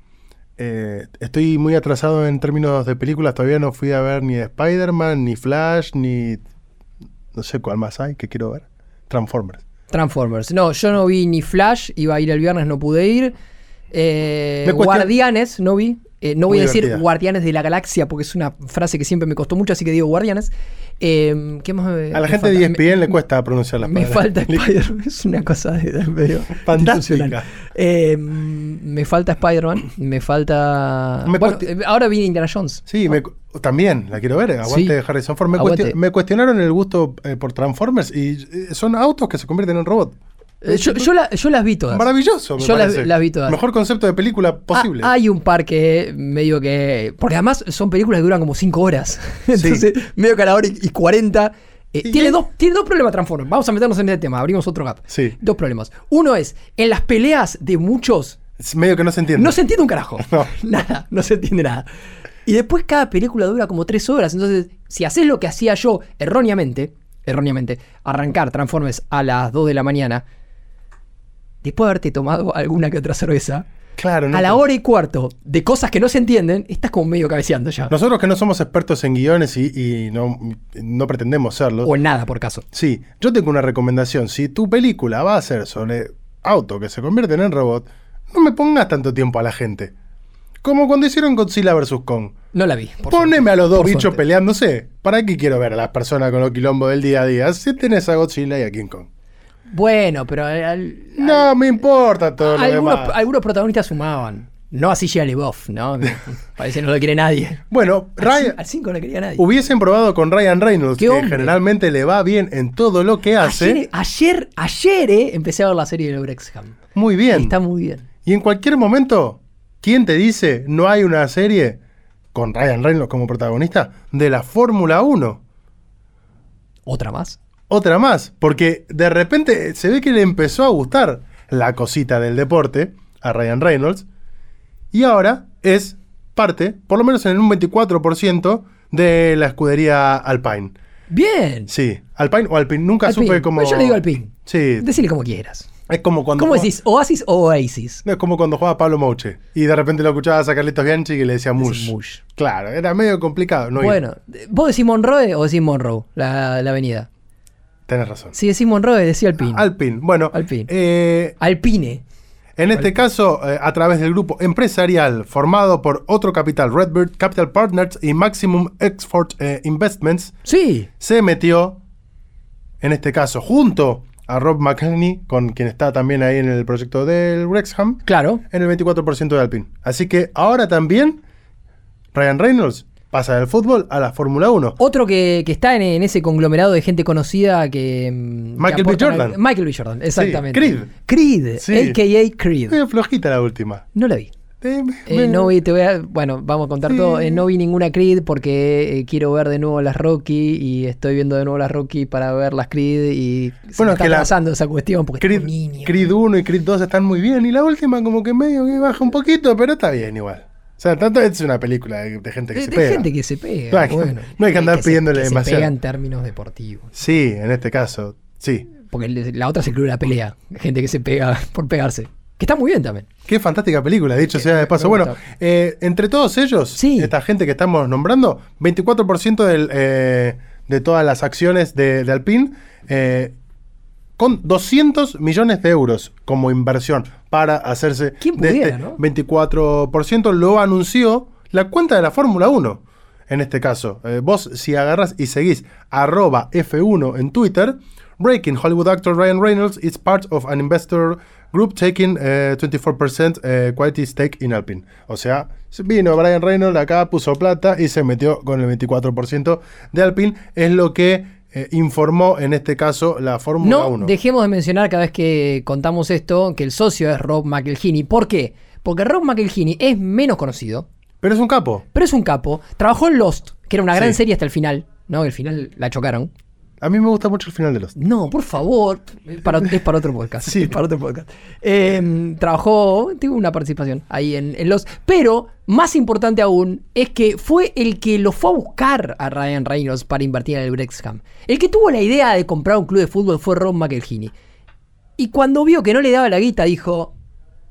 Eh, 0.59 1.07
estoy 1.21 1.59
muy 1.59 1.75
atrasado 1.75 2.27
en 2.27 2.41
términos 2.41 2.85
de 2.87 2.95
películas. 2.97 3.35
Todavía 3.35 3.59
no 3.59 3.73
fui 3.73 3.93
a 3.93 4.01
ver 4.01 4.23
ni 4.23 4.35
Spider-Man, 4.37 5.25
ni 5.25 5.35
Flash, 5.37 5.93
ni. 5.95 6.37
No 7.35 7.43
sé 7.43 7.61
cuál 7.61 7.79
más 7.79 8.01
hay 8.01 8.15
que 8.17 8.29
quiero 8.29 8.51
ver. 8.51 8.65
Transformers. 9.09 9.65
Transformers. 9.93 10.53
No, 10.53 10.73
yo 10.73 10.91
no 10.93 11.07
vi 11.07 11.27
ni 11.29 11.41
Flash, 11.43 11.91
iba 11.95 12.17
a 12.17 12.21
ir 12.21 12.31
el 12.33 12.41
viernes, 12.41 12.67
no 12.67 12.81
pude 12.81 13.07
ir. 13.07 13.35
Eh, 13.93 14.65
Me 14.67 14.73
Guardianes, 14.73 15.61
no 15.61 15.77
vi. 15.77 15.99
Eh, 16.21 16.35
no 16.37 16.47
voy 16.47 16.59
Muy 16.59 16.61
a 16.61 16.67
decir 16.67 16.83
divertida. 16.85 17.03
Guardianes 17.03 17.45
de 17.45 17.53
la 17.53 17.63
Galaxia 17.63 18.07
porque 18.07 18.23
es 18.23 18.35
una 18.37 18.53
frase 18.69 18.97
que 18.97 19.05
siempre 19.05 19.27
me 19.27 19.35
costó 19.35 19.57
mucho, 19.57 19.73
así 19.73 19.85
que 19.85 19.91
digo 19.91 20.07
Guardianes. 20.07 20.53
Eh, 21.01 21.59
¿Qué 21.65 21.73
más? 21.73 21.87
me- 21.93 22.11
A 22.15 22.21
la 22.21 22.23
me 22.23 22.29
gente 22.29 22.51
de? 22.53 22.65
ESPN 22.65 23.01
le 23.01 23.09
cuesta 23.09 23.43
pronunciar 23.43 23.81
las 23.81 23.91
Me 23.91 24.03
palabras. 24.03 24.23
falta 24.23 24.41
Spider-Man, 24.53 25.03
es 25.05 25.25
una 25.25 25.43
cosa 25.43 25.73
de, 25.73 26.07
medio 26.07 26.39
Fantástica. 26.65 27.43
Eh, 27.75 28.17
me 28.17 29.05
falta 29.05 29.33
Spider-Man, 29.33 29.83
me 29.97 30.21
falta. 30.21 31.25
Me 31.27 31.39
bueno, 31.41 31.59
eh, 31.61 31.79
ahora 31.87 32.07
viene 32.07 32.27
Indiana 32.27 32.47
Jones. 32.53 32.83
Sí, 32.87 33.09
me 33.09 33.21
también 33.61 34.07
la 34.11 34.21
quiero 34.21 34.37
ver. 34.37 34.53
Aguante 34.61 35.01
Sí. 35.01 35.05
Harrison 35.07 35.37
Ford. 35.37 35.49
Me, 35.49 35.59
Aguante. 35.59 35.85
cuestion- 35.93 35.95
me 35.95 36.11
cuestionaron 36.11 36.61
el 36.61 36.73
gusto 36.73 37.15
eh, 37.25 37.37
por 37.37 37.53
Transformers 37.53 38.11
y 38.15 38.47
eh, 38.53 38.75
son 38.75 38.95
autos 38.97 39.29
que 39.29 39.39
se 39.39 39.47
convierten 39.47 39.77
en 39.77 39.85
robots. 39.85 40.17
Eh, 40.65 40.77
yo, 40.77 40.93
yo 40.93 41.13
la- 41.13 41.29
yo 41.31 41.51
las 41.51 41.65
vi 41.65 41.77
todas. 41.77 41.99
Maravilloso, 41.99 42.57
me 42.57 42.63
Yo 42.63 42.77
las- 42.79 43.21
vi 43.21 43.31
todas. 43.33 43.51
Mejor 43.51 43.73
concepto 43.73 44.07
de 44.07 44.13
película 44.13 44.57
posible. 44.59 45.03
Ah, 45.05 45.13
hay 45.13 45.29
un 45.29 45.41
par 45.41 45.65
que 45.65 46.15
medio 46.17 46.61
que. 46.61 47.13
Porque 47.19 47.35
además 47.35 47.65
son 47.69 47.91
películas 47.91 48.19
que 48.19 48.23
duran 48.23 48.39
como 48.41 48.55
5 48.55 48.81
horas. 48.81 49.19
Entonces, 49.49 49.93
medio 50.15 50.37
que 50.37 50.43
a 50.43 50.47
la 50.47 50.55
hora 50.55 50.69
y 50.69 50.79
y 50.81 50.89
40. 50.91 51.53
eh, 51.93 52.03
¿Y 52.05 52.11
tiene, 52.13 52.31
dos, 52.31 52.47
tiene 52.57 52.75
dos 52.77 52.85
problemas 52.85 53.11
Transformers. 53.13 53.51
Vamos 53.51 53.69
a 53.69 53.73
meternos 53.73 53.99
en 53.99 54.09
este 54.09 54.19
tema. 54.21 54.39
Abrimos 54.39 54.67
otro 54.69 54.85
gap. 54.85 55.01
Sí. 55.05 55.35
Dos 55.41 55.57
problemas. 55.57 55.91
Uno 56.11 56.37
es, 56.37 56.55
en 56.77 56.91
las 56.91 57.01
peleas 57.01 57.59
de 57.61 57.77
muchos, 57.77 58.39
Es 58.57 58.77
medio 58.77 58.97
que 58.97 59.03
no 59.03 59.11
se 59.11 59.19
entiende. 59.21 59.43
no 59.45 59.51
se 59.51 59.63
entiende 59.63 59.83
un 59.83 59.89
carajo. 59.89 60.17
No. 60.31 60.47
Nada, 60.63 61.07
no 61.11 61.23
se 61.25 61.35
entiende 61.35 61.65
nada. 61.65 61.85
Y 62.47 62.53
después 62.53 62.85
cada 62.85 63.09
película 63.11 63.47
dura 63.47 63.67
como 63.67 63.85
3 63.87 64.11
horas. 64.11 64.35
Entonces, 64.35 64.69
si 64.89 65.05
haces 65.05 65.27
lo 65.27 65.39
que 65.41 65.47
hacía 65.47 65.75
yo 65.75 66.01
erróneamente, 66.19 66.95
erróneamente, 67.25 67.79
arrancar 68.05 68.51
Transformers 68.51 69.03
a 69.11 69.23
las 69.23 69.53
2 69.53 69.69
de 69.69 69.75
la 69.75 69.83
mañana, 69.83 70.25
después 71.63 71.87
de 71.87 71.91
haberte 71.91 72.11
tomado 72.11 72.55
alguna 72.55 72.91
que 72.91 72.99
otra 72.99 73.15
cerveza, 73.15 73.67
Claro, 73.95 74.29
no. 74.29 74.37
a 74.39 74.41
la 74.41 74.55
hora 74.55 74.73
y 74.73 74.79
cuarto 74.81 75.29
de 75.45 75.63
cosas 75.63 75.91
que 75.91 76.01
no 76.01 76.09
se 76.09 76.17
entienden, 76.19 76.65
estás 76.69 76.91
como 76.91 77.07
medio 77.11 77.29
cabeceando 77.29 77.71
ya. 77.71 77.89
Nosotros 77.91 78.19
que 78.19 78.27
no 78.27 78.35
somos 78.37 78.59
expertos 78.61 79.05
en 79.05 79.15
guiones 79.15 79.57
y, 79.59 79.67
y 80.07 80.11
no, 80.11 80.39
no 80.83 81.07
pretendemos 81.07 81.55
serlo. 81.57 81.85
O 81.85 81.95
en 81.95 82.03
nada, 82.03 82.25
por 82.25 82.41
caso. 82.41 82.65
Sí, 82.71 83.03
yo 83.21 83.33
tengo 83.33 83.51
una 83.51 83.61
recomendación. 83.61 84.29
Si 84.29 84.49
tu 84.49 84.69
película 84.69 85.23
va 85.23 85.37
a 85.37 85.43
ser 85.43 85.67
sobre 85.67 86.11
auto 86.43 86.81
que 86.81 86.89
se 86.89 87.03
convierten 87.03 87.41
en 87.41 87.53
robot, 87.53 87.87
no 88.35 88.41
me 88.41 88.53
pongas 88.53 88.89
tanto 88.89 89.13
tiempo 89.13 89.39
a 89.39 89.43
la 89.43 89.53
gente. 89.53 89.93
Como 90.63 90.87
cuando 90.87 91.07
hicieron 91.07 91.35
Godzilla 91.35 91.75
vs. 91.75 91.95
Kong. 92.05 92.31
No 92.53 92.67
la 92.67 92.77
vi. 92.77 92.89
Poneme 93.11 93.37
suerte. 93.37 93.51
a 93.51 93.57
los 93.57 93.71
dos 93.71 93.79
Por 93.79 93.87
bichos 93.87 94.03
suerte. 94.03 94.17
peleándose. 94.19 94.89
¿Para 95.03 95.25
qué 95.25 95.37
quiero 95.37 95.59
ver 95.59 95.73
a 95.73 95.77
las 95.77 95.89
personas 95.89 96.31
con 96.31 96.41
los 96.41 96.53
quilombos 96.53 96.91
del 96.91 97.03
día 97.03 97.23
a 97.23 97.27
día? 97.27 97.53
Si 97.53 97.75
tenés 97.75 98.09
a 98.09 98.15
Godzilla 98.15 98.59
y 98.59 98.63
a 98.63 98.71
King 98.71 98.87
Kong. 98.87 99.07
Bueno, 99.73 100.27
pero 100.27 100.45
al- 100.45 100.65
al- 100.65 100.97
No 101.19 101.55
me 101.57 101.67
importa 101.67 102.37
todo 102.37 102.59
lo 102.59 102.65
algunos, 102.65 103.01
demás. 103.01 103.11
algunos 103.17 103.41
protagonistas 103.41 103.87
sumaban. 103.87 104.51
No 104.71 104.91
así 104.91 105.07
Shia 105.07 105.25
LaBeouf, 105.27 105.69
¿no? 105.69 105.99
Parece 106.57 106.81
que 106.81 106.87
no 106.87 106.93
lo 106.93 106.99
quiere 106.99 107.15
nadie. 107.15 107.59
Bueno, 107.69 108.09
Ryan, 108.17 108.55
Al 108.57 108.65
5 108.67 108.93
no 108.93 109.01
quería 109.01 109.21
nadie. 109.21 109.37
hubiesen 109.39 109.79
probado 109.79 110.15
con 110.15 110.31
Ryan 110.31 110.61
Reynolds, 110.63 110.99
que 110.99 111.11
hombre. 111.11 111.29
generalmente 111.29 111.91
le 111.91 112.05
va 112.05 112.23
bien 112.23 112.49
en 112.53 112.73
todo 112.73 113.03
lo 113.05 113.21
que 113.21 113.37
hace. 113.37 113.71
Ayer, 113.71 113.89
ayer, 113.93 114.49
ayer, 114.57 115.11
eh, 115.11 115.31
empecé 115.35 115.63
a 115.63 115.67
ver 115.69 115.77
la 115.77 115.85
serie 115.87 116.11
de 116.13 116.19
Brexham. 116.19 116.77
Muy 116.95 117.17
bien. 117.17 117.43
Está 117.43 117.61
muy 117.61 117.83
bien. 117.83 118.01
Y 118.25 118.33
en 118.33 118.41
cualquier 118.41 118.77
momento, 118.79 119.41
¿quién 119.83 120.07
te 120.07 120.15
dice 120.15 120.65
no 120.67 120.89
hay 120.89 121.05
una 121.05 121.29
serie 121.29 121.81
con 122.33 122.55
Ryan 122.55 122.83
Reynolds 122.83 123.11
como 123.11 123.27
protagonista 123.27 123.93
de 124.13 124.31
la 124.31 124.43
Fórmula 124.43 125.03
1? 125.03 125.43
¿Otra 126.85 127.13
más? 127.13 127.39
Otra 127.69 127.99
más, 127.99 128.33
porque 128.39 128.87
de 128.89 129.11
repente 129.11 129.75
se 129.75 129.91
ve 129.91 130.01
que 130.01 130.13
le 130.13 130.23
empezó 130.23 130.65
a 130.65 130.69
gustar 130.69 131.21
la 131.49 131.75
cosita 131.75 132.21
del 132.21 132.37
deporte 132.37 132.95
a 133.21 133.33
Ryan 133.33 133.61
Reynolds 133.61 134.07
y 134.91 135.05
ahora 135.05 135.47
es 135.63 135.97
parte, 136.35 136.75
por 136.87 136.99
lo 136.99 137.05
menos 137.05 137.25
en 137.27 137.39
un 137.39 137.51
24% 137.51 138.63
de 138.91 139.37
la 139.37 139.47
escudería 139.47 140.17
Alpine. 140.17 140.73
Bien. 141.09 141.69
Sí, 141.69 142.01
Alpine 142.15 142.47
o 142.51 142.57
Alpine, 142.57 142.85
nunca 142.85 143.09
Alpine. 143.09 143.27
supe 143.27 143.43
cómo... 143.43 143.61
Pues 143.61 143.71
yo 143.71 143.77
le 143.77 143.85
digo 143.85 143.95
Alpine. 143.95 144.31
Sí, 144.45 144.81
Decile 144.81 145.09
como 145.09 145.23
quieras. 145.23 145.69
Es 145.93 146.01
como 146.01 146.25
cuando... 146.25 146.43
¿Cómo 146.43 146.55
decís? 146.55 146.83
¿Oasis 146.85 147.25
o 147.27 147.47
Oasis? 147.49 148.03
Es 148.05 148.17
como 148.17 148.37
cuando 148.37 148.57
jugaba 148.59 148.77
Pablo 148.79 148.99
Mouche 148.99 149.39
y 149.55 149.63
de 149.63 149.77
repente 149.77 150.03
lo 150.03 150.09
escuchabas 150.11 150.49
a 150.49 150.55
Carlitos 150.55 150.85
Bianchi 150.85 151.17
que 151.17 151.25
le 151.25 151.35
decía 151.35 151.53
Mush. 151.53 151.91
Mush. 151.91 152.19
Claro, 152.35 152.69
era 152.71 152.95
medio 152.95 153.21
complicado. 153.21 153.71
No 153.71 153.83
bueno, 153.83 154.15
¿vos 154.51 154.69
decís 154.69 154.85
Monroe 154.85 155.35
o 155.35 155.45
decís 155.45 155.61
Monroe, 155.61 156.05
la, 156.15 156.63
la 156.63 156.71
avenida? 156.71 157.11
Tenés 157.87 158.09
razón. 158.09 158.31
Si 158.35 158.47
decís 158.49 158.67
Monroe, 158.67 159.05
decís 159.05 159.25
Alpine. 159.25 159.53
Alpine, 159.57 159.99
bueno. 160.03 160.31
Alpine. 160.33 160.67
eh, 160.69 161.35
Alpine. 161.41 162.03
en 162.57 162.71
este 162.71 162.93
caso, 162.93 163.41
eh, 163.47 163.59
a 163.61 163.73
través 163.73 163.99
del 164.01 164.13
grupo 164.13 164.37
empresarial 164.41 165.25
formado 165.25 165.83
por 165.83 166.05
otro 166.07 166.33
capital, 166.33 166.73
Redbird 166.73 167.17
Capital 167.19 167.51
Partners 167.51 167.99
y 168.01 168.15
Maximum 168.15 168.69
Export 168.79 169.35
eh, 169.41 169.61
Investments, 169.65 170.33
Sí. 170.45 170.89
se 170.99 171.21
metió, 171.23 171.81
en 172.81 172.93
este 172.93 173.13
caso, 173.13 173.41
junto 173.41 174.05
a 174.27 174.39
Rob 174.39 174.61
McElhenney, 174.61 175.21
con 175.27 175.51
quien 175.51 175.69
está 175.69 175.93
también 175.93 176.23
ahí 176.23 176.39
en 176.39 176.49
el 176.49 176.65
proyecto 176.65 177.05
del 177.07 177.47
Wrexham, 177.47 177.99
Claro. 178.05 178.41
en 178.53 178.63
el 178.63 178.69
24% 178.79 179.29
de 179.35 179.41
Alpine. 179.41 179.67
Así 179.83 180.07
que 180.09 180.31
ahora 180.35 180.69
también 180.69 181.23
Ryan 182.15 182.39
Reynolds 182.39 182.87
pasa 183.11 183.37
del 183.37 183.47
fútbol 183.47 183.87
a 183.91 184.01
la 184.01 184.13
Fórmula 184.13 184.51
1. 184.51 184.77
Otro 184.79 185.07
que, 185.07 185.43
que 185.45 185.53
está 185.53 185.77
en, 185.77 185.83
en 185.83 186.03
ese 186.03 186.23
conglomerado 186.23 186.73
de 186.73 186.81
gente 186.83 187.05
conocida 187.05 187.63
que. 187.69 187.71
que 187.71 188.11
Michael 188.13 188.85
B. 188.85 188.97
Jordan. 188.99 189.21
al- 189.33 189.39
Michael 189.39 189.67
B. 189.67 189.73
Jordan, 189.77 190.01
exactamente. 190.03 190.59
Creed. 190.59 190.79
Creed, 191.07 191.59
Sí. 191.59 191.91
a.k.a. 191.91 192.37
Creed. 192.37 192.71
Medio 192.71 192.89
flojita 192.89 193.29
la 193.31 193.43
última. 193.43 193.87
No 193.95 194.09
la 194.09 194.17
vi. 194.17 194.31
Eh, 194.65 195.29
no 195.29 195.47
vi, 195.47 195.61
te 195.61 195.73
voy 195.73 195.81
a, 195.81 195.99
bueno, 196.01 196.41
vamos 196.43 196.67
a 196.67 196.69
contar 196.69 196.91
Sí. 196.93 196.97
todo. 196.97 197.21
Eh, 197.21 197.31
no 197.31 197.47
vi 197.47 197.59
ninguna 197.59 197.91
Creed 197.93 198.23
porque 198.23 198.99
eh, 198.99 199.05
quiero 199.05 199.33
ver 199.33 199.49
de 199.49 199.59
nuevo 199.59 199.81
las 199.83 199.97
Rocky 199.97 200.57
y 200.61 200.87
estoy 200.87 201.15
viendo 201.15 201.37
de 201.37 201.45
nuevo 201.45 201.59
las 201.59 201.71
Rocky 201.71 202.07
para 202.07 202.33
ver 202.33 202.53
las 202.55 202.69
Creed 202.69 203.13
y 203.13 203.51
se 203.71 203.77
Bueno, 203.79 203.93
es 203.93 203.97
está 203.97 204.05
que 204.05 204.09
la- 204.11 204.19
pasando 204.19 204.53
esa 204.53 204.67
cuestión 204.69 205.05
porque 205.07 205.27
Creed, 205.27 205.43
niño. 205.45 205.85
Creed 205.87 206.11
1 206.11 206.39
y 206.39 206.45
Creed 206.45 206.63
2 206.63 206.81
están 206.83 207.05
muy 207.05 207.21
bien. 207.21 207.45
Y 207.47 207.53
la 207.53 207.65
última, 207.65 208.03
como 208.03 208.23
que 208.23 208.33
medio 208.35 208.65
que 208.67 208.79
baja 208.79 209.03
un 209.03 209.11
poquito, 209.11 209.57
pero 209.57 209.73
está 209.75 209.91
bien 209.91 210.17
igual. 210.17 210.47
O 210.77 210.81
sea, 210.83 210.97
tanto 210.97 211.21
es 211.21 211.41
una 211.41 211.61
película 211.61 212.01
de, 212.01 212.19
de 212.19 212.33
gente 212.33 212.55
que 212.55 212.61
de, 212.61 212.65
se 212.65 212.71
de 212.73 212.77
pega. 212.77 212.91
gente 212.93 213.13
que 213.13 213.23
se 213.23 213.37
pega. 213.37 213.71
No 213.73 213.79
hay 213.79 213.89
que- 213.89 213.95
bueno. 213.95 214.21
no 214.39 214.47
hay 214.47 214.53
que 214.53 214.59
andar 214.59 214.79
se- 214.79 214.85
pidiéndole 214.89 215.21
que 215.23 215.29
demasiado. 215.29 215.45
Se 215.57 215.61
pega 215.61 215.67
en 215.69 215.79
términos 215.79 216.25
deportivos. 216.25 216.85
Sí, 216.91 217.35
en 217.37 217.51
este 217.53 217.71
caso, 217.71 218.17
sí. 218.39 218.69
Porque 218.91 219.09
la 219.09 219.49
otra 219.49 219.63
se 219.63 219.71
incluye 219.71 219.89
la 219.89 219.99
pelea. 219.99 220.37
Gente 220.57 220.81
que 220.83 220.89
se 220.89 220.99
pega 221.01 221.39
por 221.53 221.69
pegarse. 221.69 222.09
Que 222.43 222.45
está 222.45 222.57
muy 222.57 222.73
bien 222.73 222.83
también. 222.83 223.07
Qué 223.25 223.39
fantástica 223.39 223.81
película, 223.85 224.17
dicho 224.17 224.41
sea 224.41 224.57
de 224.57 224.67
paso. 224.67 224.89
Bueno, 224.89 225.15
eh, 225.39 225.79
entre 225.81 226.09
todos 226.09 226.37
ellos, 226.39 226.69
Sí. 226.71 226.99
esta 227.01 227.21
gente 227.21 227.45
que 227.45 227.53
estamos 227.53 227.89
nombrando, 227.89 228.41
24% 228.59 229.45
del, 229.45 229.69
eh, 229.73 230.39
de 230.67 230.81
todas 230.81 231.07
las 231.07 231.23
acciones 231.23 231.77
de, 231.77 232.03
de 232.03 232.11
Alpine, 232.11 232.51
eh, 232.89 233.33
con 234.17 234.41
200 234.43 235.21
millones 235.21 235.63
de 235.63 235.71
euros 235.71 236.13
como 236.25 236.51
inversión 236.51 237.05
para 237.31 237.55
hacerse 237.59 238.15
¿Quién 238.15 238.37
de 238.39 238.49
pudiera, 238.49 238.69
este 238.71 238.83
no? 238.83 238.97
24%, 238.99 240.33
lo 240.33 240.59
anunció 240.59 241.29
la 241.53 241.71
cuenta 241.71 241.95
de 241.95 242.03
la 242.03 242.11
Fórmula 242.11 242.49
1. 242.49 242.83
En 243.29 243.41
este 243.41 243.61
caso, 243.61 244.01
vos 244.25 244.51
si 244.55 244.75
agarras 244.75 245.15
y 245.17 245.27
seguís 245.27 245.65
arroba 245.91 246.49
F1 246.51 247.21
en 247.21 247.31
Twitter, 247.31 247.77
Breaking 248.19 248.57
Hollywood 248.61 248.89
actor 248.89 249.17
Ryan 249.17 249.41
Reynolds 249.41 249.79
is 249.81 249.97
part 249.97 250.27
of 250.31 250.45
an 250.47 250.59
investor 250.59 251.19
group 251.53 251.75
taking 251.75 252.17
eh, 252.21 252.57
24% 252.59 253.41
eh, 253.45 253.73
quality 253.75 254.07
stake 254.07 254.39
in 254.43 254.53
Alpine. 254.53 254.85
O 255.07 255.17
sea, 255.17 255.49
vino 255.85 256.17
Ryan 256.21 256.43
Reynolds 256.43 256.79
acá, 256.79 257.11
puso 257.11 257.33
plata 257.35 257.77
y 257.79 257.89
se 257.89 258.03
metió 258.05 258.41
con 258.41 258.61
el 258.61 258.79
24% 258.79 259.61
de 259.93 260.03
Alpine. 260.03 260.35
Es 260.55 260.71
lo 260.71 260.93
que 260.95 261.25
eh, 261.55 261.69
informó 261.73 262.39
en 262.39 262.55
este 262.55 262.77
caso 262.77 263.19
la 263.21 263.39
Fórmula 263.39 263.71
No 263.71 263.89
1. 263.89 264.07
dejemos 264.07 264.43
de 264.43 264.49
mencionar 264.49 264.89
cada 264.89 265.03
vez 265.03 265.13
que 265.13 265.63
contamos 265.65 266.11
esto 266.11 266.55
que 266.57 266.65
el 266.65 266.71
socio 266.73 267.11
es 267.11 267.19
Rob 267.21 267.45
McElhenney. 267.45 268.05
¿Por 268.05 268.27
qué? 268.29 268.55
Porque 268.83 269.05
Rob 269.05 269.23
McElhenney 269.23 269.77
es 269.79 269.99
menos 269.99 270.37
conocido, 270.39 270.89
Pero 271.21 271.35
es 271.35 271.41
un 271.41 271.49
capo. 271.49 271.85
pero 271.93 272.05
es 272.05 272.13
un 272.15 272.23
capo. 272.23 272.61
Trabajó 272.79 273.09
en 273.09 273.19
Lost, 273.19 273.51
que 273.69 273.77
era 273.77 273.83
una 273.83 273.95
gran 273.95 274.09
Sí. 274.11 274.15
serie 274.19 274.33
hasta 274.35 274.45
el 274.47 274.51
final. 274.51 274.87
¿no? 275.09 275.25
El 275.27 275.33
final 275.33 275.71
la 275.77 275.91
chocaron. 275.91 276.31
A 276.83 276.91
mí 276.91 276.99
me 276.99 277.09
gusta 277.09 277.29
mucho 277.29 277.49
el 277.49 277.55
final 277.55 277.73
de 277.73 277.79
los. 277.79 277.97
No, 277.97 278.29
por 278.29 278.43
favor. 278.43 279.03
Es 279.25 279.41
para, 279.41 279.59
es 279.59 279.81
para 279.81 279.99
otro 279.99 280.13
podcast. 280.13 280.49
Sí. 280.53 280.63
Es 280.63 280.69
para 280.69 280.87
otro 280.87 280.99
podcast. 280.99 281.31
Eh, 281.61 282.35
trabajó, 282.41 283.13
tuvo 283.21 283.37
una 283.37 283.53
participación 283.53 284.03
ahí 284.09 284.35
en, 284.35 284.57
en 284.59 284.69
los. 284.69 284.85
Pero, 285.07 285.47
más 285.67 285.95
importante 285.95 286.43
aún, 286.43 286.83
es 286.93 287.11
que 287.11 287.39
fue 287.39 287.73
el 287.77 288.01
que 288.01 288.19
lo 288.19 288.33
fue 288.33 288.51
a 288.51 288.55
buscar 288.55 289.17
a 289.21 289.31
Ryan 289.31 289.65
Reynolds 289.65 290.03
para 290.03 290.25
invertir 290.25 290.57
en 290.59 290.65
el 290.65 290.73
Brexham. 290.73 291.21
El 291.47 291.61
que 291.61 291.69
tuvo 291.69 291.89
la 291.89 292.01
idea 292.01 292.35
de 292.35 292.47
comprar 292.47 292.79
un 292.79 292.87
club 292.87 292.99
de 292.99 293.07
fútbol 293.07 293.39
fue 293.39 293.55
Rob 293.55 293.75
McElhenney. 293.75 294.33
Y 295.17 295.29
cuando 295.29 295.65
vio 295.65 295.85
que 295.85 295.95
no 295.95 296.01
le 296.01 296.11
daba 296.11 296.29
la 296.29 296.41
guita, 296.41 296.65
dijo: 296.65 297.15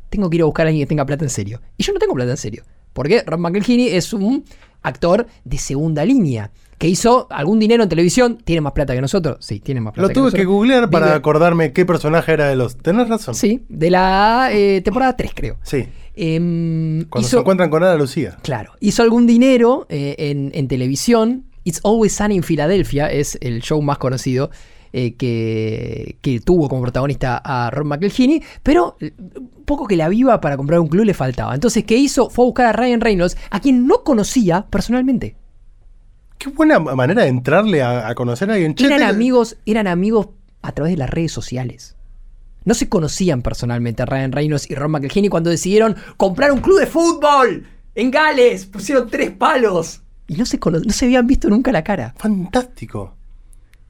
Tengo 0.09 0.29
que 0.29 0.37
ir 0.37 0.43
a 0.43 0.45
buscar 0.45 0.67
a 0.67 0.69
alguien 0.69 0.85
que 0.85 0.89
tenga 0.89 1.05
plata 1.05 1.25
en 1.25 1.29
serio. 1.29 1.59
Y 1.75 1.83
yo 1.83 1.91
no 1.91 1.99
tengo 1.99 2.13
plata 2.13 2.31
en 2.31 2.37
serio. 2.37 2.63
Porque 2.93 3.23
Rob 3.27 3.41
McElhenney 3.41 3.89
es 3.89 4.13
un 4.13 4.45
actor 4.83 5.27
de 5.43 5.57
segunda 5.57 6.05
línea. 6.05 6.49
Que 6.81 6.87
hizo 6.87 7.27
algún 7.29 7.59
dinero 7.59 7.83
en 7.83 7.89
televisión, 7.89 8.39
tiene 8.43 8.59
más 8.61 8.73
plata 8.73 8.95
que 8.95 9.01
nosotros. 9.01 9.37
Sí, 9.39 9.59
tiene 9.59 9.81
más 9.81 9.93
plata 9.93 10.07
Lo 10.07 10.13
tuve 10.13 10.31
que, 10.31 10.37
nosotros. 10.39 10.47
googlear 10.47 10.89
para 10.89 11.05
Vive- 11.05 11.15
acordarme 11.17 11.73
qué 11.73 11.85
personaje 11.85 12.31
era 12.33 12.47
de 12.47 12.55
los. 12.55 12.75
Tenés 12.75 13.07
razón. 13.07 13.35
Sí, 13.35 13.61
de 13.69 13.91
la 13.91 14.49
eh, 14.51 14.81
temporada 14.83 15.15
3, 15.15 15.31
creo. 15.35 15.57
Sí. 15.61 15.85
Em, 16.15 17.05
Cuando 17.05 17.27
hizo- 17.27 17.37
se 17.37 17.39
encuentran 17.41 17.69
con 17.69 17.83
Ana 17.83 17.95
Lucía. 17.95 18.37
Claro, 18.41 18.71
hizo 18.79 19.03
algún 19.03 19.27
dinero 19.27 19.85
eh, 19.89 20.15
en, 20.17 20.49
en 20.55 20.67
televisión. 20.67 21.45
It's 21.63 21.81
Always 21.83 22.13
Sunny 22.15 22.35
in 22.37 22.41
Philadelphia 22.43 23.11
es 23.11 23.37
el 23.41 23.61
show 23.61 23.79
más 23.83 23.99
conocido 23.99 24.49
eh, 24.91 25.13
que, 25.13 26.17
que 26.21 26.39
tuvo 26.39 26.67
como 26.67 26.81
protagonista 26.81 27.39
a 27.45 27.69
Ron 27.69 27.87
McElhenney, 27.89 28.41
pero 28.63 28.97
poco 29.65 29.85
que 29.87 29.95
la 29.95 30.09
viva 30.09 30.41
para 30.41 30.57
comprar 30.57 30.79
un 30.79 30.87
club 30.87 31.05
le 31.05 31.13
faltaba. 31.13 31.53
Entonces, 31.53 31.83
¿qué 31.85 31.95
hizo? 31.95 32.31
Fue 32.31 32.43
a 32.43 32.47
buscar 32.47 32.65
a 32.65 32.73
Ryan 32.73 33.01
Reynolds, 33.01 33.37
a 33.51 33.59
quien 33.59 33.85
no 33.85 34.03
conocía 34.03 34.65
personalmente. 34.69 35.35
Qué 36.41 36.49
buena 36.49 36.79
manera 36.79 37.21
de 37.21 37.27
entrarle 37.27 37.83
a, 37.83 38.07
a 38.07 38.15
conocer 38.15 38.49
a 38.49 38.55
alguien. 38.55 38.73
Eran 38.79 39.03
amigos, 39.03 39.57
eran 39.67 39.85
amigos 39.85 40.29
a 40.63 40.71
través 40.71 40.93
de 40.93 40.97
las 40.97 41.07
redes 41.07 41.31
sociales. 41.31 41.95
No 42.65 42.73
se 42.73 42.89
conocían 42.89 43.43
personalmente 43.43 44.03
Ryan 44.07 44.31
Reynolds 44.31 44.67
y 44.67 44.73
Ron 44.73 44.89
McElhenney 44.89 45.29
cuando 45.29 45.51
decidieron 45.51 45.95
comprar 46.17 46.51
un 46.51 46.61
club 46.61 46.79
de 46.79 46.87
fútbol 46.87 47.67
en 47.93 48.09
Gales. 48.09 48.65
Pusieron 48.65 49.07
tres 49.07 49.29
palos. 49.29 50.01
Y 50.27 50.33
no 50.33 50.47
se, 50.47 50.57
no 50.57 50.91
se 50.91 51.05
habían 51.05 51.27
visto 51.27 51.47
nunca 51.47 51.71
la 51.71 51.83
cara. 51.83 52.15
Fantástico. 52.17 53.13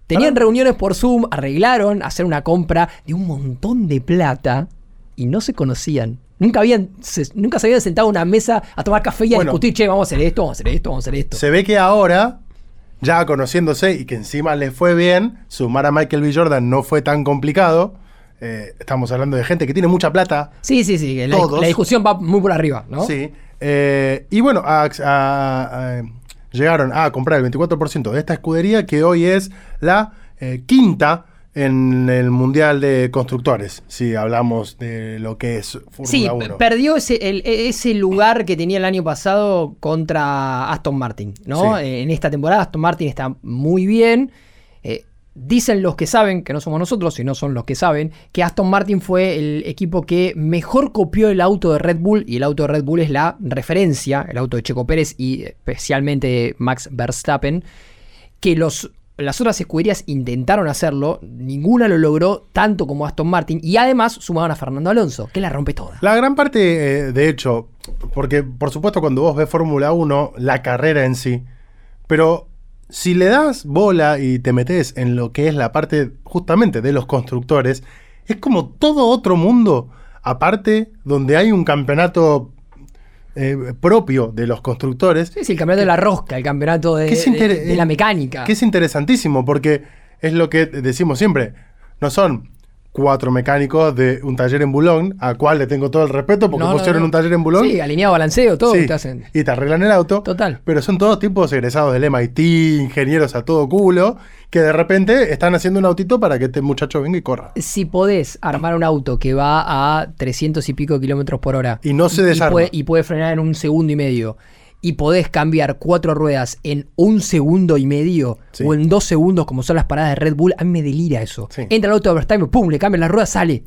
Tenían 0.08 0.36
reuniones 0.36 0.74
por 0.74 0.94
Zoom, 0.94 1.28
arreglaron 1.32 2.04
hacer 2.04 2.26
una 2.26 2.44
compra 2.44 2.90
de 3.06 3.14
un 3.14 3.28
montón 3.28 3.88
de 3.88 4.02
plata 4.02 4.68
y 5.16 5.26
no 5.26 5.42
se 5.42 5.54
conocían. 5.54 6.20
Nunca, 6.40 6.60
habían, 6.62 6.90
se, 7.02 7.24
nunca 7.36 7.60
se 7.60 7.68
habían 7.68 7.82
sentado 7.82 8.08
a 8.08 8.10
una 8.10 8.26
mesa 8.26 8.64
a 8.76 8.84
tomar 8.84 9.02
café 9.04 9.26
y 9.28 9.34
a 9.34 9.38
Bueno. 9.38 9.52
discutir, 9.52 9.74
che, 9.74 9.88
vamos 9.88 10.08
a 10.12 10.16
hacer 10.16 10.26
esto, 10.26 10.42
vamos 10.44 10.58
a 10.58 10.62
hacer 10.62 10.68
esto, 10.74 10.90
vamos 10.90 11.06
a 11.06 11.10
hacer 11.10 11.20
esto. 11.20 11.38
Se 11.38 11.50
ve 11.52 11.64
que 11.64 11.78
ahora, 11.78 12.40
ya 13.02 13.26
conociéndose 13.26 13.94
y 13.94 14.06
que 14.06 14.16
encima 14.16 14.56
le 14.56 14.72
fue 14.72 14.96
bien, 14.96 15.38
sumar 15.48 15.86
a 15.86 15.92
Michael 15.92 16.24
B. 16.24 16.34
Jordan 16.34 16.70
no 16.70 16.82
fue 16.84 17.02
tan 17.02 17.24
complicado. 17.24 17.94
Eh, 18.40 18.74
estamos 18.80 19.12
hablando 19.12 19.38
de 19.38 19.44
gente 19.44 19.68
que 19.68 19.74
tiene 19.74 19.88
mucha 19.88 20.12
plata. 20.12 20.52
Sí, 20.62 20.84
sí, 20.84 20.98
sí, 20.98 21.16
la, 21.28 21.38
la 21.62 21.68
discusión 21.68 22.04
va 22.06 22.16
muy 22.16 22.42
por 22.42 22.52
arriba, 22.52 22.86
¿no? 22.90 23.06
Sí. 23.06 23.32
Eh, 23.60 24.26
y 24.32 24.42
bueno, 24.42 24.64
a- 24.66 24.86
a- 24.86 24.90
a- 26.00 26.02
llegaron 26.52 26.92
a 26.92 27.12
comprar 27.12 27.38
el 27.40 27.44
24% 27.52 28.12
de 28.12 28.18
esta 28.20 28.34
escudería 28.34 28.86
que 28.88 29.04
hoy 29.04 29.26
es 29.26 29.52
la 29.80 30.14
eh, 30.40 30.64
quinta 30.66 31.26
en 31.54 32.10
el 32.10 32.32
Mundial 32.32 32.80
de 32.80 33.10
Constructores, 33.12 33.84
si 33.88 34.16
hablamos 34.16 34.78
de 34.78 35.20
lo 35.20 35.38
que 35.38 35.58
es 35.58 35.72
Fórmula 35.92 36.10
Sí, 36.10 36.28
1. 36.32 36.58
perdió 36.58 36.96
ese, 36.96 37.16
el- 37.30 37.42
ese 37.46 37.94
lugar 37.94 38.46
que 38.46 38.56
tenía 38.56 38.78
el 38.78 38.86
año 38.86 39.04
pasado 39.04 39.76
contra 39.82 40.72
Aston 40.72 40.98
Martin, 40.98 41.34
¿no? 41.46 41.78
Sí. 41.78 41.84
Eh, 41.84 42.02
En 42.04 42.10
esta 42.12 42.30
temporada 42.32 42.62
Aston 42.62 42.82
Martin 42.82 43.10
está 43.10 43.36
muy 43.42 43.86
bien. 43.86 44.32
Eh, 44.84 45.04
dicen 45.36 45.82
los 45.82 45.96
que 45.96 46.08
saben, 46.08 46.44
que 46.44 46.54
no 46.54 46.60
somos 46.62 46.80
nosotros, 46.80 47.14
sino 47.16 47.36
son 47.36 47.54
los 47.54 47.64
que 47.66 47.76
saben, 47.76 48.12
que 48.32 48.44
Aston 48.44 48.70
Martin 48.70 49.02
fue 49.02 49.38
el 49.38 49.64
equipo 49.66 50.02
que 50.04 50.34
mejor 50.36 50.92
copió 50.94 51.30
el 51.30 51.40
auto 51.42 51.74
de 51.74 51.80
Red 51.80 51.98
Bull, 52.00 52.24
y 52.28 52.38
el 52.38 52.44
auto 52.44 52.64
de 52.64 52.68
Red 52.68 52.84
Bull 52.84 53.00
es 53.02 53.10
la 53.10 53.38
referencia, 53.42 54.26
el 54.30 54.38
auto 54.38 54.58
de 54.58 54.64
Checo 54.64 54.86
Pérez 54.88 55.16
y 55.18 55.44
especialmente 55.44 56.56
Max 56.60 56.90
Verstappen, 56.92 57.64
que 58.40 58.56
los, 58.56 58.92
las 59.22 59.40
otras 59.42 59.60
escuderías 59.60 60.04
intentaron 60.08 60.68
hacerlo, 60.68 61.20
ninguna 61.22 61.88
lo 61.88 61.98
logró 61.98 62.48
tanto 62.52 62.88
como 62.88 63.06
Aston 63.06 63.28
Martin, 63.28 63.60
y 63.64 63.78
además 63.78 64.14
sumaron 64.14 64.52
a 64.52 64.56
Fernando 64.56 64.90
Alonso, 64.90 65.30
que 65.32 65.42
la 65.42 65.50
rompe 65.50 65.74
toda. 65.74 65.98
La 66.02 66.16
gran 66.16 66.36
parte, 66.36 67.00
eh, 67.00 67.12
de 67.12 67.30
hecho, 67.30 67.70
porque 68.14 68.44
por 68.44 68.72
supuesto 68.72 69.02
cuando 69.02 69.22
vos 69.22 69.36
ves 69.36 69.50
Fórmula 69.50 69.92
1, 69.92 70.34
la 70.38 70.62
carrera 70.62 71.06
en 71.06 71.16
sí, 71.16 71.44
pero 72.08 72.48
si 72.90 73.14
le 73.14 73.26
das 73.26 73.66
bola 73.66 74.20
y 74.20 74.40
te 74.40 74.54
metes 74.54 74.96
en 74.98 75.16
lo 75.16 75.32
que 75.32 75.48
es 75.48 75.56
la 75.56 75.72
parte 75.72 76.12
justamente 76.24 76.82
de 76.82 76.92
los 76.92 77.06
constructores, 77.06 77.84
es 78.26 78.36
como 78.38 78.70
todo 78.70 79.08
otro 79.08 79.36
mundo, 79.36 79.90
aparte 80.22 80.92
donde 81.04 81.38
hay 81.38 81.52
un 81.52 81.64
campeonato 81.64 82.52
eh, 83.36 83.74
propio 83.80 84.28
de 84.28 84.46
los 84.48 84.62
constructores, 84.62 85.30
Sí, 85.30 85.46
sí, 85.46 85.54
el 85.54 85.58
campeonato 85.58 85.82
de 85.82 85.86
la 85.86 85.98
rosca, 85.98 86.38
el 86.38 86.44
campeonato 86.44 86.96
de, 86.98 87.74
la 87.76 87.86
mecánica. 87.86 88.44
Que 88.44 88.54
es 88.54 88.62
interesantísimo 88.62 89.46
porque 89.46 89.84
es 90.20 90.34
lo 90.34 90.50
que 90.50 90.66
decimos 90.66 91.18
siempre. 91.18 91.54
No 92.00 92.10
son 92.10 92.50
cuatro 92.92 93.32
mecánicos 93.32 93.96
de 93.96 94.20
un 94.24 94.36
taller 94.36 94.62
en 94.62 94.72
Boulogne, 94.72 95.14
a 95.20 95.36
cual 95.36 95.60
le 95.60 95.68
tengo 95.68 95.90
todo 95.90 96.04
el 96.04 96.10
respeto 96.10 96.50
porque 96.52 96.66
No, 96.66 96.74
pusieron 96.74 97.00
no. 97.02 97.06
un 97.06 97.12
taller 97.12 97.32
en 97.34 97.44
Boulogne. 97.44 97.70
Sí, 97.72 97.80
alineado 97.80 98.12
balanceo, 98.12 98.58
todo 98.58 98.74
Sí, 98.76 98.86
te 98.86 98.94
hacen. 98.94 99.24
Y 99.34 99.44
te 99.44 99.52
arreglan 99.52 99.82
el 99.84 99.92
auto. 99.92 100.22
Total. 100.22 100.60
Pero 100.66 100.82
son 100.82 100.98
todos 100.98 101.18
tipos 101.20 101.52
egresados 101.54 101.94
del 101.94 102.10
MIT, 102.12 102.40
ingenieros 102.40 103.34
a 103.36 103.46
todo 103.46 103.68
culo, 103.70 104.18
que 104.50 104.60
de 104.60 104.74
repente 104.74 105.32
están 105.32 105.56
haciendo 105.56 105.80
un 105.80 105.86
autito 105.86 106.20
para 106.20 106.38
que 106.38 106.46
este 106.46 106.62
muchacho 106.62 107.02
venga 107.02 107.18
y 107.18 107.22
corra. 107.22 107.54
Si 107.56 107.86
podés 107.86 108.38
armar 108.42 108.76
un 108.76 108.84
auto 108.84 109.18
que 109.20 109.34
va 109.34 110.02
a 110.02 110.12
300 110.18 110.68
y 110.68 110.74
pico 110.74 111.00
kilómetros 111.00 111.40
por 111.40 111.56
hora 111.56 111.80
Y 111.84 111.94
no 111.94 112.10
se 112.10 112.22
y 112.22 112.26
desarma. 112.26 112.52
puede, 112.52 112.70
y 112.74 112.84
puede 112.84 113.04
frenar 113.04 113.32
en 113.34 113.40
un 113.40 113.56
segundo 113.56 113.94
y 113.94 113.96
medio 113.96 114.36
y 114.82 114.94
podés 114.94 115.30
cambiar 115.30 115.78
cuatro 115.78 116.14
ruedas 116.16 116.58
en 116.64 116.88
un 116.96 117.22
segundo 117.22 117.78
y 117.78 117.86
medio 117.86 118.40
Sí. 118.52 118.64
o 118.66 118.74
en 118.74 118.90
dos 118.90 119.04
segundos 119.04 119.46
como 119.46 119.62
son 119.64 119.76
las 119.76 119.86
paradas 119.86 120.12
de 120.12 120.16
Red 120.16 120.36
Bull, 120.36 120.54
a 120.58 120.64
mí 120.64 120.72
me 120.72 120.82
delira 120.82 121.22
eso. 121.22 121.48
Sí. 121.52 121.64
Entra 121.70 121.90
el 121.90 121.94
auto 121.94 122.10
de 122.10 122.16
Verstappen, 122.16 122.48
pum, 122.50 122.70
le 122.70 122.80
cambia 122.80 123.00
la 123.00 123.08
rueda, 123.08 123.26
sale. 123.26 123.64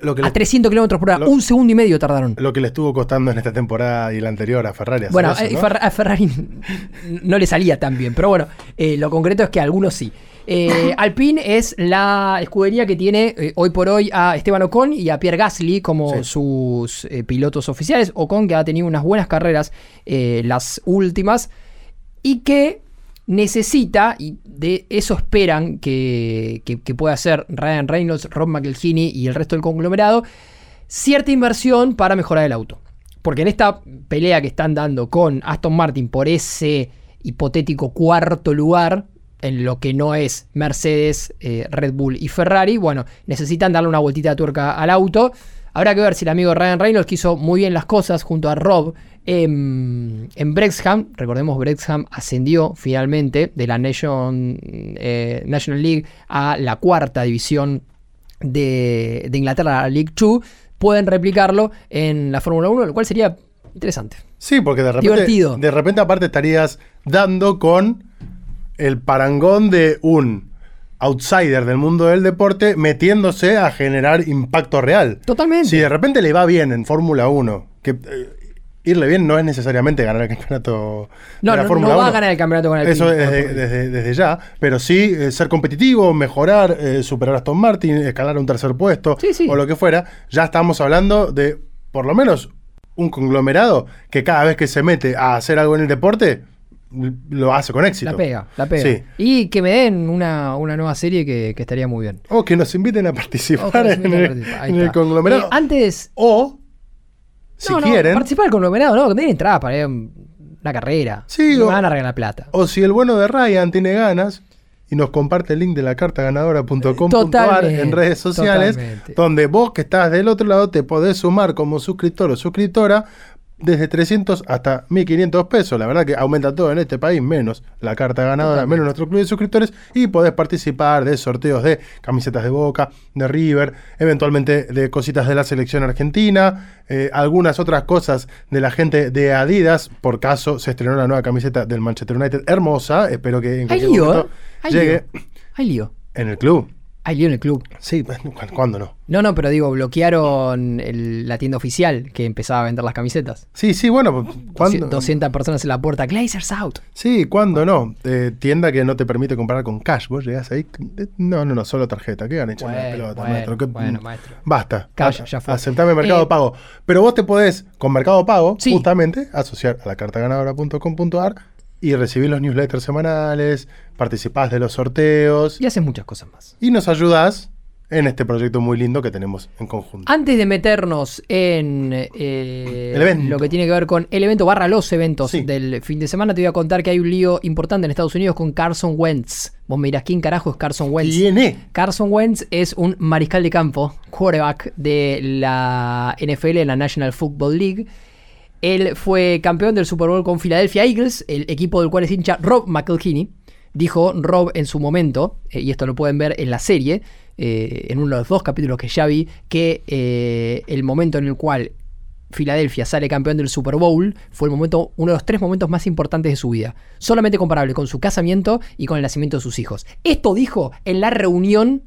Lo 0.00 0.14
que, 0.14 0.22
A 0.22 0.26
le, 0.26 0.30
300 0.30 0.70
kilómetros 0.70 0.98
por 0.98 1.10
hora, 1.10 1.18
lo- 1.18 1.28
un 1.28 1.42
segundo 1.42 1.70
y 1.70 1.74
medio 1.74 1.98
tardaron. 1.98 2.34
lo 2.38 2.54
que 2.54 2.62
le 2.62 2.68
estuvo 2.68 2.94
costando 2.94 3.30
en 3.30 3.36
esta 3.36 3.52
temporada 3.52 4.14
y 4.14 4.20
la 4.22 4.30
anterior 4.30 4.66
a 4.66 4.72
Ferrari. 4.72 5.08
Bueno, 5.10 5.32
eso, 5.32 5.44
eh, 5.44 5.58
a 5.80 5.90
Ferrari 5.90 6.30
no 7.22 7.38
le 7.38 7.46
salía 7.46 7.78
tan 7.78 7.98
bien, 7.98 8.14
pero 8.14 8.28
bueno, 8.30 8.46
eh, 8.78 8.96
lo 8.96 9.10
concreto 9.10 9.42
es 9.42 9.50
que 9.50 9.60
a 9.60 9.64
algunos 9.64 9.92
sí. 9.92 10.10
Eh, 10.46 10.94
Alpine 10.98 11.56
es 11.56 11.74
la 11.78 12.38
escudería 12.42 12.86
que 12.86 12.96
tiene 12.96 13.34
eh, 13.36 13.52
hoy 13.56 13.70
por 13.70 13.88
hoy 13.88 14.10
a 14.12 14.36
Esteban 14.36 14.62
Ocon 14.62 14.92
y 14.92 15.08
a 15.08 15.18
Pierre 15.18 15.36
Gasly 15.36 15.80
como 15.80 16.10
Sí. 16.14 16.24
sus 16.24 17.04
eh, 17.06 17.24
pilotos 17.24 17.68
oficiales. 17.68 18.12
Ocon 18.14 18.46
que 18.48 18.54
ha 18.54 18.64
tenido 18.64 18.86
unas 18.86 19.02
buenas 19.02 19.26
carreras, 19.26 19.72
las 20.06 20.80
últimas, 20.84 21.50
y 22.22 22.40
que 22.40 22.82
necesita, 23.26 24.16
y 24.18 24.36
de 24.44 24.86
eso 24.90 25.14
esperan 25.14 25.78
que, 25.78 26.62
que, 26.64 26.80
que 26.80 26.94
pueda 26.94 27.14
hacer 27.14 27.46
Ryan 27.48 27.88
Reynolds, 27.88 28.28
Rob 28.30 28.48
McElhenney 28.48 29.10
y 29.10 29.26
el 29.28 29.34
resto 29.34 29.56
del 29.56 29.62
conglomerado, 29.62 30.24
cierta 30.86 31.32
inversión 31.32 31.96
para 31.96 32.16
mejorar 32.16 32.44
el 32.44 32.52
auto. 32.52 32.80
Porque 33.22 33.42
en 33.42 33.48
esta 33.48 33.80
pelea 34.08 34.42
que 34.42 34.48
están 34.48 34.74
dando 34.74 35.08
con 35.08 35.40
Aston 35.44 35.74
Martin 35.74 36.08
por 36.08 36.28
ese 36.28 36.90
hipotético 37.22 37.94
cuarto 37.94 38.52
lugar, 38.52 39.06
en 39.44 39.62
lo 39.62 39.78
que 39.78 39.92
no 39.92 40.14
es 40.14 40.48
Mercedes, 40.54 41.34
eh, 41.38 41.66
Red 41.70 41.92
Bull 41.92 42.16
y 42.16 42.28
Ferrari, 42.28 42.78
bueno, 42.78 43.04
necesitan 43.26 43.72
darle 43.72 43.90
una 43.90 43.98
vueltita 43.98 44.30
de 44.30 44.36
tuerca 44.36 44.72
al 44.72 44.88
auto. 44.88 45.32
Habrá 45.74 45.94
que 45.94 46.00
ver 46.00 46.14
si 46.14 46.24
el 46.24 46.30
amigo 46.30 46.54
Ryan 46.54 46.78
Reynolds 46.78 47.06
que 47.06 47.16
hizo 47.16 47.36
muy 47.36 47.60
bien 47.60 47.74
las 47.74 47.84
cosas 47.84 48.22
junto 48.22 48.48
a 48.48 48.54
Rob 48.54 48.94
en, 49.26 50.30
en 50.34 50.54
Brexham. 50.54 51.08
Recordemos, 51.14 51.58
Brexham 51.58 52.06
ascendió 52.10 52.72
finalmente 52.74 53.52
de 53.54 53.66
la 53.66 53.76
Nation, 53.76 54.58
eh, 54.62 55.42
National 55.46 55.82
League 55.82 56.06
a 56.28 56.56
la 56.56 56.76
cuarta 56.76 57.22
división 57.22 57.82
de, 58.40 59.26
de 59.28 59.38
Inglaterra, 59.38 59.82
la 59.82 59.88
League 59.90 60.12
2. 60.16 60.40
Pueden 60.78 61.06
replicarlo 61.06 61.70
en 61.90 62.32
la 62.32 62.40
Fórmula 62.40 62.70
1, 62.70 62.86
lo 62.86 62.94
cual 62.94 63.04
sería 63.04 63.36
interesante. 63.74 64.16
Sí, 64.38 64.60
porque 64.60 64.82
de 64.82 64.92
repente, 64.92 65.10
Divertido. 65.10 65.56
de 65.56 65.70
repente 65.70 66.00
aparte 66.00 66.26
estarías 66.26 66.78
dando 67.04 67.58
con 67.58 68.04
el 68.78 69.00
parangón 69.00 69.70
de 69.70 69.98
un 70.02 70.52
outsider 70.98 71.64
del 71.64 71.76
mundo 71.76 72.06
del 72.06 72.22
deporte 72.22 72.76
metiéndose 72.76 73.56
a 73.58 73.70
generar 73.70 74.26
impacto 74.28 74.80
real. 74.80 75.20
Totalmente. 75.24 75.68
Si 75.68 75.76
de 75.78 75.88
repente 75.88 76.22
le 76.22 76.32
va 76.32 76.46
bien 76.46 76.72
en 76.72 76.84
Fórmula 76.86 77.28
1, 77.28 77.66
que 77.82 77.90
eh, 77.90 77.96
irle 78.84 79.06
bien 79.06 79.26
no 79.26 79.38
es 79.38 79.44
necesariamente 79.44 80.02
ganar 80.04 80.22
el 80.22 80.28
campeonato 80.28 81.08
No, 81.42 81.50
de 81.52 81.56
la 81.56 81.62
no, 81.64 81.68
Fórmula 81.68 81.92
no 81.92 81.98
va 81.98 82.04
a 82.04 82.08
1. 82.08 82.12
ganar 82.14 82.30
el 82.30 82.36
campeonato 82.38 82.68
con 82.68 82.78
el 82.78 82.86
Eso 82.86 83.08
desde, 83.10 83.52
desde- 83.54 83.88
desde 83.90 84.14
ya, 84.14 84.38
pero 84.60 84.78
sí 84.78 85.14
eh, 85.16 85.30
ser 85.30 85.48
competitivo, 85.48 86.12
mejorar, 86.14 86.76
eh, 86.80 87.02
superar 87.02 87.34
a 87.34 87.38
Aston 87.38 87.58
Martin, 87.58 87.96
escalar 87.98 88.36
a 88.36 88.40
un 88.40 88.46
tercer 88.46 88.74
puesto 88.74 89.16
Sí, 89.20 89.34
sí. 89.34 89.46
o 89.48 89.56
lo 89.56 89.66
que 89.66 89.76
fuera, 89.76 90.04
ya 90.30 90.44
estamos 90.44 90.80
hablando 90.80 91.32
de 91.32 91.58
por 91.92 92.06
lo 92.06 92.14
menos 92.14 92.50
un 92.96 93.10
conglomerado 93.10 93.86
que 94.10 94.22
cada 94.24 94.44
vez 94.44 94.56
que 94.56 94.68
se 94.68 94.82
mete 94.82 95.16
a 95.16 95.36
hacer 95.36 95.58
algo 95.58 95.74
en 95.76 95.82
el 95.82 95.88
deporte 95.88 96.44
lo 97.30 97.54
hace 97.54 97.72
con 97.72 97.84
éxito. 97.84 98.10
La 98.12 98.16
pega, 98.16 98.46
la 98.56 98.66
pega. 98.66 98.82
Sí. 98.82 99.02
Y 99.18 99.48
que 99.48 99.62
me 99.62 99.70
den 99.70 100.08
una, 100.08 100.56
una 100.56 100.76
nueva 100.76 100.94
serie 100.94 101.24
que, 101.26 101.52
que 101.56 101.62
estaría 101.62 101.86
muy 101.88 102.02
bien. 102.02 102.20
O 102.28 102.44
que 102.44 102.56
nos 102.56 102.74
inviten 102.74 103.06
a 103.06 103.12
participar 103.12 103.70
se 103.86 103.92
en, 103.94 104.12
a 104.12 104.16
el, 104.16 104.26
participar. 104.28 104.60
Ahí 104.62 104.70
en 104.70 104.76
el 104.76 104.80
está. 104.82 104.92
conglomerado. 105.00 105.42
Eh, 105.42 105.48
antes, 105.50 106.10
o, 106.14 106.58
si 107.56 107.72
no, 107.72 107.80
no, 107.80 107.86
quieren, 107.86 108.14
participar 108.14 108.44
del 108.44 108.52
conglomerado, 108.52 108.96
no, 108.96 109.08
que 109.14 109.20
den 109.20 109.30
entrada 109.30 109.60
para 109.60 109.76
ir 109.76 109.82
a 109.84 109.86
una 109.88 110.72
carrera. 110.72 111.24
Sí, 111.26 111.56
no 111.58 111.64
o- 111.64 111.68
me 111.68 111.74
van 111.74 111.84
a 111.84 111.90
regalar 111.90 112.14
plata. 112.14 112.48
o 112.52 112.66
si 112.66 112.82
el 112.82 112.92
bueno 112.92 113.16
de 113.16 113.28
Ryan 113.28 113.70
tiene 113.70 113.92
ganas 113.92 114.42
y 114.90 114.96
nos 114.96 115.10
comparte 115.10 115.54
el 115.54 115.60
link 115.60 115.74
de 115.74 115.82
la 115.82 115.94
carta 115.94 116.22
ganadora.com.ar 116.22 117.64
en 117.64 117.90
redes 117.92 118.18
sociales, 118.18 118.76
totalmente. 118.76 119.14
donde 119.16 119.46
vos 119.46 119.72
que 119.72 119.80
estás 119.82 120.10
del 120.10 120.28
otro 120.28 120.46
lado 120.46 120.70
te 120.70 120.82
podés 120.82 121.16
sumar 121.18 121.54
como 121.54 121.78
suscriptor 121.80 122.30
o 122.30 122.36
suscriptora 122.36 123.06
desde 123.58 123.88
300 123.88 124.44
hasta 124.46 124.84
1500 124.88 125.46
pesos. 125.46 125.78
La 125.78 125.86
verdad 125.86 126.04
que 126.04 126.14
aumenta 126.16 126.54
todo 126.54 126.72
en 126.72 126.78
este 126.78 126.98
país, 126.98 127.22
menos 127.22 127.62
la 127.80 127.94
carta 127.94 128.24
ganadora, 128.24 128.66
menos 128.66 128.84
nuestro 128.84 129.08
club 129.08 129.20
de 129.20 129.26
suscriptores. 129.26 129.72
Y 129.94 130.08
podés 130.08 130.32
participar 130.32 131.04
de 131.04 131.16
sorteos 131.16 131.62
de 131.62 131.80
camisetas 132.00 132.42
de 132.42 132.50
Boca, 132.50 132.90
de 133.14 133.28
River, 133.28 133.74
eventualmente 133.98 134.64
de 134.64 134.90
cositas 134.90 135.28
de 135.28 135.34
la 135.34 135.44
selección 135.44 135.82
argentina, 135.82 136.82
eh, 136.88 137.10
algunas 137.12 137.58
otras 137.58 137.84
cosas 137.84 138.28
de 138.50 138.60
la 138.60 138.70
gente 138.70 139.10
de 139.10 139.32
Adidas. 139.32 139.90
Por 140.00 140.20
caso 140.20 140.58
se 140.58 140.70
estrenó 140.70 140.96
la 140.96 141.06
nueva 141.06 141.22
camiseta 141.22 141.66
del 141.66 141.80
Manchester 141.80 142.16
United, 142.16 142.42
hermosa. 142.46 143.10
Espero 143.10 143.40
que 143.40 143.60
en 143.60 143.68
cualquier 143.68 143.90
momento 143.90 144.26
¿eh? 144.26 144.30
Hay 144.62 144.72
llegue 144.72 145.04
lío. 145.12 145.22
Hay 145.54 145.66
lío. 145.66 145.92
en 146.14 146.28
el 146.28 146.38
club. 146.38 146.68
Hay 147.06 147.16
lío 147.16 147.26
en 147.26 147.34
el 147.34 147.38
club. 147.38 147.62
Sí, 147.80 148.02
¿cuándo 148.54 148.78
no? 148.78 148.94
No, 149.08 149.20
no, 149.20 149.34
pero 149.34 149.50
digo, 149.50 149.70
bloquearon 149.70 150.80
el- 150.80 151.28
la 151.28 151.36
tienda 151.36 151.58
oficial 151.58 152.10
que 152.14 152.24
empezaba 152.24 152.62
a 152.62 152.64
vender 152.64 152.82
las 152.82 152.94
camisetas. 152.94 153.46
Sí, 153.52 153.74
sí, 153.74 153.90
bueno, 153.90 154.26
¿cuándo? 154.54 154.86
200 154.86 155.28
personas 155.30 155.62
en 155.64 155.68
la 155.68 155.80
puerta. 155.82 156.06
Glazers 156.06 156.50
out. 156.52 156.78
Sí, 156.94 157.26
¿cuándo 157.26 157.66
no? 157.66 157.94
Eh, 158.04 158.32
tienda 158.38 158.72
que 158.72 158.84
no 158.84 158.96
te 158.96 159.04
permite 159.04 159.36
comprar 159.36 159.62
con 159.64 159.80
cash. 159.80 160.08
Vos 160.08 160.24
llegás 160.24 160.50
ahí. 160.50 160.64
eh, 160.96 161.06
No, 161.18 161.44
no, 161.44 161.54
no, 161.54 161.66
solo 161.66 161.86
tarjeta. 161.86 162.26
¿Qué 162.26 162.36
echando 162.40 162.68
la 162.68 162.72
Bueno, 162.72 162.90
pelota, 162.92 163.14
bueno, 163.20 163.32
maestro? 163.34 163.58
¿Qué- 163.58 163.64
bueno, 163.66 164.00
maestro. 164.00 164.34
Basta. 164.46 164.88
Cash, 164.94 165.20
A- 165.20 165.24
ya 165.26 165.40
fue. 165.42 165.52
Aceptame 165.52 165.94
Mercado 165.94 166.22
Eh, 166.22 166.26
Pago. 166.26 166.54
Pero 166.86 167.02
vos 167.02 167.14
te 167.14 167.22
podés, 167.24 167.66
con 167.76 167.92
Mercado 167.92 168.24
Pago, 168.24 168.56
Sí. 168.58 168.72
justamente, 168.72 169.28
asociar 169.34 169.76
a 169.84 169.88
la 169.88 169.96
cartaganadora.com.ar 169.96 171.34
y 171.84 171.94
recibir 171.96 172.30
los 172.30 172.40
newsletters 172.40 172.82
semanales, 172.82 173.68
participás 173.96 174.50
de 174.50 174.58
los 174.58 174.72
sorteos 174.72 175.60
Y 175.60 175.66
haces 175.66 175.82
muchas 175.82 176.04
cosas 176.04 176.28
más. 176.32 176.56
y 176.60 176.70
nos 176.70 176.88
ayudás 176.88 177.50
en 177.90 178.06
este 178.06 178.24
proyecto 178.24 178.60
muy 178.62 178.78
lindo 178.78 179.02
que 179.02 179.10
tenemos 179.10 179.50
en 179.60 179.66
conjunto. 179.66 180.10
Antes 180.10 180.38
de 180.38 180.46
meternos 180.46 181.22
en 181.28 181.90
eh, 181.92 183.18
lo 183.28 183.38
que 183.38 183.48
tiene 183.50 183.66
que 183.66 183.70
ver 183.72 183.86
con 183.86 184.08
el 184.10 184.24
evento 184.24 184.46
barra 184.46 184.66
los 184.68 184.90
eventos 184.92 185.30
Sí. 185.30 185.42
del 185.42 185.80
fin 185.82 185.98
de 186.00 186.08
semana, 186.08 186.34
te 186.34 186.40
voy 186.40 186.46
a 186.46 186.52
contar 186.52 186.82
que 186.82 186.90
hay 186.90 186.98
un 186.98 187.10
lío 187.10 187.38
importante 187.42 187.84
en 187.84 187.90
Estados 187.90 188.14
Unidos 188.14 188.34
con 188.34 188.52
Carson 188.52 188.94
Wentz. 188.96 189.52
Vos 189.68 189.78
me 189.78 189.88
dirás, 189.88 190.02
¿quién 190.02 190.20
carajo 190.22 190.50
es 190.50 190.56
Carson 190.56 190.88
Wentz? 190.90 191.14
¿Quién 191.14 191.36
es? 191.38 191.56
Carson 191.72 192.08
Wentz 192.10 192.46
es 192.50 192.72
un 192.72 192.96
mariscal 192.98 193.42
de 193.42 193.50
campo, 193.50 193.94
quarterback 194.10 194.72
de 194.76 195.20
la 195.22 196.16
NFL, 196.18 196.56
en 196.62 196.68
la 196.68 196.76
National 196.76 197.12
Football 197.12 197.58
League. 197.58 197.86
Él 198.64 198.96
fue 198.96 199.40
campeón 199.42 199.74
del 199.74 199.84
Super 199.84 200.08
Bowl 200.08 200.24
con 200.24 200.40
Philadelphia 200.40 200.86
Eagles, 200.86 201.22
el 201.28 201.44
equipo 201.48 201.82
del 201.82 201.90
cual 201.90 202.04
es 202.04 202.10
hincha 202.10 202.38
Rob 202.40 202.66
McElhinney. 202.66 203.28
Dijo 203.74 204.14
Rob 204.14 204.52
en 204.54 204.64
su 204.64 204.80
momento, 204.80 205.36
eh, 205.50 205.60
y 205.60 205.70
esto 205.70 205.86
lo 205.86 205.94
pueden 205.94 206.16
ver 206.16 206.34
en 206.38 206.48
la 206.48 206.58
serie, 206.58 207.02
eh, 207.36 207.88
en 207.90 207.98
uno 207.98 208.16
de 208.16 208.20
los 208.22 208.28
dos 208.28 208.42
capítulos 208.42 208.78
que 208.78 208.88
ya 208.88 209.04
vi, 209.04 209.28
que 209.50 209.82
eh, 209.86 210.62
el 210.66 210.82
momento 210.82 211.18
en 211.18 211.26
el 211.26 211.34
cual 211.34 211.72
Filadelfia 212.30 212.86
sale 212.86 213.06
campeón 213.06 213.36
del 213.36 213.50
Super 213.50 213.76
Bowl 213.76 214.16
fue 214.30 214.48
el 214.48 214.52
momento, 214.52 214.92
uno 214.96 215.12
de 215.12 215.16
los 215.16 215.26
tres 215.26 215.42
momentos 215.42 215.68
más 215.68 215.86
importantes 215.86 216.32
de 216.32 216.36
su 216.36 216.48
vida. 216.48 216.74
Solamente 216.96 217.36
comparable 217.36 217.74
con 217.74 217.86
su 217.86 218.00
casamiento 218.00 218.62
y 218.78 218.86
con 218.86 218.96
el 218.96 219.02
nacimiento 219.02 219.36
de 219.36 219.42
sus 219.42 219.58
hijos. 219.58 219.84
Esto 220.04 220.32
dijo 220.32 220.72
en 220.86 221.02
la 221.02 221.10
reunión 221.10 221.82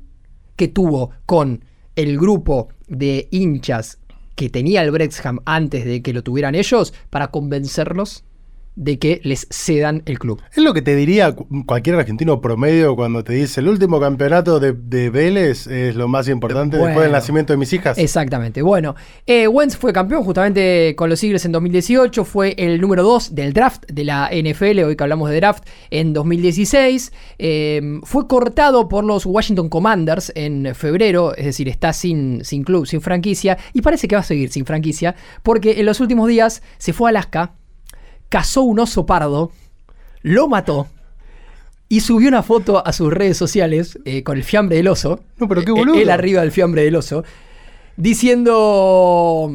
que 0.55 0.67
tuvo 0.67 1.09
con 1.25 1.65
el 1.95 2.19
grupo 2.19 2.67
de 2.87 3.29
hinchas 3.31 3.97
que 4.37 4.49
tenía 4.49 4.83
el 4.83 4.91
Brexham 4.91 5.39
antes 5.45 5.83
de 5.83 6.03
que 6.03 6.13
lo 6.13 6.21
tuvieran 6.21 6.53
ellos 6.53 6.93
para 7.09 7.29
convencerlos 7.29 8.23
de 8.77 8.99
que 8.99 9.19
les 9.23 9.47
cedan 9.49 10.03
el 10.05 10.19
club. 10.19 10.39
Es 10.51 10.63
lo 10.63 10.73
que 10.73 10.81
te 10.83 10.95
diría 10.95 11.33
cu- 11.33 11.47
cualquier 11.65 11.95
argentino 11.95 12.39
promedio 12.39 12.95
cuando 12.95 13.23
te 13.23 13.33
dice 13.33 13.59
el 13.59 13.67
último 13.67 13.99
campeonato 13.99 14.59
de, 14.59 14.71
de 14.73 15.09
Vélez 15.09 15.65
es 15.67 15.95
lo 15.95 16.07
más 16.07 16.29
importante 16.29 16.77
después 16.77 16.99
del 17.03 17.11
nacimiento 17.11 17.53
de 17.53 17.57
mis 17.57 17.73
hijas. 17.73 17.97
Exactamente. 17.97 18.61
Bueno, 18.61 18.95
eh, 19.25 19.47
Wentz 19.47 19.75
fue 19.77 19.91
campeón 19.91 20.23
justamente 20.23 20.93
con 20.95 21.09
los 21.09 21.23
Eagles 21.23 21.43
en 21.45 21.51
2018. 21.53 22.23
Fue 22.23 22.53
el 22.57 22.79
número 22.79 23.01
2 23.03 23.33
del 23.33 23.51
draft 23.53 23.83
de 23.91 24.03
la 24.05 24.29
NFL, 24.31 24.79
hoy 24.83 24.95
que 24.95 25.03
hablamos 25.03 25.29
de 25.31 25.35
draft, 25.37 25.63
en 25.89 26.13
2016. 26.13 27.11
Eh, 27.39 27.99
fue 28.03 28.27
cortado 28.27 28.87
por 28.87 29.03
los 29.03 29.25
Washington 29.25 29.69
Commanders 29.69 30.31
en 30.35 30.73
febrero, 30.75 31.35
es 31.35 31.45
decir, 31.45 31.67
está 31.67 31.93
sin, 31.93 32.45
sin 32.45 32.63
club, 32.63 32.85
sin 32.85 33.01
franquicia. 33.01 33.57
Y 33.73 33.81
parece 33.81 34.07
que 34.07 34.15
va 34.15 34.21
a 34.21 34.23
seguir 34.23 34.49
sin 34.51 34.65
franquicia, 34.65 35.15
porque 35.43 35.79
en 35.79 35.85
los 35.87 35.99
últimos 35.99 36.27
días 36.29 36.61
se 36.77 36.93
fue 36.93 37.07
a 37.07 37.11
Alaska, 37.11 37.53
cazó 38.29 38.61
un 38.63 38.79
oso 38.79 39.05
pardo, 39.05 39.51
lo 40.21 40.47
mató. 40.47 40.87
Y 41.89 42.01
subió 42.01 42.27
una 42.27 42.43
foto 42.43 42.85
a 42.85 42.91
sus 42.91 43.13
redes 43.13 43.37
sociales 43.37 43.97
eh, 44.03 44.21
con 44.23 44.35
el 44.37 44.43
fiambre 44.43 44.75
del 44.77 44.89
oso. 44.89 45.21
No, 45.37 45.47
pero 45.47 45.63
qué 45.63 45.71
Eh, 45.71 45.73
boludo. 45.73 45.95
Él 45.97 46.09
arriba 46.09 46.41
del 46.41 46.51
fiambre 46.51 46.83
del 46.83 46.95
oso. 46.97 47.23
Diciendo. 47.95 49.51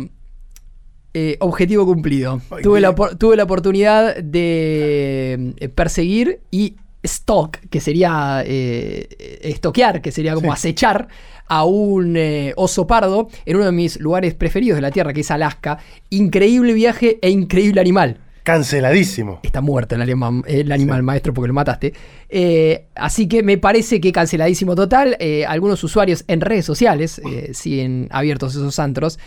eh, 1.14 1.36
objetivo 1.40 1.84
cumplido. 1.84 2.40
Ay, 2.50 2.62
tuve, 2.62 2.80
la, 2.80 2.94
tuve 2.94 3.36
la 3.36 3.44
oportunidad 3.44 4.16
de 4.16 5.52
eh, 5.58 5.68
perseguir 5.68 6.40
y 6.50 6.76
stalk, 7.04 7.68
que 7.68 7.80
sería 7.80 8.42
eh, 8.46 9.08
estoquear, 9.42 10.00
que 10.00 10.10
sería 10.10 10.32
como 10.34 10.46
Sí. 10.48 10.52
acechar 10.70 11.08
a 11.48 11.64
un 11.64 12.16
eh, 12.16 12.54
oso 12.56 12.86
pardo 12.86 13.28
en 13.44 13.56
uno 13.56 13.66
de 13.66 13.72
mis 13.72 14.00
lugares 14.00 14.32
preferidos 14.34 14.76
de 14.76 14.82
la 14.82 14.90
Tierra, 14.90 15.12
que 15.12 15.20
es 15.20 15.30
Alaska. 15.30 15.78
Increíble 16.08 16.72
viaje 16.72 17.18
e 17.20 17.28
increíble 17.28 17.80
animal. 17.82 18.16
Canceladísimo. 18.42 19.40
Está 19.42 19.60
muerto 19.60 19.94
el 19.94 20.02
animal, 20.02 20.42
el 20.46 20.72
animal 20.72 21.02
maestro 21.02 21.32
porque 21.32 21.48
lo 21.48 21.54
mataste. 21.54 21.92
Eh, 22.28 22.86
así 22.94 23.28
que 23.28 23.42
me 23.42 23.56
parece 23.56 24.00
que 24.00 24.10
canceladísimo 24.10 24.74
total. 24.74 25.16
Eh, 25.20 25.46
algunos 25.46 25.82
usuarios 25.84 26.24
en 26.26 26.40
redes 26.40 26.64
sociales 26.64 27.20
eh, 27.30 27.50
siguen 27.54 28.08
abiertos 28.10 28.54
esos 28.54 28.78
antros. 28.78 29.18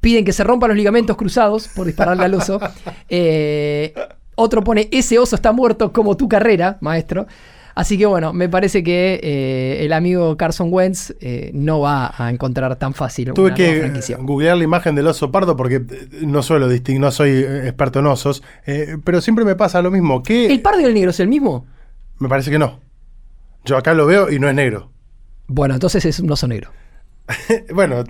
Piden 0.00 0.24
que 0.24 0.32
se 0.32 0.42
rompan 0.42 0.70
los 0.70 0.76
ligamentos 0.76 1.16
cruzados 1.16 1.68
por 1.68 1.86
dispararle 1.86 2.24
al 2.24 2.34
oso. 2.34 2.60
Eh, 3.14 3.92
otro 4.34 4.64
pone, 4.64 4.88
ese 4.90 5.18
oso 5.18 5.36
está 5.36 5.52
muerto 5.52 5.92
como 5.92 6.16
tu 6.16 6.26
carrera, 6.26 6.78
maestro. 6.80 7.26
Así 7.74 7.96
que 7.96 8.06
bueno, 8.06 8.32
me 8.32 8.48
parece 8.48 8.82
que 8.82 9.20
eh, 9.22 9.84
el 9.84 9.92
amigo 9.92 10.36
Carson 10.36 10.68
Wentz 10.70 11.14
eh, 11.20 11.50
no 11.54 11.80
va 11.80 12.12
a 12.16 12.30
encontrar 12.30 12.76
tan 12.76 12.92
fácil 12.94 13.32
Tuve 13.32 13.46
una 13.46 13.54
que 13.54 13.80
franquicia. 13.80 14.16
googlear 14.20 14.56
la 14.56 14.64
imagen 14.64 14.94
del 14.94 15.06
oso 15.06 15.30
pardo 15.32 15.56
porque 15.56 15.76
eh, 15.76 16.08
no 16.26 16.42
suelo 16.42 16.68
distinguir, 16.68 17.00
no 17.00 17.10
soy 17.10 17.30
experto 17.40 18.00
en 18.00 18.06
osos, 18.06 18.42
eh, 18.66 18.96
pero 19.04 19.20
siempre 19.20 19.44
me 19.44 19.54
pasa 19.56 19.80
lo 19.82 19.90
mismo. 19.90 20.22
Que 20.22 20.46
¿El 20.52 20.60
pardo 20.60 20.80
y 20.80 20.84
el 20.84 20.94
negro 20.94 21.10
es 21.10 21.20
el 21.20 21.28
mismo? 21.28 21.66
me 22.18 22.28
parece 22.28 22.50
que 22.50 22.58
no. 22.58 22.78
Yo 23.64 23.76
acá 23.76 23.94
lo 23.94 24.06
veo 24.06 24.30
y 24.30 24.38
no 24.38 24.48
es 24.48 24.54
negro. 24.54 24.90
Bueno, 25.48 25.74
entonces 25.74 26.04
es 26.04 26.20
un 26.20 26.30
oso 26.30 26.46
negro. 26.48 26.70
bueno, 27.74 28.04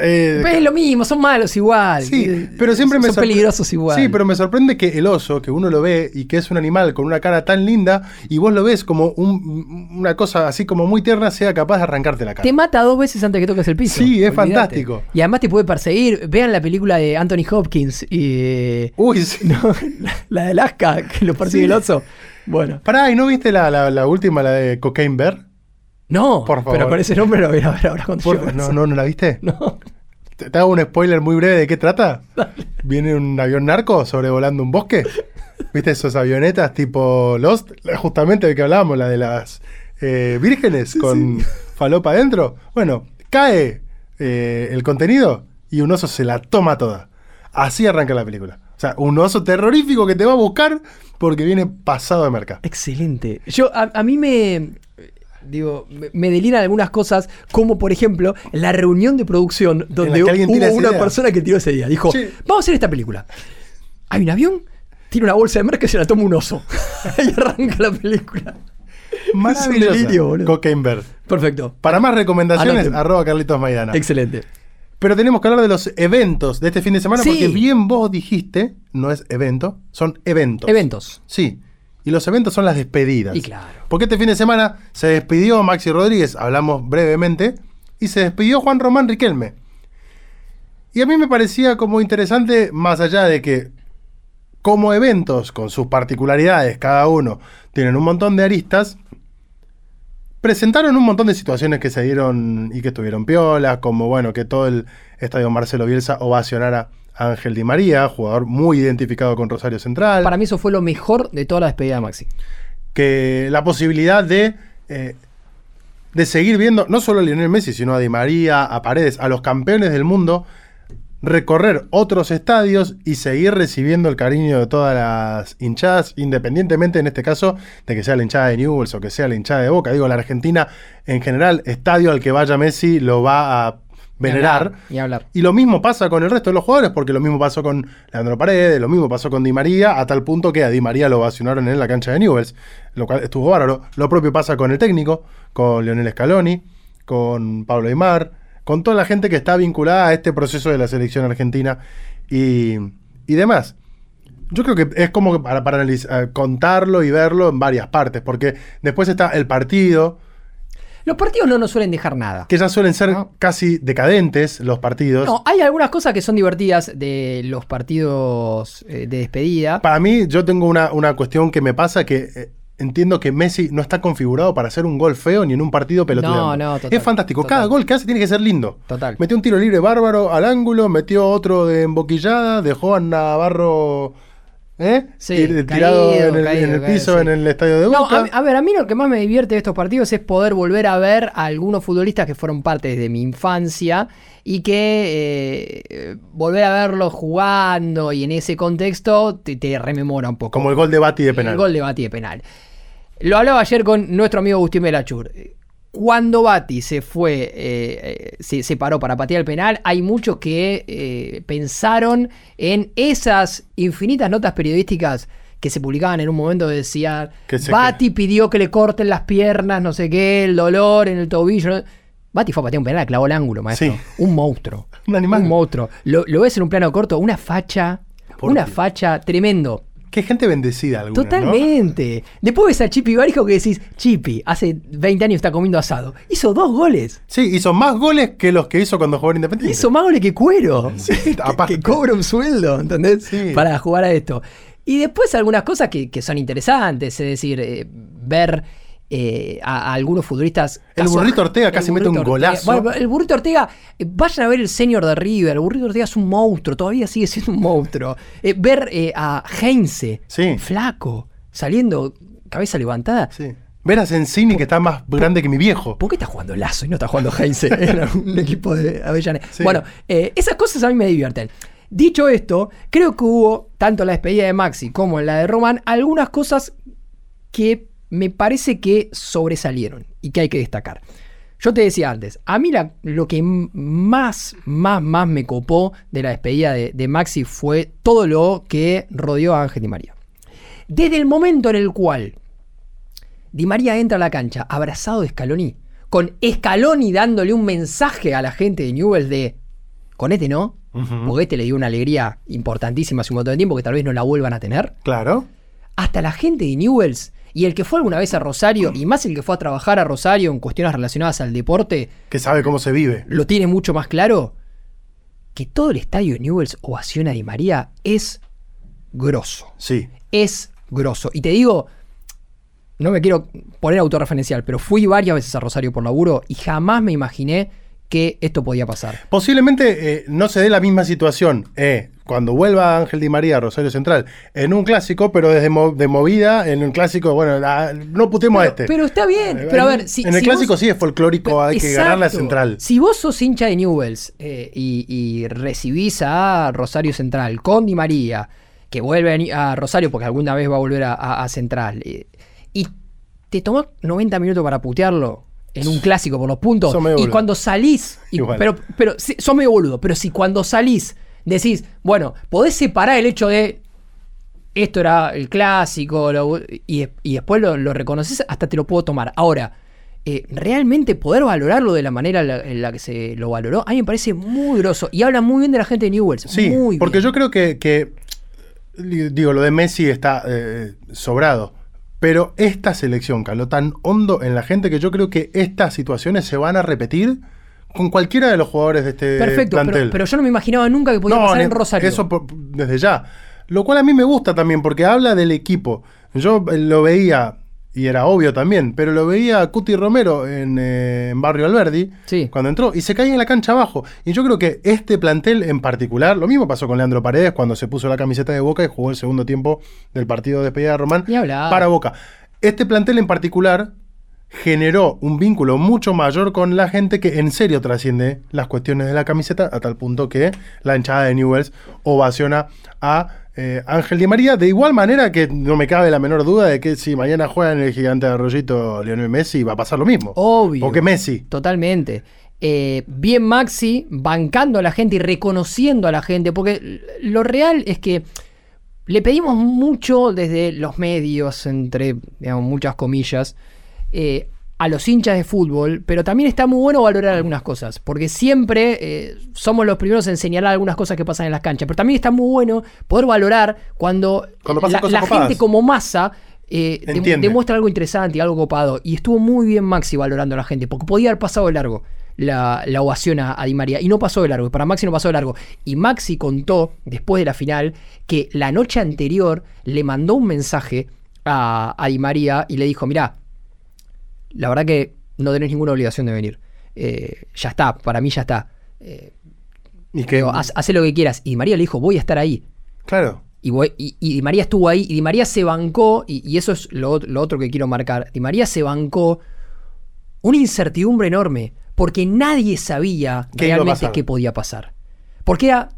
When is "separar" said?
362.74-363.18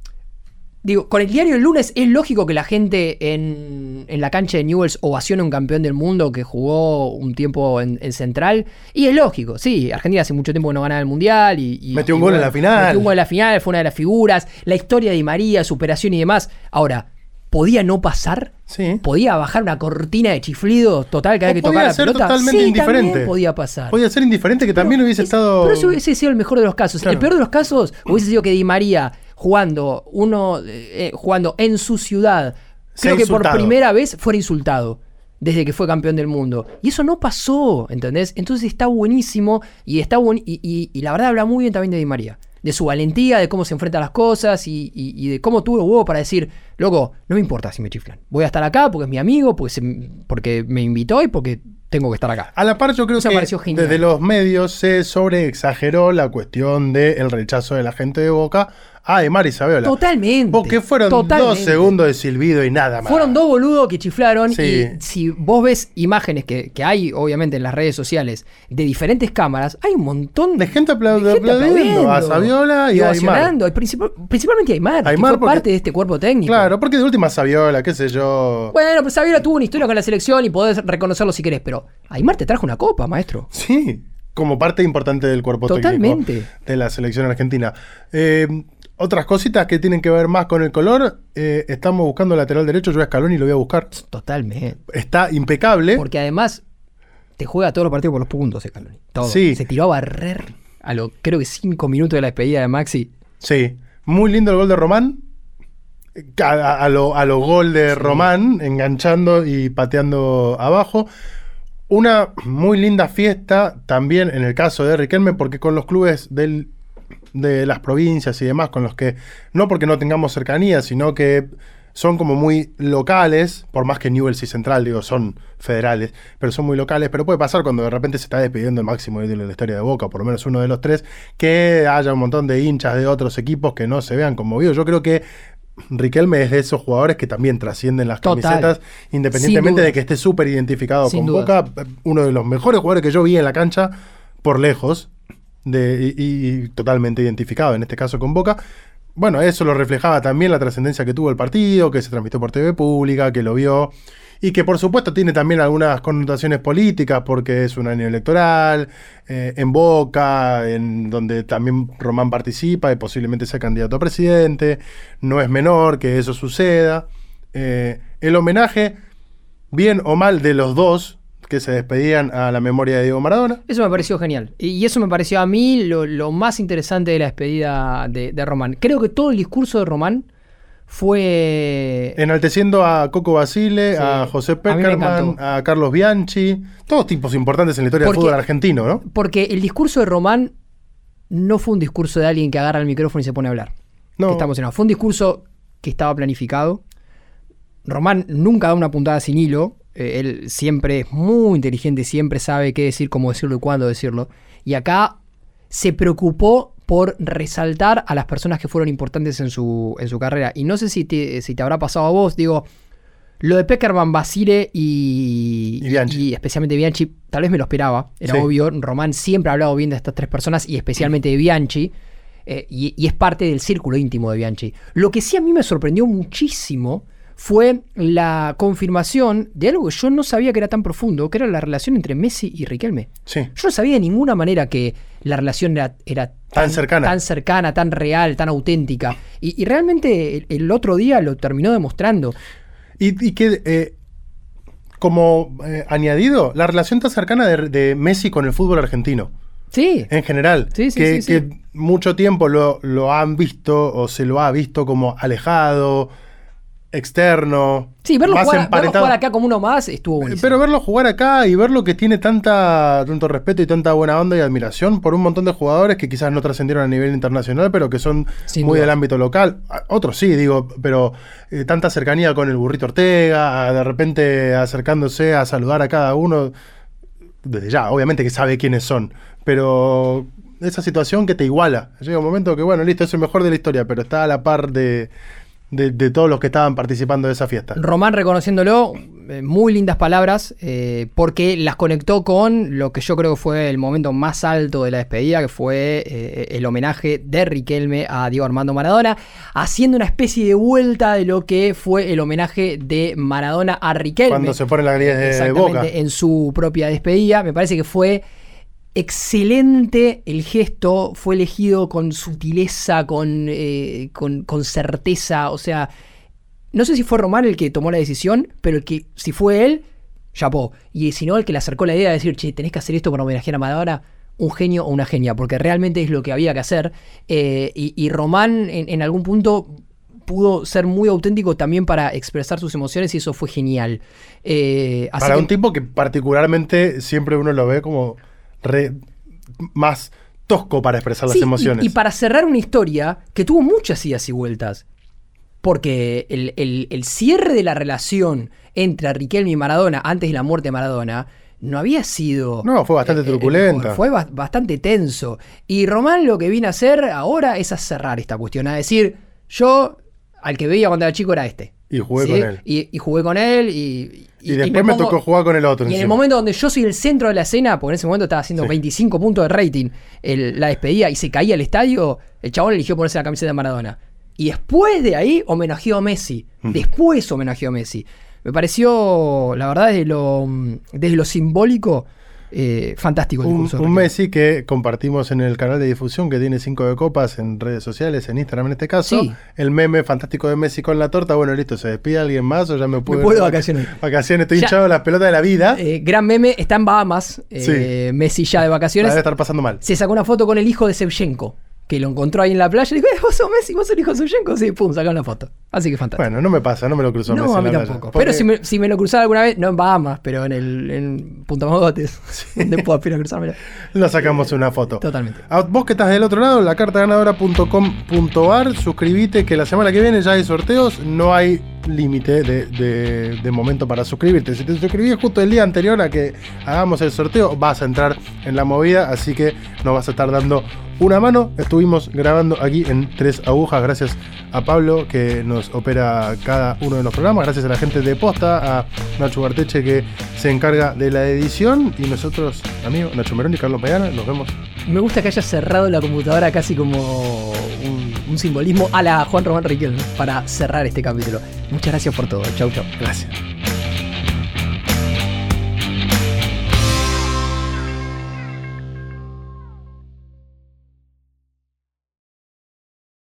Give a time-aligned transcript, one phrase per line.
[0.85, 4.59] Digo, con el diario el lunes es lógico que la gente en, en la cancha
[4.59, 8.67] de Newells ovacione a un campeón del mundo que jugó un tiempo en, en Central.
[8.93, 9.91] Y es lógico, sí.
[9.93, 11.59] Argentina hace mucho tiempo que no ganaba el Mundial.
[11.59, 12.85] Y, y- Metió un y gol en la final.
[12.85, 14.47] Metió un gol en la final, fue una de las figuras.
[14.65, 16.51] La historia de Di María, superación y demás.
[16.71, 17.07] Ahora,
[17.49, 18.53] ¿podía no pasar?
[18.67, 19.01] Sí.
[19.03, 22.27] ¿Podía bajar una cortina de chiflido total cada vez que tocaba la ser pelota?
[22.29, 23.09] totalmente sí, indiferente.
[23.11, 23.91] también podía pasar.
[23.91, 25.63] Podía ser indiferente que también hubiese es- estado.
[25.63, 27.01] Pero eso hubiese sido el mejor de los casos.
[27.01, 27.13] Claro.
[27.15, 29.13] El peor de los casos hubiese sido que Di María
[29.45, 32.55] jugando uno eh, jugando en su ciudad,
[32.99, 35.01] creo que por primera vez fuera insultado
[35.39, 36.67] desde que fue campeón del mundo.
[36.81, 38.33] Y eso no pasó, ¿entendés?
[38.37, 41.91] Entonces está buenísimo y está buen- y, y- y la verdad habla muy bien también
[41.91, 42.39] de Di María.
[42.63, 45.85] De su valentía, de cómo se enfrenta a las cosas y, y- de cómo tuvo
[45.85, 48.19] huevo para decir, loco, no me importa si me chiflan.
[48.31, 51.61] Voy a estar acá porque es mi amigo, porque, se- porque me invitó y porque
[51.91, 52.51] tengo que estar acá.
[52.57, 57.31] A la par, yo creo Eso que desde los medios se sobreexageró la cuestión del
[57.31, 58.69] rechazo de la gente de Boca
[59.07, 59.87] a Aymar Isabela.
[59.87, 60.51] Totalmente.
[60.51, 61.49] Porque fueron totalmente.
[61.51, 63.11] dos segundos de silbido y nada más.
[63.11, 64.63] Fueron dos boludos que chiflaron Sí.
[64.63, 69.31] y si vos ves imágenes que, que hay obviamente en las redes sociales de diferentes
[69.31, 73.55] cámaras, hay un montón De gente aplau- de gente aplaudiendo a Saviola y a Aymar.
[73.69, 76.51] y principal- principalmente a Aymar, Aymar que fue porque- parte de este cuerpo técnico.
[76.51, 78.71] Claro, porque de última Saviola, qué sé yo.
[78.73, 81.87] Bueno, pero Saviola tuvo una historia con la selección y podés reconocerlo si querés, pero
[82.09, 83.49] Aymar te trajo una copa, maestro.
[83.51, 84.03] Sí,
[84.33, 86.33] como parte importante del cuerpo Totalmente.
[86.33, 87.73] técnico de la selección argentina.
[88.13, 88.49] Eh,
[88.97, 91.21] otras cositas que tienen que ver más con el color.
[91.35, 92.93] eh, estamos buscando lateral derecho.
[92.93, 93.89] Yo a Scaloni lo voy a buscar.
[94.11, 94.77] Totalmente.
[94.93, 95.97] Está impecable.
[95.97, 96.63] Porque además
[97.37, 98.99] te juega todos los partidos por los puntos, Scaloni.
[99.13, 99.29] Todo.
[99.29, 99.55] Sí.
[99.57, 103.11] Se tiró a barrer a lo creo que cinco minutos de la despedida de Maxi.
[103.39, 105.19] Sí, muy lindo el gol de Román.
[106.41, 111.09] A, a- a lo, a lo gol de Román, enganchando y pateando abajo.
[111.89, 116.69] Una muy linda fiesta también en el caso de Riquelme, porque con los clubes del-
[117.35, 119.17] de las provincias y demás, con los que,
[119.53, 121.49] no porque no tengamos cercanía, sino que
[121.93, 126.65] son como muy locales, por más que Newell's y Central, digo, son federales, pero son
[126.67, 129.47] muy locales, pero puede pasar cuando de repente se está despidiendo el máximo ídolo de
[129.47, 131.05] la historia de Boca, por lo menos uno de los tres,
[131.37, 134.77] que haya un montón de hinchas de otros equipos que no se vean conmovidos.
[134.77, 135.23] Yo creo que
[135.91, 138.43] Riquelme es de esos jugadores que también trascienden las Total.
[138.43, 138.81] camisetas,
[139.11, 141.35] independientemente de que esté súper identificado Sin con.
[141.35, 141.65] Boca,
[142.05, 143.91] uno de los mejores jugadores que yo vi en la cancha,
[144.43, 145.11] por lejos,
[145.65, 148.57] de, y, totalmente identificado, en este caso con Boca.
[149.15, 152.51] Bueno, eso lo reflejaba también la trascendencia que tuvo el partido, que se transmitió por
[152.51, 153.93] TV Pública, que lo vio,
[154.41, 158.89] y que por supuesto tiene también algunas connotaciones políticas, porque es un año electoral,
[159.29, 164.81] eh, en Boca, en donde también Román participa y posiblemente sea candidato a presidente,
[165.21, 167.07] no es menor que eso suceda.
[167.53, 168.97] Eh, el homenaje,
[169.71, 173.61] bien o mal, de los dos que se despedían a la memoria de Diego Maradona.
[173.69, 174.55] Eso me pareció genial.
[174.59, 178.45] Y eso me pareció a mí lo, lo más interesante de la despedida de, de
[178.45, 178.77] Román.
[178.81, 180.25] Creo que todo el discurso de Román
[180.87, 182.15] fue...
[182.17, 185.43] Enalteciendo a Coco Basile, Sí, a José a Peckerman, encantó.
[185.43, 189.03] a Carlos Bianchi, todos tipos importantes en la historia Porque- del fútbol argentino, ¿no?
[189.13, 190.53] Porque el discurso de Román
[191.29, 193.73] no fue un discurso de alguien que agarra el micrófono y se pone a hablar.
[194.19, 194.29] No.
[194.29, 194.73] Que está emocionado.
[194.73, 195.45] Fue un discurso
[195.81, 196.83] que estaba planificado.
[197.85, 199.77] Román nunca da una puntada sin hilo.
[199.95, 204.29] Eh, él siempre es muy inteligente, siempre sabe qué decir, cómo decirlo y cuándo decirlo.
[204.65, 205.19] Y acá
[205.69, 210.53] se preocupó por resaltar a las personas que fueron importantes en su, en su carrera.
[210.55, 212.65] Y no sé si te, si te habrá pasado a vos, digo,
[213.41, 216.21] lo de Peckerman, Basile y, Y Bianchi.
[216.29, 218.41] y especialmente Bianchi, tal vez me lo esperaba, era Sí.
[218.41, 218.71] obvio.
[218.71, 221.93] Román siempre ha hablado bien de estas tres personas y especialmente de Bianchi.
[222.47, 224.75] eh, y, y es parte del círculo íntimo de Bianchi.
[224.93, 227.05] Lo que sí a mí me sorprendió muchísimo
[227.37, 231.47] fue la confirmación de algo que yo no sabía que era tan profundo, que era
[231.47, 233.09] la relación entre Messi y Riquelme.
[233.25, 233.41] Sí.
[233.55, 237.09] Yo no sabía de ninguna manera que la relación era, era Tan cercana.
[237.09, 239.17] tan cercana, tan real, tan auténtica.
[239.41, 242.33] Y, y realmente el, el otro día lo terminó demostrando.
[242.99, 243.95] Y, y que, eh,
[244.99, 249.31] como eh, añadido, la relación tan cercana de, de Messi con el fútbol argentino.
[249.71, 251.27] Sí, En general, Sí, sí, que, sí, sí.
[251.33, 256.11] que mucho tiempo lo, lo han visto o se lo ha visto como alejado,
[256.95, 257.93] externo.
[258.05, 260.41] sí verlo más jugar, verlo jugar acá como uno más estuvo buenísimo.
[260.43, 264.37] Pero verlo jugar acá y verlo que tiene tanta, tanto respeto y tanta buena onda
[264.37, 267.91] y admiración por un montón de jugadores que quizás no trascendieron a nivel internacional, pero
[267.91, 268.83] que son Sin muy duda.
[268.83, 269.59] del ámbito local.
[269.89, 271.13] Otros sí, digo, pero
[271.51, 276.53] eh, tanta cercanía con el burrito Ortega, de repente acercándose a saludar a cada uno.
[277.43, 279.13] Desde ya, obviamente que sabe quiénes son,
[279.45, 280.27] pero
[280.61, 281.91] esa situación que te iguala.
[282.01, 284.27] Llega un momento que, bueno, listo, es el mejor de la historia, pero está a
[284.27, 285.11] la par de,
[285.71, 287.75] de- de todos los que estaban participando de esa fiesta.
[287.77, 288.93] Román reconociéndolo,
[289.29, 293.71] eh, muy lindas palabras, eh, porque las conectó con lo que yo creo que fue
[293.71, 298.31] el momento más alto de la despedida, que fue eh, el homenaje de Riquelme a
[298.31, 299.17] Diego Armando Maradona,
[299.55, 304.31] haciendo una especie de vuelta de lo que fue el homenaje de Maradona a Riquelme.
[304.31, 305.09] Cuando se pone la gris
[305.41, 305.87] de boca.
[305.87, 307.43] en su propia despedida.
[307.43, 308.23] Me parece que fue
[308.95, 315.91] excelente el gesto, fue elegido con sutileza, con, eh, con, con certeza, o sea,
[316.73, 319.65] no sé si fue Román el que tomó la decisión, pero el que, si fue
[319.65, 319.85] él,
[320.33, 320.73] chapó.
[320.93, 322.97] Y si no, el que le acercó la idea de decir, che, tenés que hacer
[322.97, 324.03] esto para homenajear a Maradona,
[324.37, 326.93] un genio o una genia, porque realmente es lo que había que hacer.
[327.29, 329.69] Eh, y, y Román en, en algún punto
[330.27, 334.01] pudo ser muy auténtico también para expresar sus emociones y eso fue genial.
[334.43, 338.17] Eh, así Para que- un tipo que particularmente siempre uno lo ve como
[338.65, 338.93] re-
[339.75, 340.11] más
[340.47, 341.85] tosco para expresar Sí, las emociones.
[341.85, 344.87] Y, y para cerrar una historia que tuvo muchas idas y vueltas.
[345.61, 350.43] Porque el, el- el cierre de la relación entre Riquelme y Maradona antes de la
[350.43, 351.27] muerte de Maradona
[351.61, 352.63] no había sido.
[352.65, 353.95] No, fue bastante eh, eh, truculenta.
[353.95, 355.39] Fue ba- bastante tenso.
[355.67, 358.67] Y Román lo que viene a hacer ahora es a cerrar esta cuestión.
[358.67, 359.17] A decir,
[359.49, 359.97] yo
[360.43, 361.73] al que veía cuando era chico era este.
[361.89, 362.31] Y jugué ¿sí?
[362.33, 362.61] con él.
[362.65, 363.71] Y, y jugué con él.
[363.71, 366.53] Y, Y después me pongo- tocó jugar con el otro y en el momento donde
[366.53, 368.69] yo soy el centro de la escena, porque en ese momento estaba haciendo Sí.
[368.69, 369.89] 25 puntos de rating
[370.23, 373.55] el- la despedida y se caía el estadio, el chabón eligió ponerse la camiseta de
[373.55, 373.99] Maradona.
[374.37, 376.47] Y después de ahí homenajeó a Messi.
[376.63, 376.73] Mm.
[376.73, 378.05] Después homenajeó a Messi.
[378.43, 380.47] Me pareció, la verdad, desde lo,
[380.93, 382.05] desde lo simbólico,
[382.57, 384.03] eh, fantástico el Un, discurso un Riquelme.
[384.03, 387.83] Messi que compartimos en el canal de difusión que tiene cinco de copas en redes
[387.83, 389.21] sociales, en Instagram en este caso.
[389.21, 389.33] Sí.
[389.57, 391.35] El meme fantástico de Messi con la torta.
[391.35, 393.89] Bueno, listo, ¿se despide alguien más o ya me puedo vacaciones.
[394.01, 395.77] Vacaciones, estoy Ya- hinchado de las pelotas de la vida.
[395.79, 399.11] Eh, gran meme, está en Bahamas, eh, Messi ya de vacaciones.
[399.13, 399.79] debe estar pasando mal.
[399.81, 401.57] Se sacó una foto con el hijo de Sevchenko,
[401.89, 403.75] que lo encontró ahí en la playa y dijo, "Eh, ¿vos sos Messi?
[403.75, 404.57] ¿Vos sos el hijo de Sevchenko?
[404.57, 405.51] Sí, pum, sacaron la foto.
[405.75, 406.23] Así que fantástico.
[406.29, 408.11] Bueno, no me pasa, no me lo cruzó Messi No, a en mí la tampoco.
[408.13, 410.53] Porque- Pero si me, si me lo cruzaba alguna vez, no en Bahamas, pero en
[410.53, 412.21] el en Punta Mogotes,
[412.57, 413.55] donde puedo aspirar a.
[413.93, 414.99] Lo sacamos una foto.
[414.99, 415.41] Totalmente.
[415.49, 420.21] A vos que estás del otro lado, la cartaganadora.com.ar, suscríbete que la semana que viene
[420.23, 424.55] ya hay sorteos, no hay límite de, de- de momento para suscribirte.
[424.55, 426.33] Si te suscribís justo el día anterior a que
[426.65, 429.55] hagamos el sorteo, vas a entrar en la movida, así que
[429.85, 430.63] nos vas a estar dando
[431.01, 431.51] una mano.
[431.59, 434.17] Estuvimos grabando aquí en tres agujas, gracias
[434.53, 438.17] a Pablo que nos opera cada uno de los programas, gracias a la gente de
[438.17, 438.87] Posta, a
[439.19, 440.05] Nacho Barteche que
[440.37, 444.49] se encarga de la edición y nosotros, amigos, Nacho Merón y Carlos Payana, nos vemos
[444.89, 449.45] Me gusta que haya cerrado la computadora casi como un, un simbolismo a la Juan
[449.45, 451.41] Román Riquelme para cerrar este capítulo.
[451.71, 452.43] Muchas gracias por todo.
[452.57, 452.85] Chau, chau.
[453.01, 453.54] Gracias.